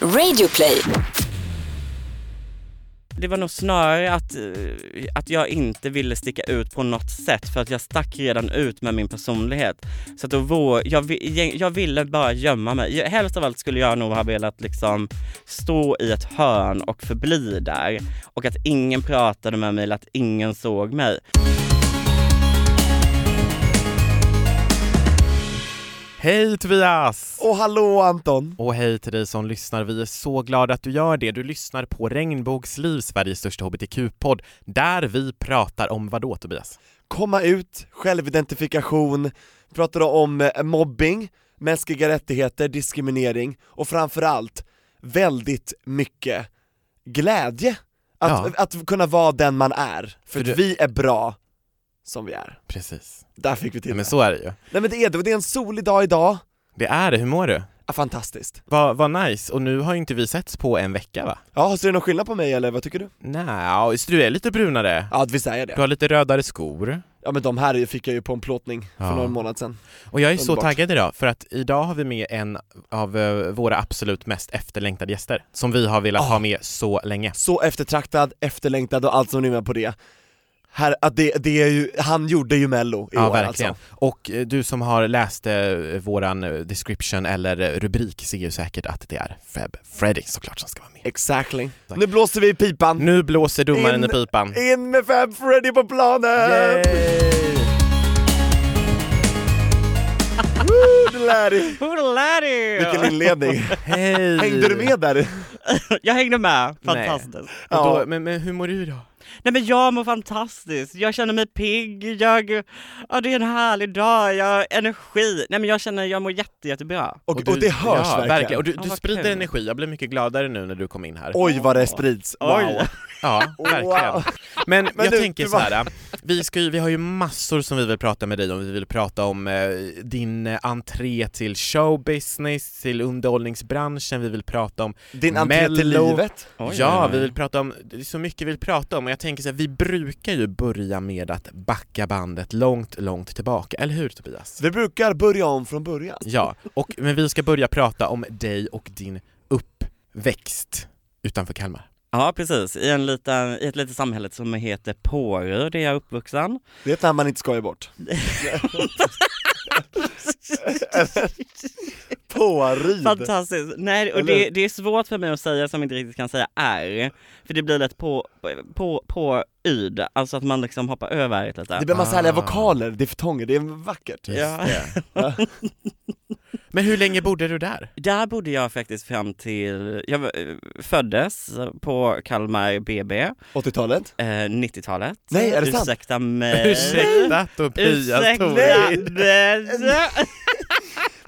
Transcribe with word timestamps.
Radioplay. 0.00 0.82
Det 3.18 3.28
var 3.28 3.36
nog 3.36 3.50
snarare 3.50 4.12
att, 4.12 4.34
eh, 4.34 5.04
att 5.14 5.30
jag 5.30 5.48
inte 5.48 5.90
ville 5.90 6.16
sticka 6.16 6.42
ut 6.42 6.74
på 6.74 6.82
något 6.82 7.10
sätt 7.10 7.48
för 7.48 7.60
att 7.60 7.70
jag 7.70 7.80
stack 7.80 8.18
redan 8.18 8.50
ut 8.50 8.82
med 8.82 8.94
min 8.94 9.08
personlighet. 9.08 9.86
Så 10.20 10.26
att 10.26 10.30
då 10.30 10.38
vår, 10.40 10.82
jag, 10.84 11.10
jag 11.54 11.70
ville 11.70 12.04
bara 12.04 12.32
gömma 12.32 12.74
mig. 12.74 13.08
Helst 13.08 13.36
av 13.36 13.44
allt 13.44 13.58
skulle 13.58 13.80
jag 13.80 13.98
nog 13.98 14.12
ha 14.12 14.22
velat 14.22 14.60
liksom 14.60 15.08
stå 15.44 15.96
i 16.00 16.12
ett 16.12 16.24
hörn 16.24 16.80
och 16.80 17.02
förbli 17.02 17.60
där. 17.60 17.98
Och 18.34 18.44
att 18.44 18.56
ingen 18.64 19.02
pratade 19.02 19.56
med 19.56 19.74
mig 19.74 19.84
eller 19.84 19.96
att 19.96 20.08
ingen 20.12 20.54
såg 20.54 20.92
mig. 20.92 21.18
Hej 26.18 26.58
Tobias! 26.58 27.38
Och 27.42 27.56
hallå 27.56 28.00
Anton! 28.02 28.54
Och 28.58 28.74
hej 28.74 28.98
till 28.98 29.12
dig 29.12 29.26
som 29.26 29.46
lyssnar, 29.46 29.84
vi 29.84 30.00
är 30.00 30.04
så 30.04 30.42
glada 30.42 30.74
att 30.74 30.82
du 30.82 30.90
gör 30.90 31.16
det. 31.16 31.32
Du 31.32 31.42
lyssnar 31.42 31.84
på 31.84 32.08
Regnbågsliv, 32.08 33.00
Sveriges 33.00 33.38
största 33.38 33.64
hbtq-podd, 33.64 34.42
där 34.64 35.02
vi 35.02 35.32
pratar 35.32 35.92
om 35.92 36.08
vad 36.08 36.22
då 36.22 36.36
Tobias? 36.36 36.78
Komma 37.08 37.40
ut, 37.42 37.86
självidentifikation, 37.90 39.30
pratar 39.74 40.00
om 40.00 40.40
eh, 40.40 40.62
mobbing, 40.62 41.28
mänskliga 41.56 42.08
rättigheter, 42.08 42.68
diskriminering 42.68 43.56
och 43.64 43.88
framförallt 43.88 44.64
väldigt 45.02 45.72
mycket 45.84 46.46
glädje. 47.04 47.76
Att, 48.18 48.30
Ja. 48.30 48.50
att 48.62 48.86
kunna 48.86 49.06
vara 49.06 49.32
den 49.32 49.56
man 49.56 49.72
är, 49.72 50.16
för, 50.26 50.32
För 50.32 50.40
att 50.40 50.46
du- 50.46 50.54
vi 50.54 50.76
är 50.78 50.88
bra 50.88 51.34
som 52.04 52.24
vi 52.26 52.32
är. 52.32 52.58
Precis. 52.68 53.25
Där 53.36 53.54
fick 53.54 53.74
vi 53.74 53.80
till 53.80 53.88
Ja, 53.90 53.94
men 53.94 54.04
det. 54.04 54.10
så 54.10 54.20
är 54.20 54.30
det 54.32 54.38
ju. 54.38 54.44
Nej 54.44 54.82
men 54.82 54.90
det 54.90 54.96
är 54.96 55.10
det, 55.10 55.22
det 55.22 55.30
är 55.30 55.34
en 55.34 55.42
solig 55.42 55.84
dag 55.84 56.04
idag. 56.04 56.36
Det 56.74 56.86
är 56.86 57.10
det, 57.10 57.16
hur 57.16 57.26
mår 57.26 57.46
du? 57.46 57.62
Ja, 57.86 57.92
fantastiskt. 57.92 58.62
Vad 58.64 58.96
vad 58.96 59.10
nice, 59.10 59.52
och 59.52 59.62
nu 59.62 59.78
har 59.80 59.92
ju 59.94 59.98
inte 59.98 60.14
vi 60.14 60.26
setts 60.26 60.56
på 60.56 60.78
en 60.78 60.92
vecka 60.92 61.24
va? 61.26 61.38
Ja, 61.54 61.76
så 61.76 61.86
är 61.86 61.88
det 61.88 61.92
någon 61.92 62.00
skillnad 62.02 62.26
på 62.26 62.34
mig 62.34 62.52
eller 62.52 62.70
vad 62.70 62.82
tycker 62.82 62.98
du? 62.98 63.08
Nej, 63.18 63.98
så 63.98 64.10
du 64.10 64.22
är 64.22 64.30
lite 64.30 64.50
brunare. 64.50 65.06
Ja, 65.10 65.26
vi 65.30 65.40
säger 65.40 65.66
Du 65.66 65.74
det. 65.74 65.80
har 65.80 65.86
lite 65.88 66.08
rödare 66.08 66.42
skor. 66.42 67.02
Ja 67.22 67.32
men 67.32 67.42
de 67.42 67.58
här 67.58 67.86
fick 67.86 68.08
jag 68.08 68.14
ju 68.14 68.22
på 68.22 68.32
en 68.32 68.40
plåtning 68.40 68.82
för 68.98 69.04
Ja. 69.04 69.14
någon 69.16 69.32
månad 69.32 69.58
sedan. 69.58 69.78
Och 70.10 70.20
jag 70.20 70.32
är 70.32 70.36
så 70.36 70.42
Underbart. 70.52 70.62
taggad 70.62 70.90
idag, 70.90 71.14
för 71.14 71.26
att 71.26 71.44
idag 71.50 71.82
har 71.82 71.94
vi 71.94 72.04
med 72.04 72.26
en 72.30 72.58
av 72.90 73.16
eh, 73.18 73.34
våra 73.50 73.78
absolut 73.78 74.26
mest 74.26 74.50
efterlängtade 74.50 75.12
gäster, 75.12 75.44
som 75.52 75.72
vi 75.72 75.86
har 75.86 76.00
velat 76.00 76.22
Ah. 76.22 76.24
ha 76.24 76.38
med 76.38 76.58
så 76.60 77.00
länge. 77.04 77.32
Så 77.34 77.60
eftertraktad, 77.62 78.32
efterlängtad 78.40 79.04
och 79.04 79.16
allt 79.16 79.30
som 79.30 79.42
rimmar 79.42 79.62
på 79.62 79.72
det. 79.72 79.94
Här, 80.78 80.96
att 81.00 81.16
det, 81.16 81.32
det 81.38 81.62
är 81.62 81.66
ju, 81.68 81.90
han 81.98 82.28
gjorde 82.28 82.56
ju 82.56 82.68
mello 82.68 83.08
i 83.12 83.16
Ja, 83.16 83.28
år 83.28 83.32
verkligen. 83.32 83.70
alltså. 83.70 83.84
Och 83.94 84.30
eh, 84.30 84.46
du 84.46 84.62
som 84.62 84.82
har 84.82 85.08
läst 85.08 85.46
eh, 85.46 85.52
våran 86.02 86.44
eh, 86.44 86.50
description 86.52 87.26
eller 87.26 87.60
eh, 87.60 87.80
rubrik 87.80 88.22
ser 88.26 88.38
ju 88.38 88.50
säkert 88.50 88.86
att 88.86 89.08
det 89.08 89.16
är 89.16 89.36
Feb 89.54 89.76
Freddy 89.98 90.22
såklart 90.26 90.58
som 90.60 90.68
ska 90.68 90.80
vara 90.82 90.90
med. 90.92 91.00
Exactly. 91.04 91.68
Tack. 91.88 91.98
Nu 91.98 92.06
blåser 92.06 92.40
vi 92.40 92.48
i 92.48 92.54
pipan. 92.54 92.98
Nu 92.98 93.22
blåser 93.22 93.64
domaren 93.64 94.04
In- 94.04 94.10
i 94.10 94.12
pipan. 94.12 94.54
In 94.56 94.90
med 94.90 95.06
Fab 95.06 95.34
Freddy 95.36 95.72
på 95.72 95.84
planen! 95.84 96.84
Hoolari! 101.80 102.78
Vilken 102.78 103.04
inledning. 103.12 103.62
Hej! 103.84 104.38
Hängde 104.38 104.68
du 104.68 104.76
med 104.76 105.00
där? 105.00 105.26
Jag 106.02 106.14
hängde 106.14 106.38
med, 106.38 106.76
fantastiskt. 106.84 107.34
Ja. 107.70 107.98
då, 108.00 108.04
men, 108.06 108.24
men 108.24 108.40
hur 108.40 108.52
mår 108.52 108.68
du 108.68 108.86
då? 108.86 108.96
Nej 109.42 109.52
men 109.52 109.66
jag 109.66 109.94
mår 109.94 110.04
fantastiskt, 110.04 110.94
jag 110.94 111.14
känner 111.14 111.34
mig 111.34 111.46
pigg, 111.46 112.04
jag, 112.20 112.50
ja 113.08 113.20
det 113.20 113.32
är 113.32 113.36
en 113.36 113.42
härlig 113.42 113.92
dag, 113.94 114.34
jag 114.34 114.44
har 114.44 114.66
energi. 114.70 115.46
Nej 115.48 115.60
men 115.60 115.68
jag 115.68 115.80
känner, 115.80 116.04
jag 116.04 116.22
mår 116.22 116.32
jätte, 116.32 116.68
jättebra. 116.68 117.18
Och, 117.24 117.44
du, 117.44 117.52
och 117.52 117.58
det 117.60 117.72
hörs 117.72 118.06
ja, 118.06 118.24
verkligen. 118.28 118.58
Och 118.58 118.64
du, 118.64 118.72
Ja, 118.76 118.82
du 118.82 118.90
sprider 118.90 119.22
kul. 119.22 119.32
energi, 119.32 119.66
jag 119.66 119.76
blev 119.76 119.88
mycket 119.88 120.10
gladare 120.10 120.48
nu 120.48 120.66
när 120.66 120.74
du 120.74 120.88
kom 120.88 121.04
in 121.04 121.16
här. 121.16 121.32
Oj 121.34 121.60
vad 121.62 121.76
det 121.76 121.86
sprids. 121.86 122.36
Wow. 122.40 122.50
Oj. 122.50 122.86
Ja, 123.22 123.42
verkligen. 123.58 123.84
Wow. 123.84 124.24
Men, 124.66 124.88
Men 124.94 125.04
jag 125.04 125.12
du, 125.14 125.18
tänker 125.20 125.44
du 125.44 125.50
så 125.50 125.58
här. 125.58 125.86
Vi, 126.22 126.44
ska 126.44 126.60
ju, 126.60 126.70
vi 126.70 126.78
har 126.78 126.88
ju 126.88 126.98
massor 126.98 127.60
som 127.60 127.76
vi 127.78 127.86
vill 127.86 127.98
prata 127.98 128.26
med 128.26 128.38
dig 128.38 128.52
om. 128.52 128.58
Vi 128.66 128.70
vill 128.72 128.86
prata 128.86 129.24
om 129.24 129.46
eh, 129.46 129.68
din 130.04 130.46
eh, 130.46 130.58
entré 130.62 131.28
till 131.28 131.54
showbusiness, 131.54 132.80
till 132.82 133.00
underhållningsbranschen, 133.00 134.20
vi 134.20 134.28
vill 134.28 134.42
prata 134.42 134.84
om 134.84 134.94
Din 135.12 135.36
entré 135.36 135.66
till 135.66 135.76
Mello. 135.76 136.08
livet. 136.10 136.48
Oj, 136.58 136.74
ja, 136.78 137.00
oj, 137.00 137.06
oj. 137.06 137.12
vi 137.12 137.18
vill 137.18 137.32
prata 137.32 137.60
om, 137.60 137.74
det 137.84 137.96
är 137.96 138.04
så 138.04 138.18
mycket 138.18 138.40
vi 138.40 138.44
vill 138.44 138.58
prata 138.60 138.98
om 138.98 139.04
och 139.04 139.10
jag 139.16 139.20
tänker 139.20 139.42
så 139.42 139.48
här, 139.48 139.56
vi 139.56 139.68
brukar 139.68 140.32
ju 140.32 140.46
börja 140.46 141.00
med 141.00 141.30
att 141.30 141.52
backa 141.52 142.06
bandet 142.06 142.52
långt, 142.52 143.00
långt 143.00 143.34
tillbaka, 143.36 143.76
eller 143.76 143.94
hur 143.94 144.08
Tobias? 144.08 144.60
Vi 144.62 144.70
brukar 144.70 145.14
börja 145.14 145.46
om 145.46 145.66
från 145.66 145.84
början. 145.84 146.18
Ja, 146.20 146.54
och, 146.74 146.94
men 146.98 147.16
vi 147.16 147.28
ska 147.28 147.42
börja 147.42 147.68
prata 147.68 148.08
om 148.08 148.24
dig 148.30 148.66
och 148.66 148.90
din 148.94 149.20
uppväxt 149.48 150.88
utanför 151.22 151.54
Kalmar. 151.54 151.90
Ja 152.10 152.32
precis, 152.36 152.76
i, 152.76 152.90
en 152.90 153.06
liten, 153.06 153.58
i 153.58 153.66
ett 153.66 153.76
litet 153.76 153.96
samhälle 153.96 154.30
som 154.30 154.54
heter 154.54 154.94
Pårö, 155.02 155.70
där 155.70 155.78
jag 155.78 155.90
är 155.90 155.96
uppvuxen. 155.96 156.60
Det 156.84 156.90
är 156.90 156.94
ett 156.94 157.02
namn 157.02 157.16
man 157.16 157.28
inte 157.28 157.40
skojar 157.40 157.60
bort. 157.60 157.90
Påryd. 162.28 163.02
Fantastiskt. 163.02 163.74
Nej, 163.76 164.12
och 164.12 164.24
det, 164.24 164.50
det 164.50 164.60
är 164.60 164.68
svårt 164.68 165.06
för 165.06 165.18
mig 165.18 165.30
att 165.30 165.40
säga 165.40 165.68
som 165.68 165.82
inte 165.82 165.94
riktigt 165.94 166.16
kan 166.16 166.28
säga 166.28 166.48
är, 166.54 167.10
för 167.44 167.54
det 167.54 167.62
blir 167.62 167.78
lätt 167.78 167.96
på, 167.96 168.28
på, 168.74 169.04
på 169.06 169.44
yd, 169.66 170.00
alltså 170.12 170.36
att 170.36 170.42
man 170.42 170.60
liksom 170.60 170.88
hoppar 170.88 171.08
över 171.08 171.46
ett 171.48 171.58
lite. 171.58 171.78
Det 171.78 171.86
blir 171.86 171.96
massa 171.96 172.16
härliga 172.16 172.32
Ah. 172.32 172.36
vokaler, 172.36 172.90
diftonger, 172.90 173.46
det 173.46 173.54
är 173.54 173.60
vackert. 173.84 174.28
Ja. 174.28 174.60
det. 175.14 175.36
Men 176.70 176.84
hur 176.84 176.96
länge 176.96 177.22
bodde 177.22 177.48
du 177.48 177.58
där? 177.58 177.88
Där 177.96 178.26
bodde 178.26 178.50
jag 178.50 178.72
faktiskt 178.72 179.06
fram 179.06 179.34
till, 179.34 180.04
jag 180.08 180.24
eh, 180.24 180.30
föddes 180.80 181.50
på 181.80 182.20
Kalmar 182.24 182.78
BB, 182.80 183.30
80-talet? 183.52 184.14
eh, 184.16 184.24
90-talet. 184.24 185.18
Nej, 185.30 185.50
är 185.50 185.60
det 185.60 185.72
sant? 185.72 185.82
Ursäkta 185.88 186.18
mig. 186.18 186.70
Ursäkta 186.72 187.48
Tobias 187.56 188.20
Ursäkta 188.20 188.46
mig. 188.48 188.94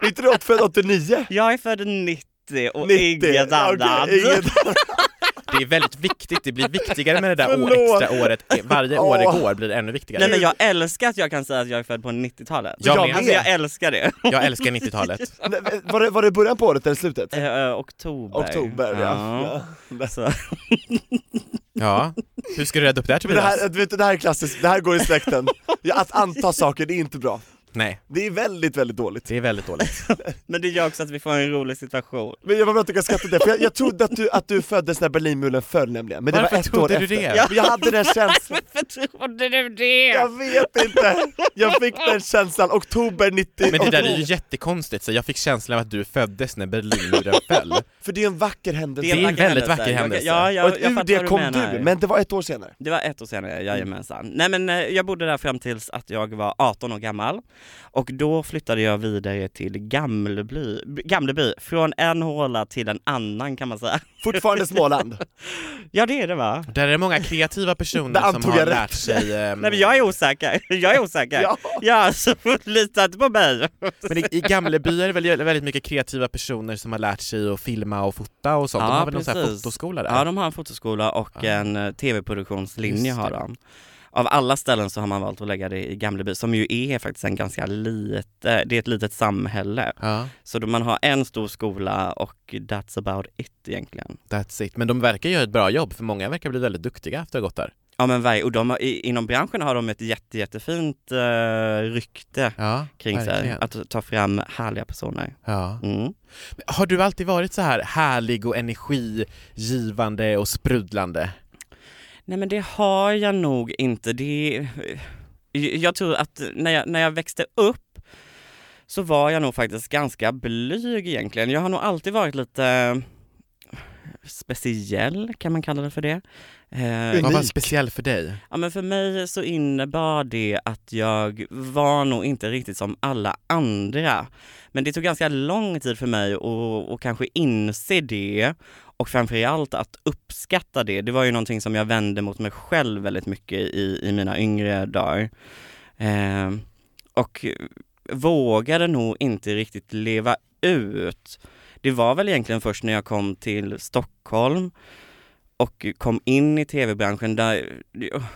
Är 0.00 0.06
inte 0.06 0.22
du 0.22 0.38
född 0.41 0.60
89? 0.60 1.27
Jag 1.28 1.53
är 1.53 1.59
född 1.59 1.87
90 1.87 2.25
och 2.75 2.88
90. 2.88 3.28
inget 3.28 3.50
Ja, 3.50 3.56
annat. 3.56 4.09
inget 4.09 4.44
Det 5.53 5.64
är 5.64 5.66
väldigt 5.66 6.00
viktigt, 6.00 6.38
det 6.44 6.53
blir 6.53 6.69
viktigare 6.69 7.20
med 7.20 7.31
det 7.31 7.34
där 7.34 7.94
extra 7.94 8.22
året, 8.22 8.44
varje 8.64 8.98
år 8.98 9.19
det 9.19 9.25
går 9.25 9.54
blir 9.54 9.69
det 9.69 9.75
ännu 9.75 9.92
viktigare. 9.92 10.20
Nej 10.20 10.31
men 10.31 10.41
jag 10.41 10.54
älskar 10.59 11.09
att 11.09 11.16
jag 11.16 11.31
kan 11.31 11.44
säga 11.44 11.60
att 11.60 11.69
jag 11.69 11.78
är 11.78 11.84
född 11.84 12.03
på 12.03 12.09
90-talet. 12.09 12.75
Jag 12.78 12.97
Jag 12.97 13.09
med. 13.09 13.16
Alltså 13.16 13.32
jag 13.32 13.48
älskar 13.48 13.91
det. 13.91 14.12
Jag 14.22 14.44
älskar 14.44 14.70
90-talet. 14.70 15.20
Nej, 15.48 15.60
Var 15.84 16.00
det, 16.00 16.10
var 16.10 16.22
det 16.22 16.31
början 16.31 16.56
på 16.56 16.66
året 16.66 16.86
eller 16.86 16.97
slutet? 16.97 17.34
Eh, 17.34 17.44
eh, 17.44 17.78
oktober. 17.78 18.38
Oktober, 18.38 18.97
ja. 19.00 19.62
ja. 19.88 20.10
Ja, 21.72 22.15
hur 22.56 22.65
ska 22.65 22.78
du 22.80 22.84
rädda 22.86 23.00
upp 23.00 23.06
det 23.06 23.12
här 23.12 23.20
Men 23.25 23.36
det 23.36 23.42
Tobias? 23.42 23.60
här, 23.60 23.69
vet 23.69 23.91
du, 23.91 23.97
det 23.97 24.04
här 24.04 24.12
är 24.12 24.16
klassiskt, 24.16 24.62
det 24.62 24.69
här 24.69 24.80
går 24.80 24.97
i 24.97 25.00
släkten. 25.00 25.48
Att 25.92 26.12
anta 26.12 26.53
saker, 26.53 26.86
det 26.86 26.94
är 26.94 26.98
inte 26.98 27.19
bra. 27.19 27.41
Nej, 27.72 28.00
Det 28.08 28.26
är 28.26 28.30
väldigt, 28.30 28.76
väldigt 28.76 28.96
dåligt. 28.96 29.24
det 29.28 29.36
är 29.36 29.40
väldigt 29.40 29.66
dåligt. 29.66 30.02
Men 30.46 30.60
det 30.62 30.68
gör 30.68 30.86
också 30.86 31.02
att 31.02 31.10
vi 31.10 31.20
får 31.20 31.32
en 31.32 31.50
rolig 31.50 31.76
situation. 31.76 32.34
Men 32.44 32.58
jag 32.58 32.66
var 32.66 32.72
bra 32.72 32.80
att 32.80 32.86
du 32.86 32.92
kan 32.92 33.02
skratta 33.02 33.28
det, 33.28 33.38
för 33.40 33.48
jag, 33.48 33.60
jag 33.60 33.74
trodde 33.74 34.04
att 34.04 34.16
du, 34.16 34.30
att 34.30 34.48
du 34.48 34.62
föddes 34.62 35.00
när 35.00 35.08
Berlinmuren 35.08 35.62
föll 35.62 35.92
nämligen, 35.92 36.24
men 36.24 36.34
det 36.34 36.40
Varför 36.40 36.56
var 36.56 36.60
ett 36.60 36.66
trodde 36.66 36.94
år 36.94 36.98
du 36.98 37.04
efter. 37.04 37.16
det? 37.16 37.36
Ja. 37.36 37.48
Jag 37.50 37.64
hade 37.64 37.90
den 37.90 38.04
känslan, 38.04 38.60
Varför 38.72 39.08
trodde 39.08 39.48
du 39.48 39.68
det? 39.68 40.06
jag 40.08 40.38
vet 40.38 40.84
inte! 40.84 41.16
Jag 41.54 41.74
fick 41.82 41.94
den 41.96 42.20
känslan, 42.20 42.70
oktober 42.70 43.30
90 43.30 43.68
Men 43.70 43.80
det 43.80 43.90
där 43.90 44.02
är 44.02 44.16
ju 44.16 44.22
jättekonstigt, 44.22 45.04
så 45.04 45.12
jag 45.12 45.24
fick 45.24 45.36
känslan 45.36 45.78
av 45.78 45.82
att 45.82 45.90
du 45.90 46.04
föddes 46.04 46.56
när 46.56 46.66
Berlinmuren 46.66 47.34
föll. 47.48 47.74
För 48.08 48.12
det 48.12 48.22
är 48.22 48.26
en 48.26 48.38
vacker 48.38 48.72
händelse. 48.72 49.14
Det 49.14 49.24
är 49.24 49.28
en 49.28 49.34
väldigt 49.34 49.41
händelse. 49.41 49.69
vacker 49.69 49.92
händelse. 49.92 50.26
Ja, 50.26 50.46
och 50.46 50.52
jag, 50.52 50.76
ur 50.76 50.82
jag 50.82 50.94
fattar 50.94 51.04
det 51.04 51.26
kom 51.26 51.41
menar. 51.41 51.72
du, 51.72 51.78
men 51.78 51.98
det 51.98 52.06
var 52.06 52.19
ett 52.19 52.32
år 52.32 52.42
senare. 52.42 52.74
Det 52.78 52.91
var 52.91 53.00
ett 53.00 53.22
år 53.22 53.26
senare, 53.26 53.62
jajamensan. 53.62 54.30
Nej 54.34 54.48
men 54.48 54.69
eh, 54.69 54.76
jag 54.76 55.06
bodde 55.06 55.26
där 55.26 55.38
fram 55.38 55.58
tills 55.58 55.91
att 55.91 56.10
jag 56.10 56.34
var 56.34 56.54
18 56.58 56.92
år 56.92 56.98
gammal 56.98 57.41
och 57.80 58.10
då 58.12 58.42
flyttade 58.42 58.80
jag 58.80 58.98
vidare 58.98 59.48
till 59.48 59.78
Gamleby, 59.78 60.80
Gamleby 61.04 61.54
från 61.58 61.92
en 61.97 62.22
håla 62.22 62.66
till 62.66 62.88
en 62.88 62.98
annan 63.04 63.56
kan 63.56 63.68
man 63.68 63.78
säga. 63.78 64.00
Fortfarande 64.24 64.66
Småland. 64.66 65.16
Ja 65.91 66.06
det 66.06 66.21
är 66.22 66.27
det 66.27 66.34
va? 66.34 66.65
Där 66.74 66.86
är 66.86 66.91
det 66.91 66.98
många 66.98 67.21
kreativa 67.21 67.74
personer 67.74 68.33
som 68.33 68.44
har 68.44 68.66
lärt 68.66 68.91
rätt. 68.91 68.94
sig... 68.94 69.15
ehm, 69.36 69.60
Nej 69.60 69.71
men 69.71 69.80
jag 69.80 69.97
är 69.97 70.03
osäker, 70.03 70.60
jag 70.68 70.94
är 70.94 71.00
osäker. 71.00 71.42
Ja. 71.42 71.59
Ja, 71.80 72.12
så 72.12 72.34
lita 72.65 73.04
inte 73.04 73.18
på 73.18 73.28
mig. 73.28 73.68
Men 74.03 74.18
i, 74.18 74.24
i 74.30 74.41
Gamleby 74.41 75.03
är 75.03 75.06
det 75.06 75.12
väl 75.12 75.42
väldigt 75.42 75.65
mycket 75.65 75.84
kreativa 75.84 76.28
personer 76.28 76.77
som 76.77 76.92
har 76.92 76.98
lärt 76.98 77.21
sig 77.21 77.50
att 77.50 77.60
filma 77.60 77.97
och 78.03 78.15
fota 78.15 78.56
och 78.56 78.71
sånt. 78.71 78.83
De 78.84 78.91
Ja, 78.91 78.98
har 78.98 79.04
väl 79.04 79.15
någon 79.15 79.24
sån 79.24 79.36
här 79.36 79.45
precis. 79.45 79.62
fotoskola 79.62 80.03
där? 80.03 80.10
Ja 80.10 80.24
de 80.24 80.36
har 80.36 80.45
en 80.47 80.53
fotoskola 80.53 81.10
och 81.12 81.30
Ja. 81.42 81.48
en 81.50 81.77
eh, 81.77 81.92
tv-produktionslinje 81.92 83.12
har 83.12 83.30
de. 83.30 83.56
Av 84.10 84.27
alla 84.30 84.56
ställen 84.56 84.91
så 84.91 85.00
har 85.00 85.06
man 85.06 85.21
valt 85.21 85.41
att 85.41 85.47
lägga 85.48 85.68
det 85.68 85.92
i 85.92 85.97
Gamleby 85.97 86.34
som 86.34 86.54
ju 86.54 86.66
är 86.71 86.98
faktiskt 86.98 87.24
en 87.24 87.34
ganska 87.34 87.66
lite, 87.66 88.65
det 88.65 88.77
är 88.77 88.78
ett 88.78 88.86
litet 88.86 89.12
samhälle. 89.12 89.92
Ja, 90.00 90.28
Så 90.42 90.60
man 90.66 90.83
har 90.83 90.98
en 91.03 91.24
stor 91.24 91.48
skola 91.48 92.12
och 92.12 92.34
that's 92.53 92.98
about 92.98 93.27
it 93.36 93.53
egentligen. 93.68 94.16
that's 94.28 94.62
it. 94.62 94.77
Men 94.77 94.89
de 94.89 95.00
verkar 95.00 95.28
göra 95.28 95.42
ett 95.42 95.50
bra 95.50 95.71
jobb, 95.71 95.92
för 95.92 96.04
många 96.04 96.28
verkar 96.28 96.50
bli 96.50 96.59
väldigt 96.60 96.83
duktiga 96.83 97.21
efter 97.22 97.39
att 97.39 97.42
ha 97.42 97.47
gått 97.47 97.56
där. 97.56 97.72
Ja 98.00 98.06
men 98.06 98.22
varje, 98.22 98.42
och 98.42 98.53
de 98.53 98.71
har, 98.71 98.83
i, 98.83 99.00
inom 99.00 99.27
branschen 99.27 99.62
har 99.62 99.74
de 99.74 99.89
ett 99.89 100.00
jätte, 100.00 100.39
jättefint 100.39 101.12
uh, 101.12 101.92
rykte 101.92 102.53
Ja, 102.56 102.86
kring 102.97 103.21
sig, 103.21 103.56
att 103.60 103.91
ta 103.91 104.03
fram 104.03 104.42
härliga 104.48 104.84
personer. 104.84 105.36
Ja. 105.45 105.80
Mm. 105.83 106.15
Har 106.66 106.86
du 106.86 107.03
alltid 107.03 107.27
varit 107.27 107.53
så 107.53 107.62
här 107.62 107.83
härlig 107.83 108.47
och 108.47 108.56
energigivande 108.56 110.36
och 110.36 110.48
sprudlande? 110.48 111.30
Nej 112.24 112.39
men 112.39 112.48
det 112.48 112.65
har 112.65 113.12
jag 113.12 113.34
nog 113.34 113.74
inte. 113.78 114.12
Det, 114.12 114.68
jag 115.53 115.95
tror 115.95 116.15
att 116.15 116.42
när 116.54 116.71
jag, 116.71 116.89
när 116.89 117.00
jag 117.00 117.10
växte 117.10 117.47
upp 117.54 117.98
så 118.86 119.03
var 119.03 119.30
jag 119.30 119.42
nog 119.42 119.54
faktiskt 119.54 119.89
ganska 119.89 120.33
blyg 120.33 121.09
egentligen. 121.09 121.50
Jag 121.50 121.60
har 121.60 121.68
nog 121.68 121.80
alltid 121.80 122.12
varit 122.12 122.34
lite 122.34 123.03
speciell, 124.22 125.33
kan 125.39 125.53
man 125.53 125.62
kalla 125.62 125.83
det 125.83 125.91
för 125.91 126.03
det. 126.03 126.21
Eh, 126.70 127.12
Vad 127.15 127.22
var 127.22 127.30
Unik. 127.34 127.48
speciell 127.48 127.91
för 127.91 128.03
dig? 128.03 128.34
Ja 128.50 128.56
men 128.56 128.70
för 128.70 128.82
mig 128.82 129.28
så 129.28 129.42
innebar 129.42 130.24
det 130.24 130.59
att 130.65 130.92
jag 130.92 131.47
var 131.50 132.04
nog 132.04 132.24
inte 132.24 132.50
riktigt 132.50 132.76
som 132.76 132.97
alla 133.00 133.36
andra. 133.47 134.26
Men 134.72 134.84
det 134.84 134.92
tog 134.92 135.03
ganska 135.03 135.28
lång 135.28 135.80
tid 135.80 135.98
för 135.98 136.06
mig 136.06 136.34
att, 136.34 136.91
att 136.91 137.00
kanske 137.00 137.26
inse 137.34 138.00
det 138.00 138.54
och 138.97 139.09
framförallt 139.09 139.74
att 139.74 139.97
uppskatta 140.03 140.84
det. 140.84 141.03
Det 141.03 141.12
var 141.12 141.24
ju 141.24 141.30
någonting 141.32 141.60
som 141.60 141.74
jag 141.74 141.84
vände 141.84 142.22
mot 142.22 142.38
mig 142.38 142.50
själv 142.50 143.03
väldigt 143.03 143.26
mycket 143.26 143.59
i, 143.59 144.00
i 144.03 144.12
mina 144.12 144.38
yngre 144.38 144.86
dagar. 144.86 145.30
Eh, 145.97 146.53
och 147.14 147.44
vågade 148.12 148.86
nog 148.86 149.16
inte 149.21 149.54
riktigt 149.54 149.92
leva 149.92 150.36
ut. 150.60 151.41
Det 151.80 151.91
var 151.91 152.14
väl 152.14 152.28
egentligen 152.28 152.60
först 152.60 152.84
när 152.84 152.92
jag 152.92 153.04
kom 153.04 153.36
till 153.36 153.74
Stockholm 153.78 154.71
och 155.59 155.87
kom 155.99 156.21
in 156.25 156.59
i 156.59 156.65
tv-branschen 156.65 157.37
där, 157.37 157.83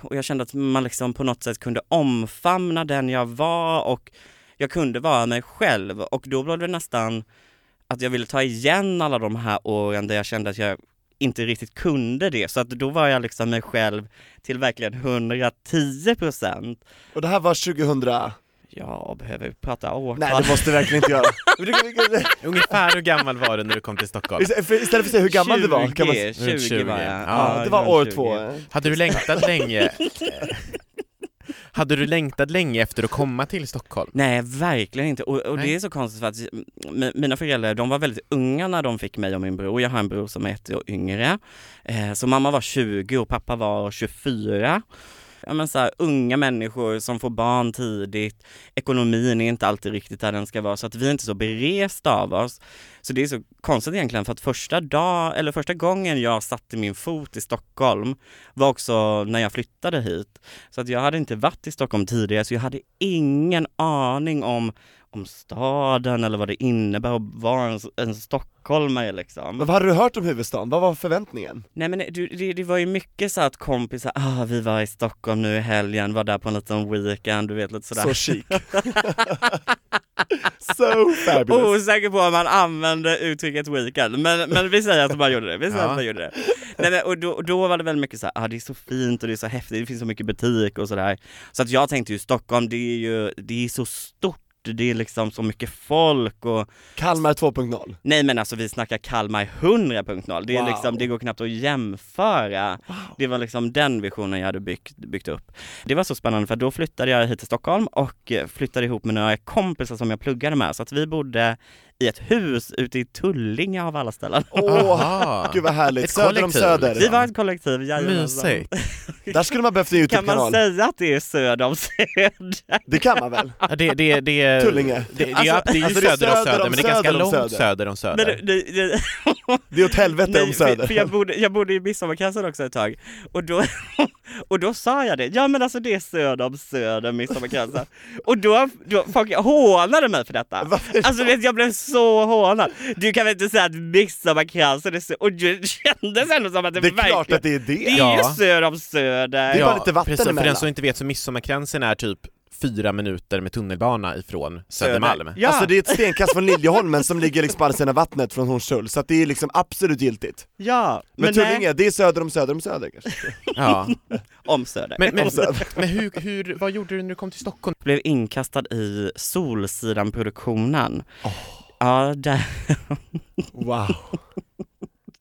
och 0.00 0.16
jag 0.16 0.24
kände 0.24 0.42
att 0.42 0.54
man 0.54 0.84
liksom 0.84 1.14
på 1.14 1.24
något 1.24 1.42
sätt 1.42 1.58
kunde 1.58 1.80
omfamna 1.88 2.84
den 2.84 3.08
jag 3.08 3.26
var 3.26 3.82
och 3.82 4.10
jag 4.56 4.70
kunde 4.70 5.00
vara 5.00 5.26
mig 5.26 5.42
själv 5.42 6.00
och 6.00 6.24
då 6.26 6.42
blev 6.42 6.58
det 6.58 6.66
nästan 6.66 7.24
att 7.88 8.00
jag 8.00 8.10
ville 8.10 8.26
ta 8.26 8.42
igen 8.42 9.02
alla 9.02 9.18
de 9.18 9.36
här 9.36 9.58
åren 9.64 10.06
där 10.06 10.14
jag 10.14 10.26
kände 10.26 10.50
att 10.50 10.58
jag 10.58 10.78
inte 11.18 11.46
riktigt 11.46 11.74
kunde 11.74 12.30
det. 12.30 12.50
Så 12.50 12.60
att 12.60 12.68
då 12.68 12.90
var 12.90 13.08
jag 13.08 13.22
liksom 13.22 13.50
mig 13.50 13.62
själv 13.62 14.08
till 14.42 14.58
verkligen 14.58 14.94
110 14.94 16.14
procent. 16.14 16.84
Och 17.14 17.22
det 17.22 17.28
här 17.28 17.40
var 17.40 17.74
2000? 17.74 18.32
Ja, 18.76 19.16
behöver 19.18 19.50
prata 19.60 19.94
årtal? 19.94 20.18
Nej 20.18 20.42
det 20.42 20.48
måste 20.48 20.70
vi 20.70 20.76
verkligen 20.76 21.04
inte 21.04 21.10
göra. 21.12 21.24
Du 21.58 22.48
Ungefär 22.48 22.94
hur 22.94 23.00
gammal 23.00 23.36
var 23.36 23.58
du 23.58 23.64
när 23.64 23.74
du 23.74 23.80
kom 23.80 23.96
till 23.96 24.08
Stockholm? 24.08 24.42
Istället 24.42 24.66
för 24.90 24.98
att 24.98 25.06
säga 25.06 25.22
hur 25.22 25.28
gammal 25.28 25.60
du 25.60 25.68
var, 25.68 25.88
kan 25.88 26.06
man 26.06 26.16
20, 26.16 26.34
20, 26.34 26.58
20, 26.58 26.82
var 26.84 26.98
jag. 26.98 27.12
ja, 27.12 27.56
Ja, 27.58 27.64
det 27.64 27.70
var 27.70 27.88
år 27.88 28.04
20. 28.04 28.10
två. 28.10 28.52
Hade 28.70 28.88
du 28.90 28.96
längtat 28.96 29.46
länge? 29.46 29.90
Hade 31.74 31.96
du 31.96 32.06
längtat 32.06 32.50
länge 32.50 32.82
efter 32.82 33.02
att 33.02 33.10
komma 33.10 33.46
till 33.46 33.68
Stockholm? 33.68 34.10
Nej, 34.14 34.42
verkligen 34.44 35.08
inte. 35.08 35.22
Och, 35.22 35.38
och 35.40 35.58
det 35.58 35.74
är 35.74 35.78
så 35.78 35.90
konstigt 35.90 36.20
för 36.20 36.26
att 36.26 37.14
mina 37.14 37.36
föräldrar, 37.36 37.74
de 37.74 37.88
var 37.88 37.98
väldigt 37.98 38.26
unga 38.28 38.68
när 38.68 38.82
de 38.82 38.98
fick 38.98 39.18
mig 39.18 39.34
och 39.34 39.40
min 39.40 39.56
bror. 39.56 39.80
Jag 39.80 39.90
har 39.90 39.98
en 39.98 40.08
bror 40.08 40.26
som 40.26 40.46
är 40.46 40.50
ett 40.50 40.70
år 40.70 40.82
yngre. 40.86 41.38
Eh, 41.84 42.12
så 42.12 42.26
mamma 42.26 42.50
var 42.50 42.60
20 42.60 43.16
och 43.18 43.28
pappa 43.28 43.56
var 43.56 43.90
24. 43.90 44.82
Ja, 45.46 45.54
men 45.54 45.68
så 45.68 45.78
här, 45.78 45.90
unga 45.98 46.36
människor 46.36 46.98
som 46.98 47.20
får 47.20 47.30
barn 47.30 47.72
tidigt, 47.72 48.44
ekonomin 48.74 49.40
är 49.40 49.48
inte 49.48 49.66
alltid 49.66 49.92
riktigt 49.92 50.20
där 50.20 50.32
den 50.32 50.46
ska 50.46 50.60
vara, 50.60 50.76
så 50.76 50.86
att 50.86 50.94
vi 50.94 51.06
är 51.06 51.10
inte 51.10 51.24
så 51.24 51.34
beresta 51.34 52.14
av 52.14 52.34
oss. 52.34 52.60
Så 53.04 53.12
det 53.12 53.22
är 53.22 53.26
så 53.26 53.40
konstigt 53.60 53.94
egentligen 53.94 54.24
för 54.24 54.32
att 54.32 54.40
första 54.40 54.80
dag, 54.80 55.38
eller 55.38 55.52
första 55.52 55.74
gången 55.74 56.20
jag 56.20 56.42
satte 56.42 56.76
min 56.76 56.94
fot 56.94 57.36
i 57.36 57.40
Stockholm 57.40 58.16
var 58.54 58.68
också 58.68 59.24
när 59.24 59.38
jag 59.38 59.52
flyttade 59.52 60.00
hit. 60.00 60.38
Så 60.70 60.80
att 60.80 60.88
jag 60.88 61.00
hade 61.00 61.16
inte 61.16 61.36
varit 61.36 61.66
i 61.66 61.72
Stockholm 61.72 62.06
tidigare 62.06 62.44
så 62.44 62.54
jag 62.54 62.60
hade 62.60 62.80
ingen 62.98 63.66
aning 63.76 64.42
om, 64.44 64.72
om 65.10 65.26
staden 65.26 66.24
eller 66.24 66.38
vad 66.38 66.48
det 66.48 66.62
innebär 66.62 67.16
att 67.16 67.22
vara 67.34 67.70
en, 67.72 67.80
en 67.96 68.14
stockholmare 68.14 69.12
liksom. 69.12 69.56
Men 69.56 69.66
vad 69.66 69.74
hade 69.74 69.86
du 69.86 69.92
hört 69.92 70.16
om 70.16 70.24
huvudstaden? 70.24 70.70
Vad 70.70 70.80
var 70.80 70.94
förväntningen? 70.94 71.64
Nej 71.72 71.88
men 71.88 71.98
det, 71.98 72.26
det, 72.26 72.52
det 72.52 72.64
var 72.64 72.76
ju 72.78 72.86
mycket 72.86 73.32
så 73.32 73.40
att 73.40 73.56
kompisar, 73.56 74.12
ah 74.14 74.44
vi 74.44 74.60
var 74.60 74.80
i 74.80 74.86
Stockholm 74.86 75.42
nu 75.42 75.56
i 75.56 75.60
helgen, 75.60 76.14
var 76.14 76.24
där 76.24 76.38
på 76.38 76.48
en 76.48 76.54
liten 76.54 76.90
weekend, 76.90 77.48
du 77.48 77.54
vet 77.54 77.72
lite 77.72 77.86
sådär. 77.86 78.02
Så 78.02 78.14
chic. 78.14 78.44
so 80.76 81.10
fabulous. 81.26 81.82
Osäker 81.82 82.10
på 82.10 82.20
om 82.20 82.32
man 82.32 82.46
använde 82.46 83.18
uttrycket 83.18 83.68
weekend, 83.68 84.18
men, 84.18 84.50
men 84.50 84.68
vi 84.70 84.82
säger 84.82 85.04
att 85.04 85.18
man 85.18 85.32
gjorde 85.32 85.46
det. 85.46 85.58
Vi 85.58 85.70
säger 85.70 85.84
Ja. 85.84 85.90
att 85.90 85.96
man 85.96 86.04
gjorde 86.04 86.18
det. 86.20 86.30
Nej, 86.78 86.90
men, 86.90 87.02
och 87.04 87.18
då, 87.18 87.40
då 87.42 87.68
var 87.68 87.78
det 87.78 87.84
väldigt 87.84 88.00
mycket 88.00 88.20
så 88.20 88.26
här, 88.26 88.32
ah, 88.44 88.48
det 88.48 88.56
är 88.56 88.60
så 88.60 88.74
fint 88.74 89.22
och 89.22 89.26
det 89.28 89.34
är 89.34 89.36
så 89.36 89.46
häftigt, 89.46 89.78
det 89.80 89.86
finns 89.86 90.00
så 90.00 90.06
mycket 90.06 90.26
butik 90.26 90.78
och 90.78 90.88
sådär. 90.88 91.18
Så 91.52 91.62
att 91.62 91.68
jag 91.70 91.88
tänkte 91.88 92.12
ju 92.12 92.18
Stockholm, 92.18 92.68
det 92.68 92.76
är 92.76 92.96
ju, 92.96 93.30
det 93.36 93.64
är 93.64 93.68
så 93.68 93.86
stort, 93.86 94.36
det 94.64 94.90
är 94.90 94.94
liksom 94.94 95.30
så 95.30 95.42
mycket 95.42 95.70
folk 95.70 96.44
och 96.44 96.68
Kalmar 96.94 97.34
2.0. 97.34 97.96
Nej 98.02 98.22
men 98.22 98.38
alltså 98.38 98.56
vi 98.56 98.68
snackar 98.68 98.98
Kalmar 98.98 99.48
100.0, 99.60 100.44
det 100.46 100.56
är 100.56 100.60
Wow. 100.62 100.68
liksom, 100.70 100.98
det 100.98 101.06
går 101.06 101.18
knappt 101.18 101.40
att 101.40 101.50
jämföra. 101.50 102.78
Det 103.18 103.26
var 103.26 103.38
liksom 103.38 103.72
den 103.72 104.02
visionen 104.02 104.40
jag 104.40 104.46
hade 104.46 104.60
byggt, 104.60 104.96
byggt 104.96 105.28
upp. 105.28 105.52
Det 105.84 105.94
var 105.94 106.04
så 106.04 106.14
spännande 106.14 106.46
för 106.46 106.56
då 106.56 106.70
flyttade 106.70 107.10
jag 107.10 107.26
hit 107.26 107.38
till 107.38 107.46
Stockholm 107.46 107.86
och 107.86 108.32
flyttade 108.48 108.86
ihop 108.86 109.04
med 109.04 109.14
några 109.14 109.36
kompisar 109.36 109.96
som 109.96 110.10
jag 110.10 110.20
pluggade 110.20 110.56
med, 110.56 110.76
så 110.76 110.82
att 110.82 110.92
vi 110.92 111.06
bodde 111.06 111.56
i 112.02 112.08
ett 112.08 112.20
hus 112.26 112.72
ute 112.78 112.98
i 112.98 113.04
Tullinge 113.04 113.82
av 113.84 113.96
alla 113.96 114.12
ställen. 114.12 114.44
Åh, 114.50 114.90
Aha. 114.90 115.50
gud 115.54 115.62
vad 115.62 115.72
härligt. 115.74 116.04
Ett 116.04 116.10
Söder 116.10 116.44
om. 116.44 116.52
Söder. 116.52 116.94
Vi 116.94 117.08
var 117.08 117.24
ett 117.24 117.36
kollektiv, 117.36 117.82
jajamensan. 117.82 118.50
Där 119.24 119.42
skulle 119.42 119.62
man 119.62 119.72
behövt 119.72 119.92
en 119.92 120.08
Kan 120.08 120.24
man 120.24 120.36
Youtube-kanal. 120.38 120.72
säga 120.72 120.84
att 120.84 120.98
det 120.98 121.14
är 121.14 121.20
söder 121.20 121.64
om 121.64 121.76
söder? 121.76 122.32
Det 122.86 122.98
kan 122.98 123.18
man 123.20 123.30
väl? 123.30 123.52
Ja, 123.60 123.66
det, 123.76 123.94
det, 123.94 124.20
det, 124.20 124.60
Tullinge. 124.60 125.04
Det, 125.12 125.24
det, 125.24 125.32
Alltså- 125.34 125.62
det 125.64 125.70
är 125.70 125.74
ju 125.74 125.84
alltså 125.84 126.00
det 126.00 126.06
är 126.06 126.16
söder 126.16 126.28
om 126.28 126.44
söder 126.44 126.44
söder, 126.52 126.64
om 126.64 126.70
men 126.70 126.76
det 126.76 126.82
är 126.82 126.88
ganska 126.88 127.02
söder 127.02 127.14
om 127.14 127.18
långt 127.18 127.32
söder. 127.34 127.56
söder 127.56 127.86
om 127.86 127.90
Men 127.90 127.96
söder. 127.96 128.40
det, 128.42 128.62
det, 128.62 128.72
det, 128.72 129.00
Det 129.68 129.80
är 129.80 129.84
åt 129.84 129.94
helvete 129.94 130.42
om 130.42 130.46
Nej, 130.48 130.52
för, 130.54 130.66
Söder. 130.68 130.86
för 130.86 130.94
jag, 130.94 131.08
bodde, 131.08 131.34
jag 131.34 131.52
bodde 131.52 131.74
i 131.74 131.80
Midsommarkransen 131.80 132.44
också 132.44 132.64
ett 132.64 132.72
tag 132.72 132.94
och 133.32 133.44
då, 133.44 133.62
och 134.48 134.60
då 134.60 134.74
sa 134.74 135.04
jag 135.04 135.18
det, 135.18 135.26
ja 135.26 135.48
men 135.48 135.62
alltså 135.62 135.80
det 135.80 135.94
är 135.94 136.00
söder 136.00 136.44
om 136.46 136.56
söder, 136.58 137.12
Midsommarkransen. 137.12 137.86
Och 138.24 138.38
då, 138.38 138.68
då 138.86 139.04
folk 139.12 139.34
hånade 139.36 140.08
mig 140.08 140.24
för 140.24 140.32
detta. 140.32 140.64
Varför? 140.64 141.00
Alltså 141.04 141.24
vet, 141.24 141.42
jag 141.44 141.54
blev 141.54 141.72
så 141.92 142.24
hånad. 142.26 142.70
Du 142.96 143.12
kan 143.12 143.24
väl 143.24 143.32
inte 143.32 143.48
säga 143.48 143.64
att 143.64 143.74
Midsommarkransen 143.74 144.94
är 144.94 145.00
söder, 145.00 145.22
och 145.22 145.32
det 145.32 145.68
kändes 145.68 146.30
ändå 146.30 146.50
som 146.50 146.64
att 146.64 146.74
det, 146.74 146.80
Det 146.80 146.88
är 146.88 146.90
verkligen, 146.92 147.06
klart 147.24 147.32
att 147.32 147.42
det 147.42 147.54
är 147.54 147.58
det 147.58 147.64
det. 147.66 147.86
är 147.88 147.98
Ja. 147.98 148.16
ju 148.18 148.34
söder 148.36 148.62
om 148.62 148.78
söder. 148.78 149.28
Det 149.28 149.38
är 149.38 149.64
bara 149.64 149.74
lite 149.78 149.92
vatten 149.92 150.10
precis, 150.12 150.24
för 150.24 150.30
emellan. 150.30 150.46
den 150.46 150.56
som 150.56 150.68
inte 150.68 150.82
vet 150.82 150.96
så 150.96 151.04
Midsommarkransen 151.04 151.82
är 151.82 151.94
typ 151.94 152.18
fyra 152.62 152.92
minuter 152.92 153.40
med 153.40 153.52
tunnelbana 153.52 154.16
ifrån 154.16 154.60
Södermalm. 154.68 155.30
Ja. 155.36 155.48
Alltså 155.48 155.66
det 155.66 155.74
är 155.74 155.78
ett 155.78 155.88
stenkast 155.88 156.32
från 156.32 156.46
Liljeholmen 156.46 157.04
som 157.04 157.20
ligger 157.20 157.42
liksom 157.42 157.58
på 157.58 157.64
andra 157.64 157.76
sidan 157.76 157.94
vattnet 157.94 158.32
från 158.34 158.48
Hornstull, 158.48 158.88
så 158.88 159.00
att 159.00 159.08
det 159.08 159.22
är 159.22 159.26
liksom 159.26 159.50
absolut 159.54 160.00
giltigt. 160.00 160.46
ja, 160.56 161.02
Men, 161.16 161.24
men, 161.24 161.34
nej, 161.36 161.46
Tullinge, 161.46 161.72
det 161.72 161.86
är 161.86 161.90
söder 161.90 162.20
om 162.20 162.30
söder 162.30 162.52
om 162.54 162.60
söder 162.60 162.90
kanske? 162.90 163.34
Ja. 163.56 163.88
om 164.46 164.64
söder. 164.66 164.96
Men, 164.98 165.14
men, 165.14 165.24
Om 165.24 165.30
Söder. 165.30 165.66
men 165.76 165.88
hur, 165.88 166.10
hur, 166.20 166.54
vad 166.60 166.70
gjorde 166.70 166.96
du 166.96 167.02
när 167.02 167.08
du 167.08 167.14
kom 167.14 167.30
till 167.30 167.40
Stockholm? 167.40 167.74
blev 167.84 168.00
inkastad 168.04 168.62
i 168.70 169.10
Solsidan-produktionen. 169.16 171.02
Ja, 171.82 172.14
där, 172.16 172.46
Wow. 173.52 173.86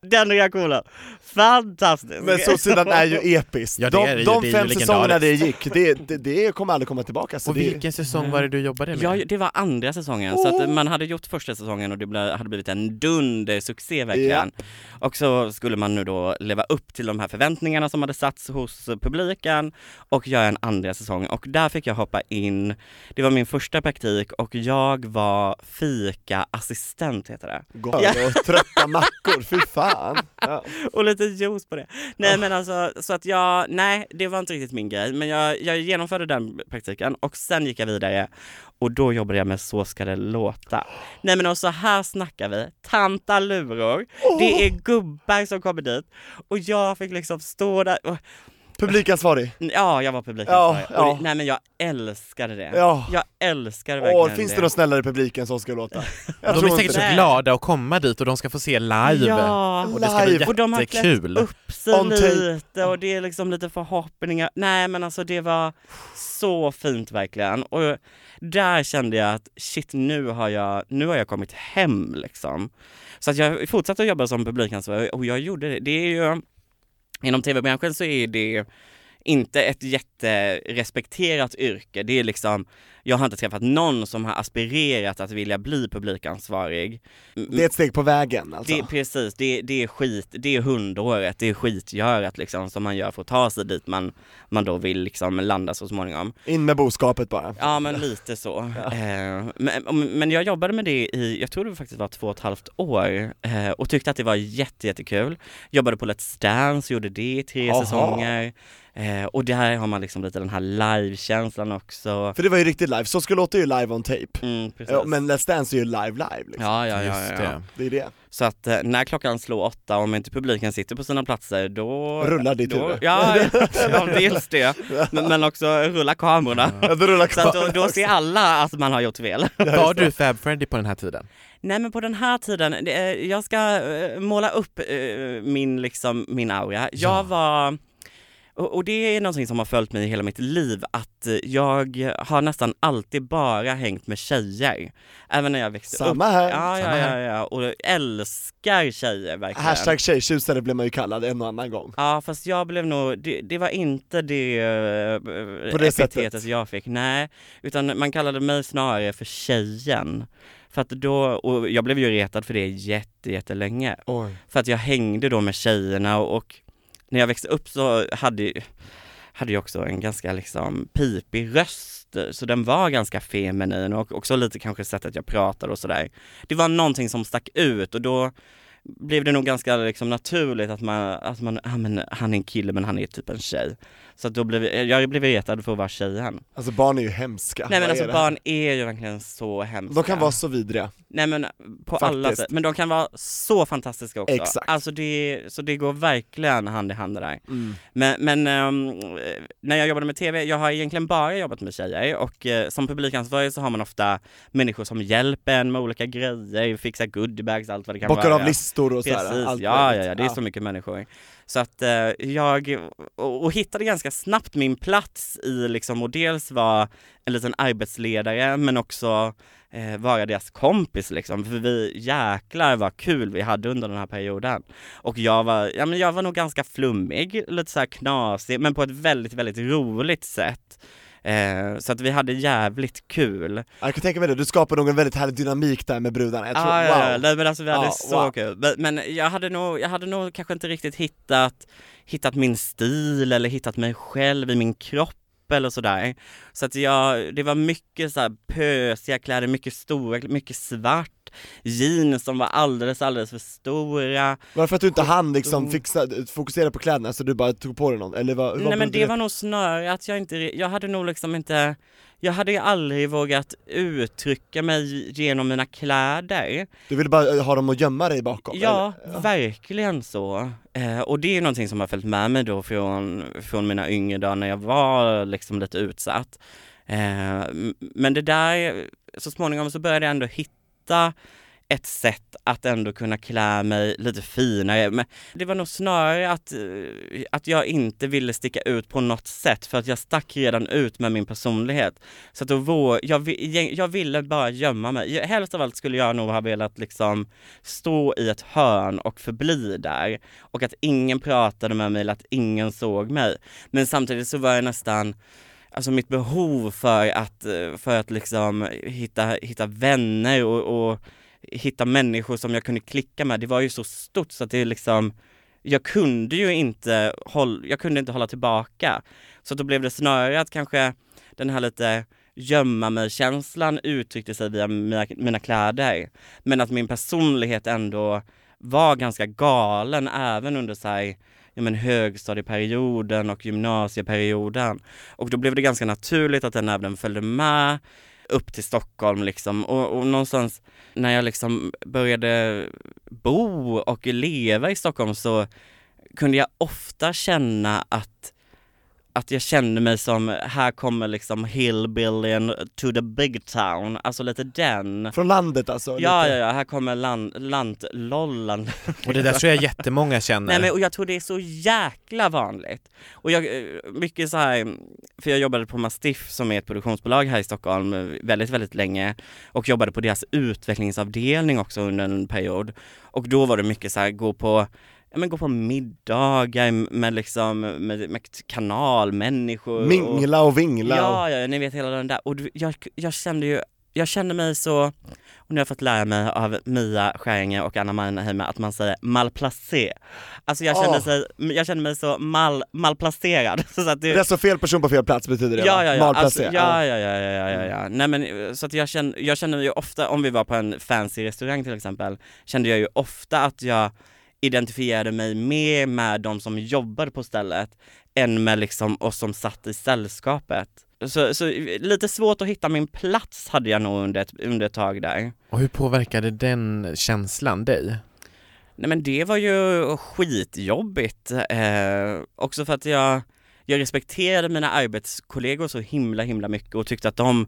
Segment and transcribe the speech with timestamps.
[0.07, 0.83] Den reaktionen.
[1.23, 2.13] Fantastisk!
[2.21, 3.79] Men Solsidan är ju episkt.
[3.79, 4.51] Ja, det är det de ju.
[4.51, 7.39] de fem säsongerna det gick, det, det, det kommer aldrig komma tillbaka.
[7.39, 9.03] Så Och det, vilken säsong var det du jobbade med?
[9.03, 12.49] Ja, det var andra säsongen, så att man hade gjort första säsongen och det hade
[12.49, 14.51] blivit en dundersuccé verkligen.
[14.99, 18.47] Och så skulle man nu då leva upp till de här förväntningarna som hade satts
[18.49, 19.71] hos publiken
[20.09, 21.25] och göra en andra säsong.
[21.25, 22.75] Och där fick jag hoppa in,
[23.15, 27.63] det var min första praktik och jag var fikaassistent heter det.
[27.73, 28.01] Gott.
[28.01, 28.09] Ja.
[28.27, 29.90] och trötta mackor, fy fan.
[30.41, 30.63] Ja.
[30.93, 31.87] och lite juice på det.
[32.17, 35.61] Nej men alltså, så att jag, nej det var inte riktigt min grej, men jag,
[35.61, 38.27] jag genomförde den praktiken och sen gick jag vidare.
[38.79, 40.87] Och då jobbade jag med Så ska det låta.
[41.21, 44.05] Nej men och så här snackar vi, tantaluror,
[44.39, 46.05] det är gubbar som kommer dit.
[46.47, 47.97] Och jag fick liksom stå där.
[48.07, 48.17] och
[48.81, 49.51] Publikansvarig?
[49.59, 50.85] Ja, jag var publikansvarig.
[50.89, 51.13] Ja, ja.
[51.13, 52.71] Det, nej men jag älskade det.
[52.75, 53.07] Ja.
[53.11, 56.03] Jag älskade verkligen Åh, finns det någon snällare i publiken som ska låta?
[56.41, 57.07] Jag de är säkert inte så det.
[57.07, 57.13] det.
[57.13, 59.25] glada att komma dit och de ska få se live.
[59.27, 60.45] Ja, Och det ska bli Live.
[60.45, 61.37] och de har klätt jättekul.
[61.37, 62.03] upp sig
[62.35, 64.49] lite och det är liksom lite förhoppningar.
[64.55, 65.73] Nej men alltså det var
[66.15, 67.63] så fint verkligen.
[67.63, 67.97] Och
[68.39, 72.69] där kände jag att shit nu har jag, nu har jag kommit hem liksom.
[73.19, 75.79] Så att jag fortsatte att jobba som publikansvarig och jag gjorde det.
[75.79, 76.41] Det är ju,
[77.23, 78.65] inom tv-branschen så är det
[79.23, 82.03] inte ett jätterespekterat yrke.
[82.03, 82.65] Det är liksom,
[83.03, 87.01] jag har inte träffat någon som har aspirerat att vilja bli publikansvarig.
[87.33, 88.75] Det är ett steg på vägen alltså.
[88.75, 92.97] Det, precis, det, det är skit, det är hundåret, det är skitgörat liksom som man
[92.97, 94.11] gör för att ta sig dit man,
[94.49, 96.33] man då vill liksom landa så småningom.
[96.45, 97.55] In med boskapet bara.
[97.59, 98.71] Ja men lite så.
[98.91, 102.35] Eh, men, men jag jobbade med det i, jag tror det faktiskt var två och
[102.35, 105.37] ett halvt år eh, och tyckte att det var jätte, jättekul.
[105.69, 107.81] Jobbade på Let's Dance, gjorde det i tre Aha.
[107.81, 108.53] säsonger.
[108.93, 112.33] Eh, och där har man liksom lite den här live-känslan också.
[112.35, 114.27] För det var ju riktigt live, så ska låta ju live on tape.
[114.41, 114.71] Mm.
[114.87, 116.63] Ja, men Let's Dance är ju live live liksom.
[116.65, 117.61] ja, ja, ja, Just ja, det.
[117.75, 118.07] Det är det.
[118.29, 122.23] Så att eh, när klockan slår åtta, om inte publiken sitter på sina platser, då...
[122.23, 122.97] Rullar ditt huvud.
[123.01, 123.35] Ja,
[123.91, 124.75] ja, dels det.
[125.11, 126.71] Men, men också rulla kamerorna.
[126.81, 129.45] Ja, då rullar Så att då, då ser alla att man har gjort fel.
[129.57, 131.27] Var du Fab Freddy på den här tiden?
[131.61, 134.79] Nej men på den här tiden, det, eh, jag ska eh, måla upp
[135.43, 136.79] min, liksom, min aura.
[136.91, 137.23] Jag Ja.
[137.23, 137.77] var,
[138.61, 142.13] och, och det är någonting som har följt mig hela mitt liv, att eh, jag
[142.19, 144.91] har nästan alltid bara hängt med tjejer.
[145.29, 146.07] Även när jag växte upp.
[146.07, 146.49] Samma här.
[146.49, 147.19] Ja, ja, Samma ja, här.
[147.19, 149.67] ja, och älskar tjejer verkligen.
[149.67, 151.93] Hashtag tjejtjusare blev man ju kallad en och annan gång.
[151.97, 156.69] Ja fast jag blev nog, det, det var inte det, eh, På det epitetet jag
[156.69, 157.29] fick, nej.
[157.61, 160.25] Utan man kallade mig snarare för tjejen.
[160.69, 163.95] För att då, och jag blev ju retad för det jätte, jättelänge.
[164.05, 164.35] Oj.
[164.47, 166.61] För att jag hängde då med tjejerna och, och
[167.11, 168.53] när jag växte upp så hade,
[169.33, 174.35] hade jag också en ganska liksom pipig röst, så den var ganska feminin och också
[174.35, 176.09] lite kanske sättet jag pratade och sådär.
[176.47, 178.31] Det var någonting som stack ut och då
[178.83, 182.43] blev det nog ganska liksom naturligt att man, att man, ah, men han är en
[182.43, 183.75] kille men han är typ en tjej.
[184.15, 186.43] Så då blev jag blev retad för att vara tjejen.
[186.53, 187.67] Alltså barn är ju hemska.
[187.69, 190.01] Nej men alltså är barn är ju verkligen så hemska.
[190.01, 190.91] De kan vara så vidriga.
[191.07, 191.45] Nej men
[191.85, 192.41] på alla Faktiskt.
[192.41, 194.35] sätt, men de kan vara så fantastiska också.
[194.35, 194.69] Exakt.
[194.69, 197.39] Alltså det, så det går verkligen hand i hand det där.
[197.47, 197.75] Mm.
[197.93, 198.93] Men, men ehm,
[199.61, 202.87] när jag jobbade med TV, jag har egentligen bara jobbat med tjejer och eh, som
[202.87, 204.19] publikansvarig så har man ofta
[204.51, 208.35] människor som hjälper en med olika grejer, fixar goodiebags, allt vad det kan Bockar vara.
[208.35, 209.29] av listor och sådär.
[209.29, 211.05] Precis, allt ja, ja, ja, det är så mycket människor.
[211.45, 212.77] Så att eh, jag,
[213.15, 216.89] och, och hittade ganska snabbt min plats i liksom, och dels vara
[217.25, 219.33] en liten arbetsledare men också
[219.71, 224.07] eh, vara deras kompis liksom, för vi jäklar vad kul vi hade under den här
[224.07, 224.63] perioden.
[224.93, 228.73] Och jag var, ja men jag var nog ganska flummig, lite så här knasig, men
[228.73, 230.79] på ett väldigt, väldigt roligt sätt.
[231.23, 233.63] Eh, så att vi hade jävligt kul.
[233.79, 236.47] Jag kan tänka mig det, du skapar nog en väldigt härlig dynamik där med brudarna.
[236.47, 237.21] Jag tror, Ah, ja, ja, wow.
[237.21, 238.31] nej men alltså vi hade Ja, så wow.
[238.31, 238.57] kul.
[238.57, 241.67] Men, men jag hade nog, jag hade nog kanske inte riktigt hittat,
[242.05, 245.15] hittat min stil eller hittat mig själv i min kropp
[245.51, 246.15] eller sådär.
[246.53, 251.29] Så att jag, det var mycket så här pösiga kläder, mycket stora, mycket svart,
[251.63, 254.37] jeans som var alldeles, alldeles för stora.
[254.53, 257.89] Varför att du inte hann liksom fixa, fokusera på kläderna så du bara tog på
[257.89, 258.13] dig någon?
[258.13, 260.87] Eller vad, vad Nej men berodde det var nog snarare att jag inte, jag hade
[260.87, 261.75] nog liksom inte,
[262.23, 266.67] jag hade ju aldrig vågat uttrycka mig genom mina kläder.
[266.89, 268.57] Du ville bara eh, ha dem att gömma dig bakom?
[268.59, 269.19] Ja, eller?
[269.19, 270.51] verkligen så.
[270.73, 274.17] Eh, och det är någonting som har följt med mig då från, från mina yngre
[274.17, 276.39] dagar när jag var liksom lite utsatt.
[276.85, 277.43] Eh,
[277.79, 278.85] men det där,
[279.17, 281.13] så småningom så började jag ändå hitta
[281.71, 284.91] ett sätt att ändå kunna klä mig lite finare.
[284.91, 289.27] Men det var nog snarare att, eh, att jag inte ville sticka ut på något
[289.27, 291.99] sätt för att jag stack redan ut med min personlighet.
[292.33, 293.27] Så att då vår, jag,
[293.73, 295.25] jag ville bara gömma mig.
[295.25, 297.29] Helst av allt skulle jag nog ha velat liksom
[297.61, 302.25] stå i ett hörn och förbli där och att ingen pratade med mig eller att
[302.29, 303.37] ingen såg mig.
[303.69, 305.15] Men samtidigt så var jag nästan
[305.73, 310.99] Alltså mitt behov för att, eh, för att liksom hitta, hitta vänner och, och
[311.41, 314.65] hitta människor som jag kunde klicka med, det var ju så stort så att det
[314.65, 315.13] liksom
[315.61, 319.01] jag kunde ju inte, håll, jag kunde inte hålla tillbaka.
[319.43, 320.93] Så då blev det snarare att kanske
[321.31, 322.05] den här lite
[322.35, 326.09] gömma mig-känslan uttryckte sig via mina, mina kläder.
[326.39, 328.21] Men att min personlighet ändå
[328.57, 331.15] var ganska galen även under så här,
[331.53, 334.79] ja, men högstadieperioden och gymnasieperioden.
[335.09, 337.79] Och då blev det ganska naturligt att den även följde med
[338.31, 339.65] upp till Stockholm liksom.
[339.65, 340.61] Och, och någonstans
[340.93, 342.65] när jag liksom började
[343.09, 345.47] bo och leva i Stockholm så
[346.15, 348.33] kunde jag ofta känna att
[349.13, 354.43] att jag kände mig som, här kommer liksom hillbillyn to the big town, alltså lite
[354.43, 355.11] den.
[355.13, 355.99] Från landet alltså?
[355.99, 356.35] Ja, lite.
[356.35, 358.69] ja, ja, här kommer land, lantlollan.
[359.07, 360.47] Och det där tror jag jättemånga känner.
[360.47, 362.89] Nej men och jag tror det är så jäkla vanligt.
[363.11, 363.63] Och jag, eh,
[363.93, 364.75] mycket så här,
[365.21, 368.75] för jag jobbade på Mastiff som är ett produktionsbolag här i Stockholm eh, väldigt, väldigt
[368.75, 369.15] länge
[369.45, 372.73] och jobbade på deras utvecklingsavdelning också under en period.
[373.01, 374.67] Och då var det mycket så här, gå på
[375.13, 380.97] Ja men gå på middagar med liksom, med, med kanalmänniskor Mingla och vingla.
[380.97, 383.61] Ja, ja, ni vet hela den där, och jag, jag kände ju,
[383.93, 384.83] jag kände mig så,
[385.37, 388.73] och nu har jag fått lära mig av Mia Skäringer och Anna Mannheimer att man
[388.73, 389.93] säger malplacé.
[390.45, 391.03] Alltså jag kände, Åh.
[391.03, 393.63] sig, jag kände mig så mal, malplacerad.
[393.75, 395.95] Så att Det är det, alltså fel person på fel plats betyder det ja, ja,
[395.95, 396.49] ja, alltså, Malplacé.
[396.53, 397.87] ja, ja, ja, ja, ja, ja, ja.
[397.89, 400.79] Nej men så att jag kände, jag kände ju ofta, om vi var på en
[400.79, 403.91] fancy restaurang till exempel, kände jag ju ofta att jag
[404.41, 407.77] identifierade mig mer med de som jobbade på stället
[408.15, 410.69] än med liksom oss som satt i sällskapet.
[411.05, 411.45] Så, så
[411.79, 415.33] lite svårt att hitta min plats hade jag nog under ett, under ett tag där.
[415.49, 417.95] Och hur påverkade den känslan dig?
[418.75, 423.21] Nej men det var ju skitjobbigt, eh, också för att jag,
[423.65, 427.47] jag respekterade mina arbetskollegor så himla himla mycket och tyckte att de,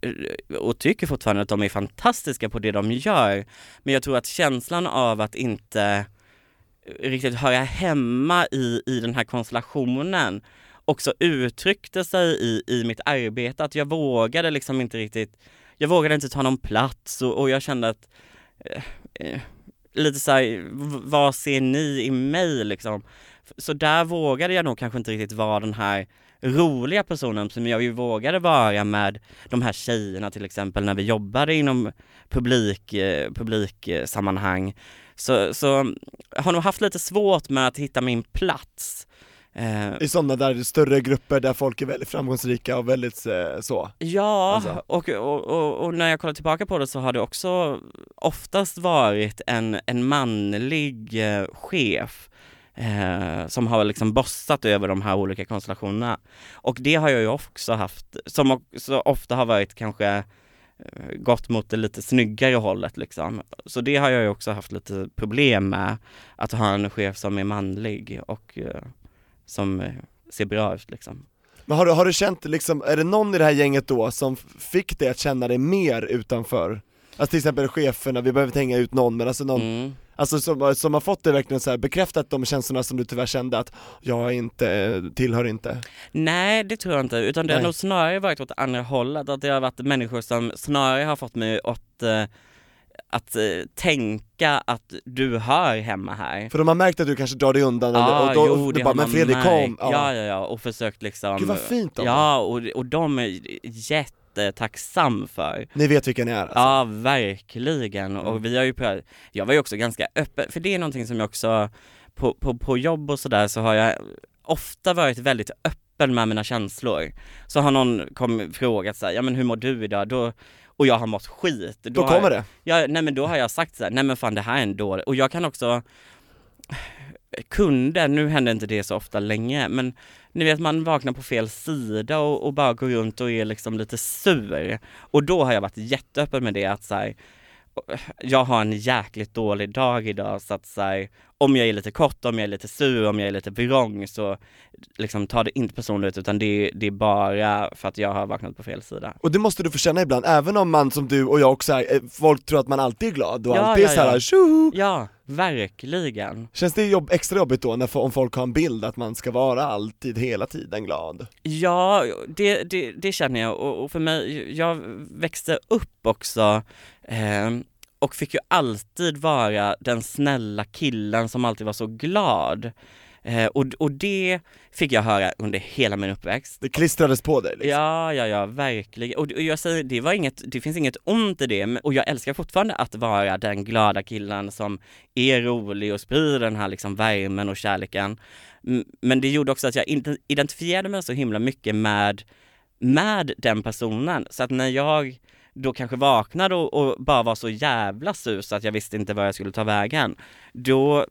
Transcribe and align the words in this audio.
eh, 0.00 0.56
och 0.56 0.78
tycker 0.78 1.06
fortfarande 1.06 1.42
att 1.42 1.48
de 1.48 1.62
är 1.62 1.68
fantastiska 1.68 2.48
på 2.48 2.58
det 2.58 2.72
de 2.72 2.92
gör. 2.92 3.44
Men 3.82 3.94
jag 3.94 4.02
tror 4.02 4.16
att 4.16 4.26
känslan 4.26 4.86
av 4.86 5.20
att 5.20 5.34
inte 5.34 6.06
riktigt 7.00 7.34
höra 7.34 7.58
hemma 7.58 8.46
i, 8.46 8.82
i 8.86 9.00
den 9.00 9.14
här 9.14 9.24
konstellationen 9.24 10.42
också 10.84 11.12
uttryckte 11.18 12.04
sig 12.04 12.26
i, 12.40 12.62
i 12.66 12.84
mitt 12.84 13.00
arbete, 13.04 13.64
att 13.64 13.74
jag 13.74 13.88
vågade 13.88 14.50
liksom 14.50 14.80
inte 14.80 14.98
riktigt, 14.98 15.36
jag 15.78 15.88
vågade 15.88 16.14
inte 16.14 16.28
ta 16.28 16.42
någon 16.42 16.58
plats 16.58 17.22
och, 17.22 17.40
och 17.40 17.50
jag 17.50 17.62
kände 17.62 17.88
att 17.88 18.08
eh, 18.64 18.82
eh 19.14 19.40
lite 19.94 20.20
såhär, 20.20 20.42
här, 20.42 20.64
vad 21.04 21.34
ser 21.34 21.60
ni 21.60 22.02
i 22.02 22.10
mig 22.10 22.64
liksom? 22.64 23.02
Så 23.58 23.72
där 23.72 24.04
vågade 24.04 24.54
jag 24.54 24.64
nog 24.64 24.78
kanske 24.78 24.98
inte 24.98 25.10
riktigt 25.10 25.32
vara 25.32 25.60
den 25.60 25.74
här 25.74 26.06
roliga 26.40 27.02
personen 27.02 27.50
som 27.50 27.66
jag 27.66 27.82
ju 27.82 27.90
vågade 27.90 28.38
vara 28.38 28.84
med 28.84 29.18
de 29.48 29.62
här 29.62 29.72
tjejerna 29.72 30.30
till 30.30 30.44
exempel 30.44 30.84
när 30.84 30.94
vi 30.94 31.02
jobbade 31.02 31.54
inom 31.54 31.92
publik, 32.28 32.92
eh, 32.92 33.30
publiksammanhang. 33.32 34.74
Så, 35.16 35.54
så 35.54 35.94
har 36.36 36.52
nog 36.52 36.62
haft 36.62 36.80
lite 36.80 36.98
svårt 36.98 37.48
med 37.48 37.66
att 37.68 37.78
hitta 37.78 38.00
min 38.00 38.22
plats. 38.22 39.06
Eh, 39.56 40.02
I 40.02 40.08
sådana 40.08 40.36
där 40.36 40.62
större 40.62 41.00
grupper 41.00 41.40
där 41.40 41.52
folk 41.52 41.82
är 41.82 41.86
väldigt 41.86 42.08
framgångsrika 42.08 42.78
och 42.78 42.88
väldigt 42.88 43.26
eh, 43.26 43.60
så. 43.60 43.90
Ja, 43.98 44.54
Alltså. 44.54 44.82
och, 44.86 45.08
och, 45.08 45.44
och, 45.44 45.84
och 45.86 45.94
när 45.94 46.08
jag 46.10 46.20
kollar 46.20 46.34
tillbaka 46.34 46.66
på 46.66 46.78
det 46.78 46.86
så 46.86 47.00
har 47.00 47.12
det 47.12 47.20
också 47.20 47.80
oftast 48.16 48.78
varit 48.78 49.40
en, 49.46 49.80
en 49.86 50.04
manlig 50.04 51.22
eh, 51.38 51.46
chef 51.52 52.28
eh, 52.74 53.46
som 53.46 53.66
har 53.66 53.84
liksom 53.84 54.12
bossat 54.12 54.64
över 54.64 54.88
de 54.88 55.02
här 55.02 55.14
olika 55.14 55.44
konstellationerna. 55.44 56.18
Och 56.52 56.76
det 56.80 56.94
har 56.94 57.08
jag 57.08 57.20
ju 57.20 57.28
också 57.28 57.72
haft, 57.72 58.16
som 58.26 58.50
också 58.50 58.98
ofta 58.98 59.36
har 59.36 59.46
varit 59.46 59.74
kanske 59.74 60.24
gått 61.16 61.48
mot 61.48 61.68
det 61.68 61.76
lite 61.76 62.02
snyggare 62.02 62.54
hållet 62.54 62.96
liksom. 62.96 63.42
Så 63.66 63.80
det 63.80 63.96
har 63.96 64.10
jag 64.10 64.22
ju 64.22 64.28
också 64.28 64.52
haft 64.52 64.72
lite 64.72 65.08
problem 65.16 65.68
med, 65.68 65.96
att 66.36 66.52
ha 66.52 66.68
en 66.74 66.90
chef 66.90 67.16
som 67.16 67.38
är 67.38 67.44
manlig 67.44 68.20
och 68.26 68.58
eh, 68.58 68.82
som 69.46 69.80
eh, 69.80 69.92
ser 70.30 70.44
bra 70.44 70.74
ut 70.74 70.90
liksom. 70.90 71.26
Men 71.64 71.78
har 71.78 71.86
du, 71.86 71.92
har 71.92 72.04
du 72.04 72.12
känt 72.12 72.44
liksom, 72.44 72.82
är 72.86 72.96
det 72.96 73.04
någon 73.04 73.34
i 73.34 73.38
det 73.38 73.44
här 73.44 73.50
gänget 73.52 73.86
då 73.86 74.10
som 74.10 74.36
fick 74.58 74.98
dig 74.98 75.08
att 75.08 75.18
känna 75.18 75.48
dig 75.48 75.58
mer 75.58 76.02
utanför? 76.02 76.82
Alltså 77.16 77.30
till 77.30 77.38
exempel 77.38 77.68
cheferna, 77.68 78.20
vi 78.20 78.32
behöver 78.32 78.48
inte 78.48 78.58
hänga 78.58 78.76
ut 78.78 78.94
någon 78.94 79.16
men 79.16 79.28
alltså 79.28 79.44
någon, 79.44 79.60
Mm. 79.60 79.94
Alltså 80.16 80.38
som, 80.40 80.74
som 80.74 80.94
har 80.94 81.00
fått 81.00 81.24
dig 81.24 81.32
verkligen 81.32 81.60
så 81.60 81.70
här 81.70 81.76
bekräftat 81.78 82.30
de 82.30 82.44
känslorna 82.44 82.82
som 82.82 82.96
du 82.96 83.04
tyvärr 83.04 83.26
kände 83.26 83.58
att 83.58 83.72
jag 84.00 84.32
inte, 84.32 85.02
tillhör 85.14 85.44
inte. 85.46 85.78
Nej, 86.12 86.64
det 86.64 86.76
tror 86.76 86.94
jag 86.94 87.04
inte, 87.04 87.16
utan 87.16 87.46
det 87.46 87.52
har 87.52 87.58
Nej. 87.60 87.64
nog 87.64 87.74
snarare 87.74 88.18
varit 88.18 88.40
åt 88.40 88.52
andra 88.56 88.82
hållet, 88.82 89.28
att 89.28 89.40
det 89.40 89.48
har 89.48 89.60
varit 89.60 89.78
människor 89.78 90.20
som 90.20 90.52
snarare 90.56 91.04
har 91.04 91.16
fått 91.16 91.34
mig 91.34 91.60
att, 91.64 92.02
eh, 92.02 92.22
att 93.10 93.36
eh, 93.36 93.42
tänka 93.74 94.50
att 94.66 94.94
du 95.04 95.38
hör 95.38 95.78
hemma 95.80 96.14
här. 96.14 96.48
För 96.48 96.58
de 96.58 96.68
har 96.68 96.74
märkt 96.74 97.00
att 97.00 97.06
du 97.06 97.16
kanske 97.16 97.36
drar 97.36 97.52
dig 97.52 97.62
undan 97.62 97.94
eller, 97.94 98.28
och 98.28 98.34
då, 98.34 98.46
jo, 98.48 98.72
du 98.72 98.78
det 98.78 98.84
bara, 98.84 98.90
har 98.90 98.94
men 98.94 99.08
Fredrik 99.08 99.36
märkt. 99.36 99.48
kom, 99.48 99.78
Ja, 99.80 100.14
ja, 100.14 100.22
ja, 100.22 100.46
och 100.46 100.60
försökt 100.60 101.02
liksom 101.02 101.36
Gud 101.38 101.48
vad 101.48 101.58
fint 101.58 101.98
av 101.98 102.04
Ja, 102.04 102.38
och, 102.38 102.62
och 102.74 102.86
de 102.86 103.18
är 103.18 103.40
jättetacksam 104.42 105.28
för. 105.28 105.66
Ni 105.72 105.86
vet 105.86 106.08
vilka 106.08 106.24
ni 106.24 106.32
är 106.32 106.42
alltså. 106.42 106.58
Ja, 106.58 106.84
verkligen. 106.88 108.10
Mm. 108.16 108.26
Och 108.26 108.44
vi 108.44 108.56
har 108.56 108.64
ju 108.64 108.74
prövat, 108.74 109.04
jag 109.32 109.46
var 109.46 109.52
ju 109.52 109.60
också 109.60 109.76
ganska 109.76 110.06
öppen, 110.14 110.46
för 110.50 110.60
det 110.60 110.74
är 110.74 110.78
någonting 110.78 111.06
som 111.06 111.16
jag 111.16 111.24
också, 111.24 111.70
på, 112.14 112.34
på, 112.34 112.58
på 112.58 112.78
jobb 112.78 113.10
och 113.10 113.20
sådär 113.20 113.48
så 113.48 113.60
har 113.60 113.74
jag 113.74 113.94
ofta 114.42 114.94
varit 114.94 115.18
väldigt 115.18 115.50
öppen 115.64 116.14
med 116.14 116.28
mina 116.28 116.44
känslor. 116.44 117.12
Så 117.46 117.60
har 117.60 117.70
någon 117.70 118.02
kommit 118.14 118.56
frågat 118.56 118.96
så 118.96 119.06
här, 119.06 119.12
ja 119.12 119.22
men 119.22 119.34
hur 119.34 119.44
mår 119.44 119.56
du 119.56 119.84
idag? 119.84 120.08
Då, 120.08 120.32
och 120.66 120.86
jag 120.86 120.98
har 120.98 121.06
mått 121.06 121.26
skit. 121.26 121.78
Då 121.82 122.02
har 122.02 122.08
kommer 122.08 122.30
jag, 122.30 122.40
det. 122.40 122.44
Ja, 122.62 122.86
nej 122.88 123.02
men 123.02 123.14
då 123.14 123.26
har 123.26 123.36
jag 123.36 123.50
sagt 123.50 123.76
så 123.76 123.84
här, 123.84 123.90
nej 123.90 124.04
men 124.04 124.16
fan 124.16 124.34
det 124.34 124.40
här 124.40 124.58
är 124.58 124.62
en 124.62 124.76
dålig, 124.76 125.08
och 125.08 125.14
jag 125.14 125.30
kan 125.30 125.44
också 125.44 125.82
kunde, 127.48 128.08
nu 128.08 128.28
händer 128.28 128.52
inte 128.52 128.66
det 128.66 128.82
så 128.84 128.96
ofta 128.96 129.20
länge, 129.20 129.68
men 129.68 129.92
ni 130.32 130.44
vet 130.44 130.60
man 130.60 130.84
vaknar 130.84 131.12
på 131.12 131.22
fel 131.22 131.48
sida 131.48 132.18
och, 132.18 132.46
och 132.46 132.52
bara 132.52 132.74
går 132.74 132.88
runt 132.88 133.20
och 133.20 133.30
är 133.30 133.44
liksom 133.44 133.78
lite 133.78 133.98
sur. 133.98 134.78
Och 134.96 135.24
då 135.24 135.44
har 135.44 135.52
jag 135.52 135.60
varit 135.60 135.76
jätteöppen 135.76 136.44
med 136.44 136.54
det 136.54 136.64
att 136.64 136.84
så 136.84 136.94
här, 136.94 137.14
jag 138.20 138.44
har 138.44 138.60
en 138.60 138.72
jäkligt 138.72 139.34
dålig 139.34 139.72
dag 139.72 140.06
idag 140.06 140.42
så 140.42 140.54
att 140.54 140.66
så 140.66 140.82
här, 140.82 141.08
om 141.38 141.56
jag 141.56 141.68
är 141.68 141.72
lite 141.72 141.90
kort, 141.90 142.24
om 142.24 142.38
jag 142.38 142.44
är 142.44 142.48
lite 142.48 142.68
sur, 142.68 143.08
om 143.08 143.18
jag 143.18 143.28
är 143.28 143.32
lite 143.32 143.50
vrång 143.50 144.08
så 144.08 144.36
liksom 144.96 145.26
ta 145.26 145.42
det 145.42 145.58
inte 145.58 145.74
personligt 145.74 146.18
utan 146.18 146.38
det, 146.38 146.70
det 146.74 146.86
är 146.86 146.90
bara 146.90 147.70
för 147.74 147.88
att 147.88 147.98
jag 147.98 148.12
har 148.12 148.26
vaknat 148.26 148.56
på 148.56 148.62
fel 148.62 148.82
sida. 148.82 149.14
Och 149.20 149.30
det 149.30 149.38
måste 149.38 149.62
du 149.62 149.70
få 149.70 149.78
känna 149.78 150.02
ibland, 150.02 150.24
även 150.26 150.56
om 150.56 150.70
man 150.70 150.90
som 150.90 151.08
du 151.08 151.24
och 151.24 151.40
jag 151.40 151.52
också 151.52 151.72
är, 151.72 151.94
eh, 151.94 152.00
folk 152.10 152.46
tror 152.46 152.60
att 152.60 152.68
man 152.68 152.80
alltid 152.80 153.08
är 153.08 153.12
glad 153.12 153.46
och 153.46 153.56
Ja, 153.56 153.60
alltid 153.60 153.84
är 153.84 153.88
ja, 153.88 153.94
såhär 153.94 154.12
ja. 154.12 154.20
tjoho! 154.20 154.70
Ja, 154.74 155.08
verkligen. 155.26 156.48
Känns 156.52 156.74
det 156.74 156.86
jobb, 156.86 157.08
extra 157.12 157.38
jobbigt 157.38 157.62
då 157.62 157.76
när, 157.76 157.96
om 157.96 158.12
folk 158.12 158.34
har 158.34 158.42
en 158.42 158.52
bild 158.52 158.84
att 158.84 158.96
man 158.96 159.14
ska 159.14 159.30
vara 159.30 159.62
alltid, 159.62 160.18
hela 160.18 160.46
tiden 160.46 160.84
glad? 160.84 161.26
Ja, 161.42 162.04
det, 162.28 162.62
det, 162.62 162.92
det 162.92 163.12
känner 163.12 163.40
jag 163.40 163.56
och, 163.56 163.84
och 163.84 163.90
för 163.90 164.00
mig, 164.00 164.52
jag 164.56 164.74
växte 165.10 165.58
upp 165.68 166.06
också 166.06 166.62
eh, 167.02 167.50
och 168.04 168.14
fick 168.14 168.34
ju 168.34 168.40
alltid 168.48 169.16
vara 169.16 169.76
den 169.80 170.02
snälla 170.02 170.64
killen 170.64 171.28
som 171.28 171.44
alltid 171.44 171.64
var 171.64 171.72
så 171.72 171.86
glad. 171.86 172.72
Eh, 173.22 173.46
och, 173.46 173.66
och 173.78 173.92
det 173.92 174.40
fick 174.72 174.92
jag 174.92 175.02
höra 175.02 175.32
under 175.38 175.58
hela 175.58 175.96
min 175.96 176.10
uppväxt. 176.10 176.60
Det 176.60 176.68
klistrades 176.68 177.22
på 177.22 177.40
dig 177.40 177.52
liksom. 177.52 177.70
Ja, 177.70 178.14
ja, 178.14 178.26
ja, 178.26 178.46
verkligen. 178.46 179.18
Och, 179.18 179.32
och 179.32 179.40
jag 179.42 179.58
säger, 179.58 179.82
det 179.82 180.00
var 180.00 180.12
inget, 180.12 180.42
det 180.46 180.60
finns 180.60 180.76
inget 180.76 180.96
ont 181.04 181.40
i 181.40 181.46
det, 181.46 181.80
och 181.82 181.94
jag 181.94 182.08
älskar 182.08 182.34
fortfarande 182.34 182.74
att 182.74 182.94
vara 182.94 183.38
den 183.38 183.64
glada 183.64 184.02
killen 184.02 184.50
som 184.50 184.78
är 185.14 185.40
rolig 185.40 185.92
och 185.92 186.00
sprider 186.00 186.40
den 186.40 186.56
här 186.56 186.68
liksom 186.68 186.94
värmen 186.94 187.48
och 187.48 187.56
kärleken. 187.56 188.20
Men 189.00 189.20
det 189.20 189.28
gjorde 189.28 189.52
också 189.52 189.68
att 189.68 189.74
jag 189.74 189.88
inte 189.88 190.16
identifierade 190.26 190.88
mig 190.88 191.02
så 191.02 191.12
himla 191.12 191.38
mycket 191.38 191.74
med, 191.74 192.22
med 192.78 193.32
den 193.38 193.62
personen, 193.62 194.26
så 194.30 194.42
att 194.42 194.50
när 194.50 194.68
jag 194.68 195.18
då 195.54 195.72
kanske 195.72 195.96
vaknade 195.96 196.54
och, 196.54 196.74
och 196.74 197.04
bara 197.04 197.22
var 197.22 197.34
så 197.34 197.48
jävla 197.48 198.14
sur 198.14 198.40
så 198.40 198.56
att 198.56 198.64
jag 198.64 198.72
visste 198.72 198.96
inte 198.96 199.14
var 199.14 199.24
jag 199.24 199.34
skulle 199.34 199.52
ta 199.52 199.64
vägen, 199.64 200.16
då 200.52 201.06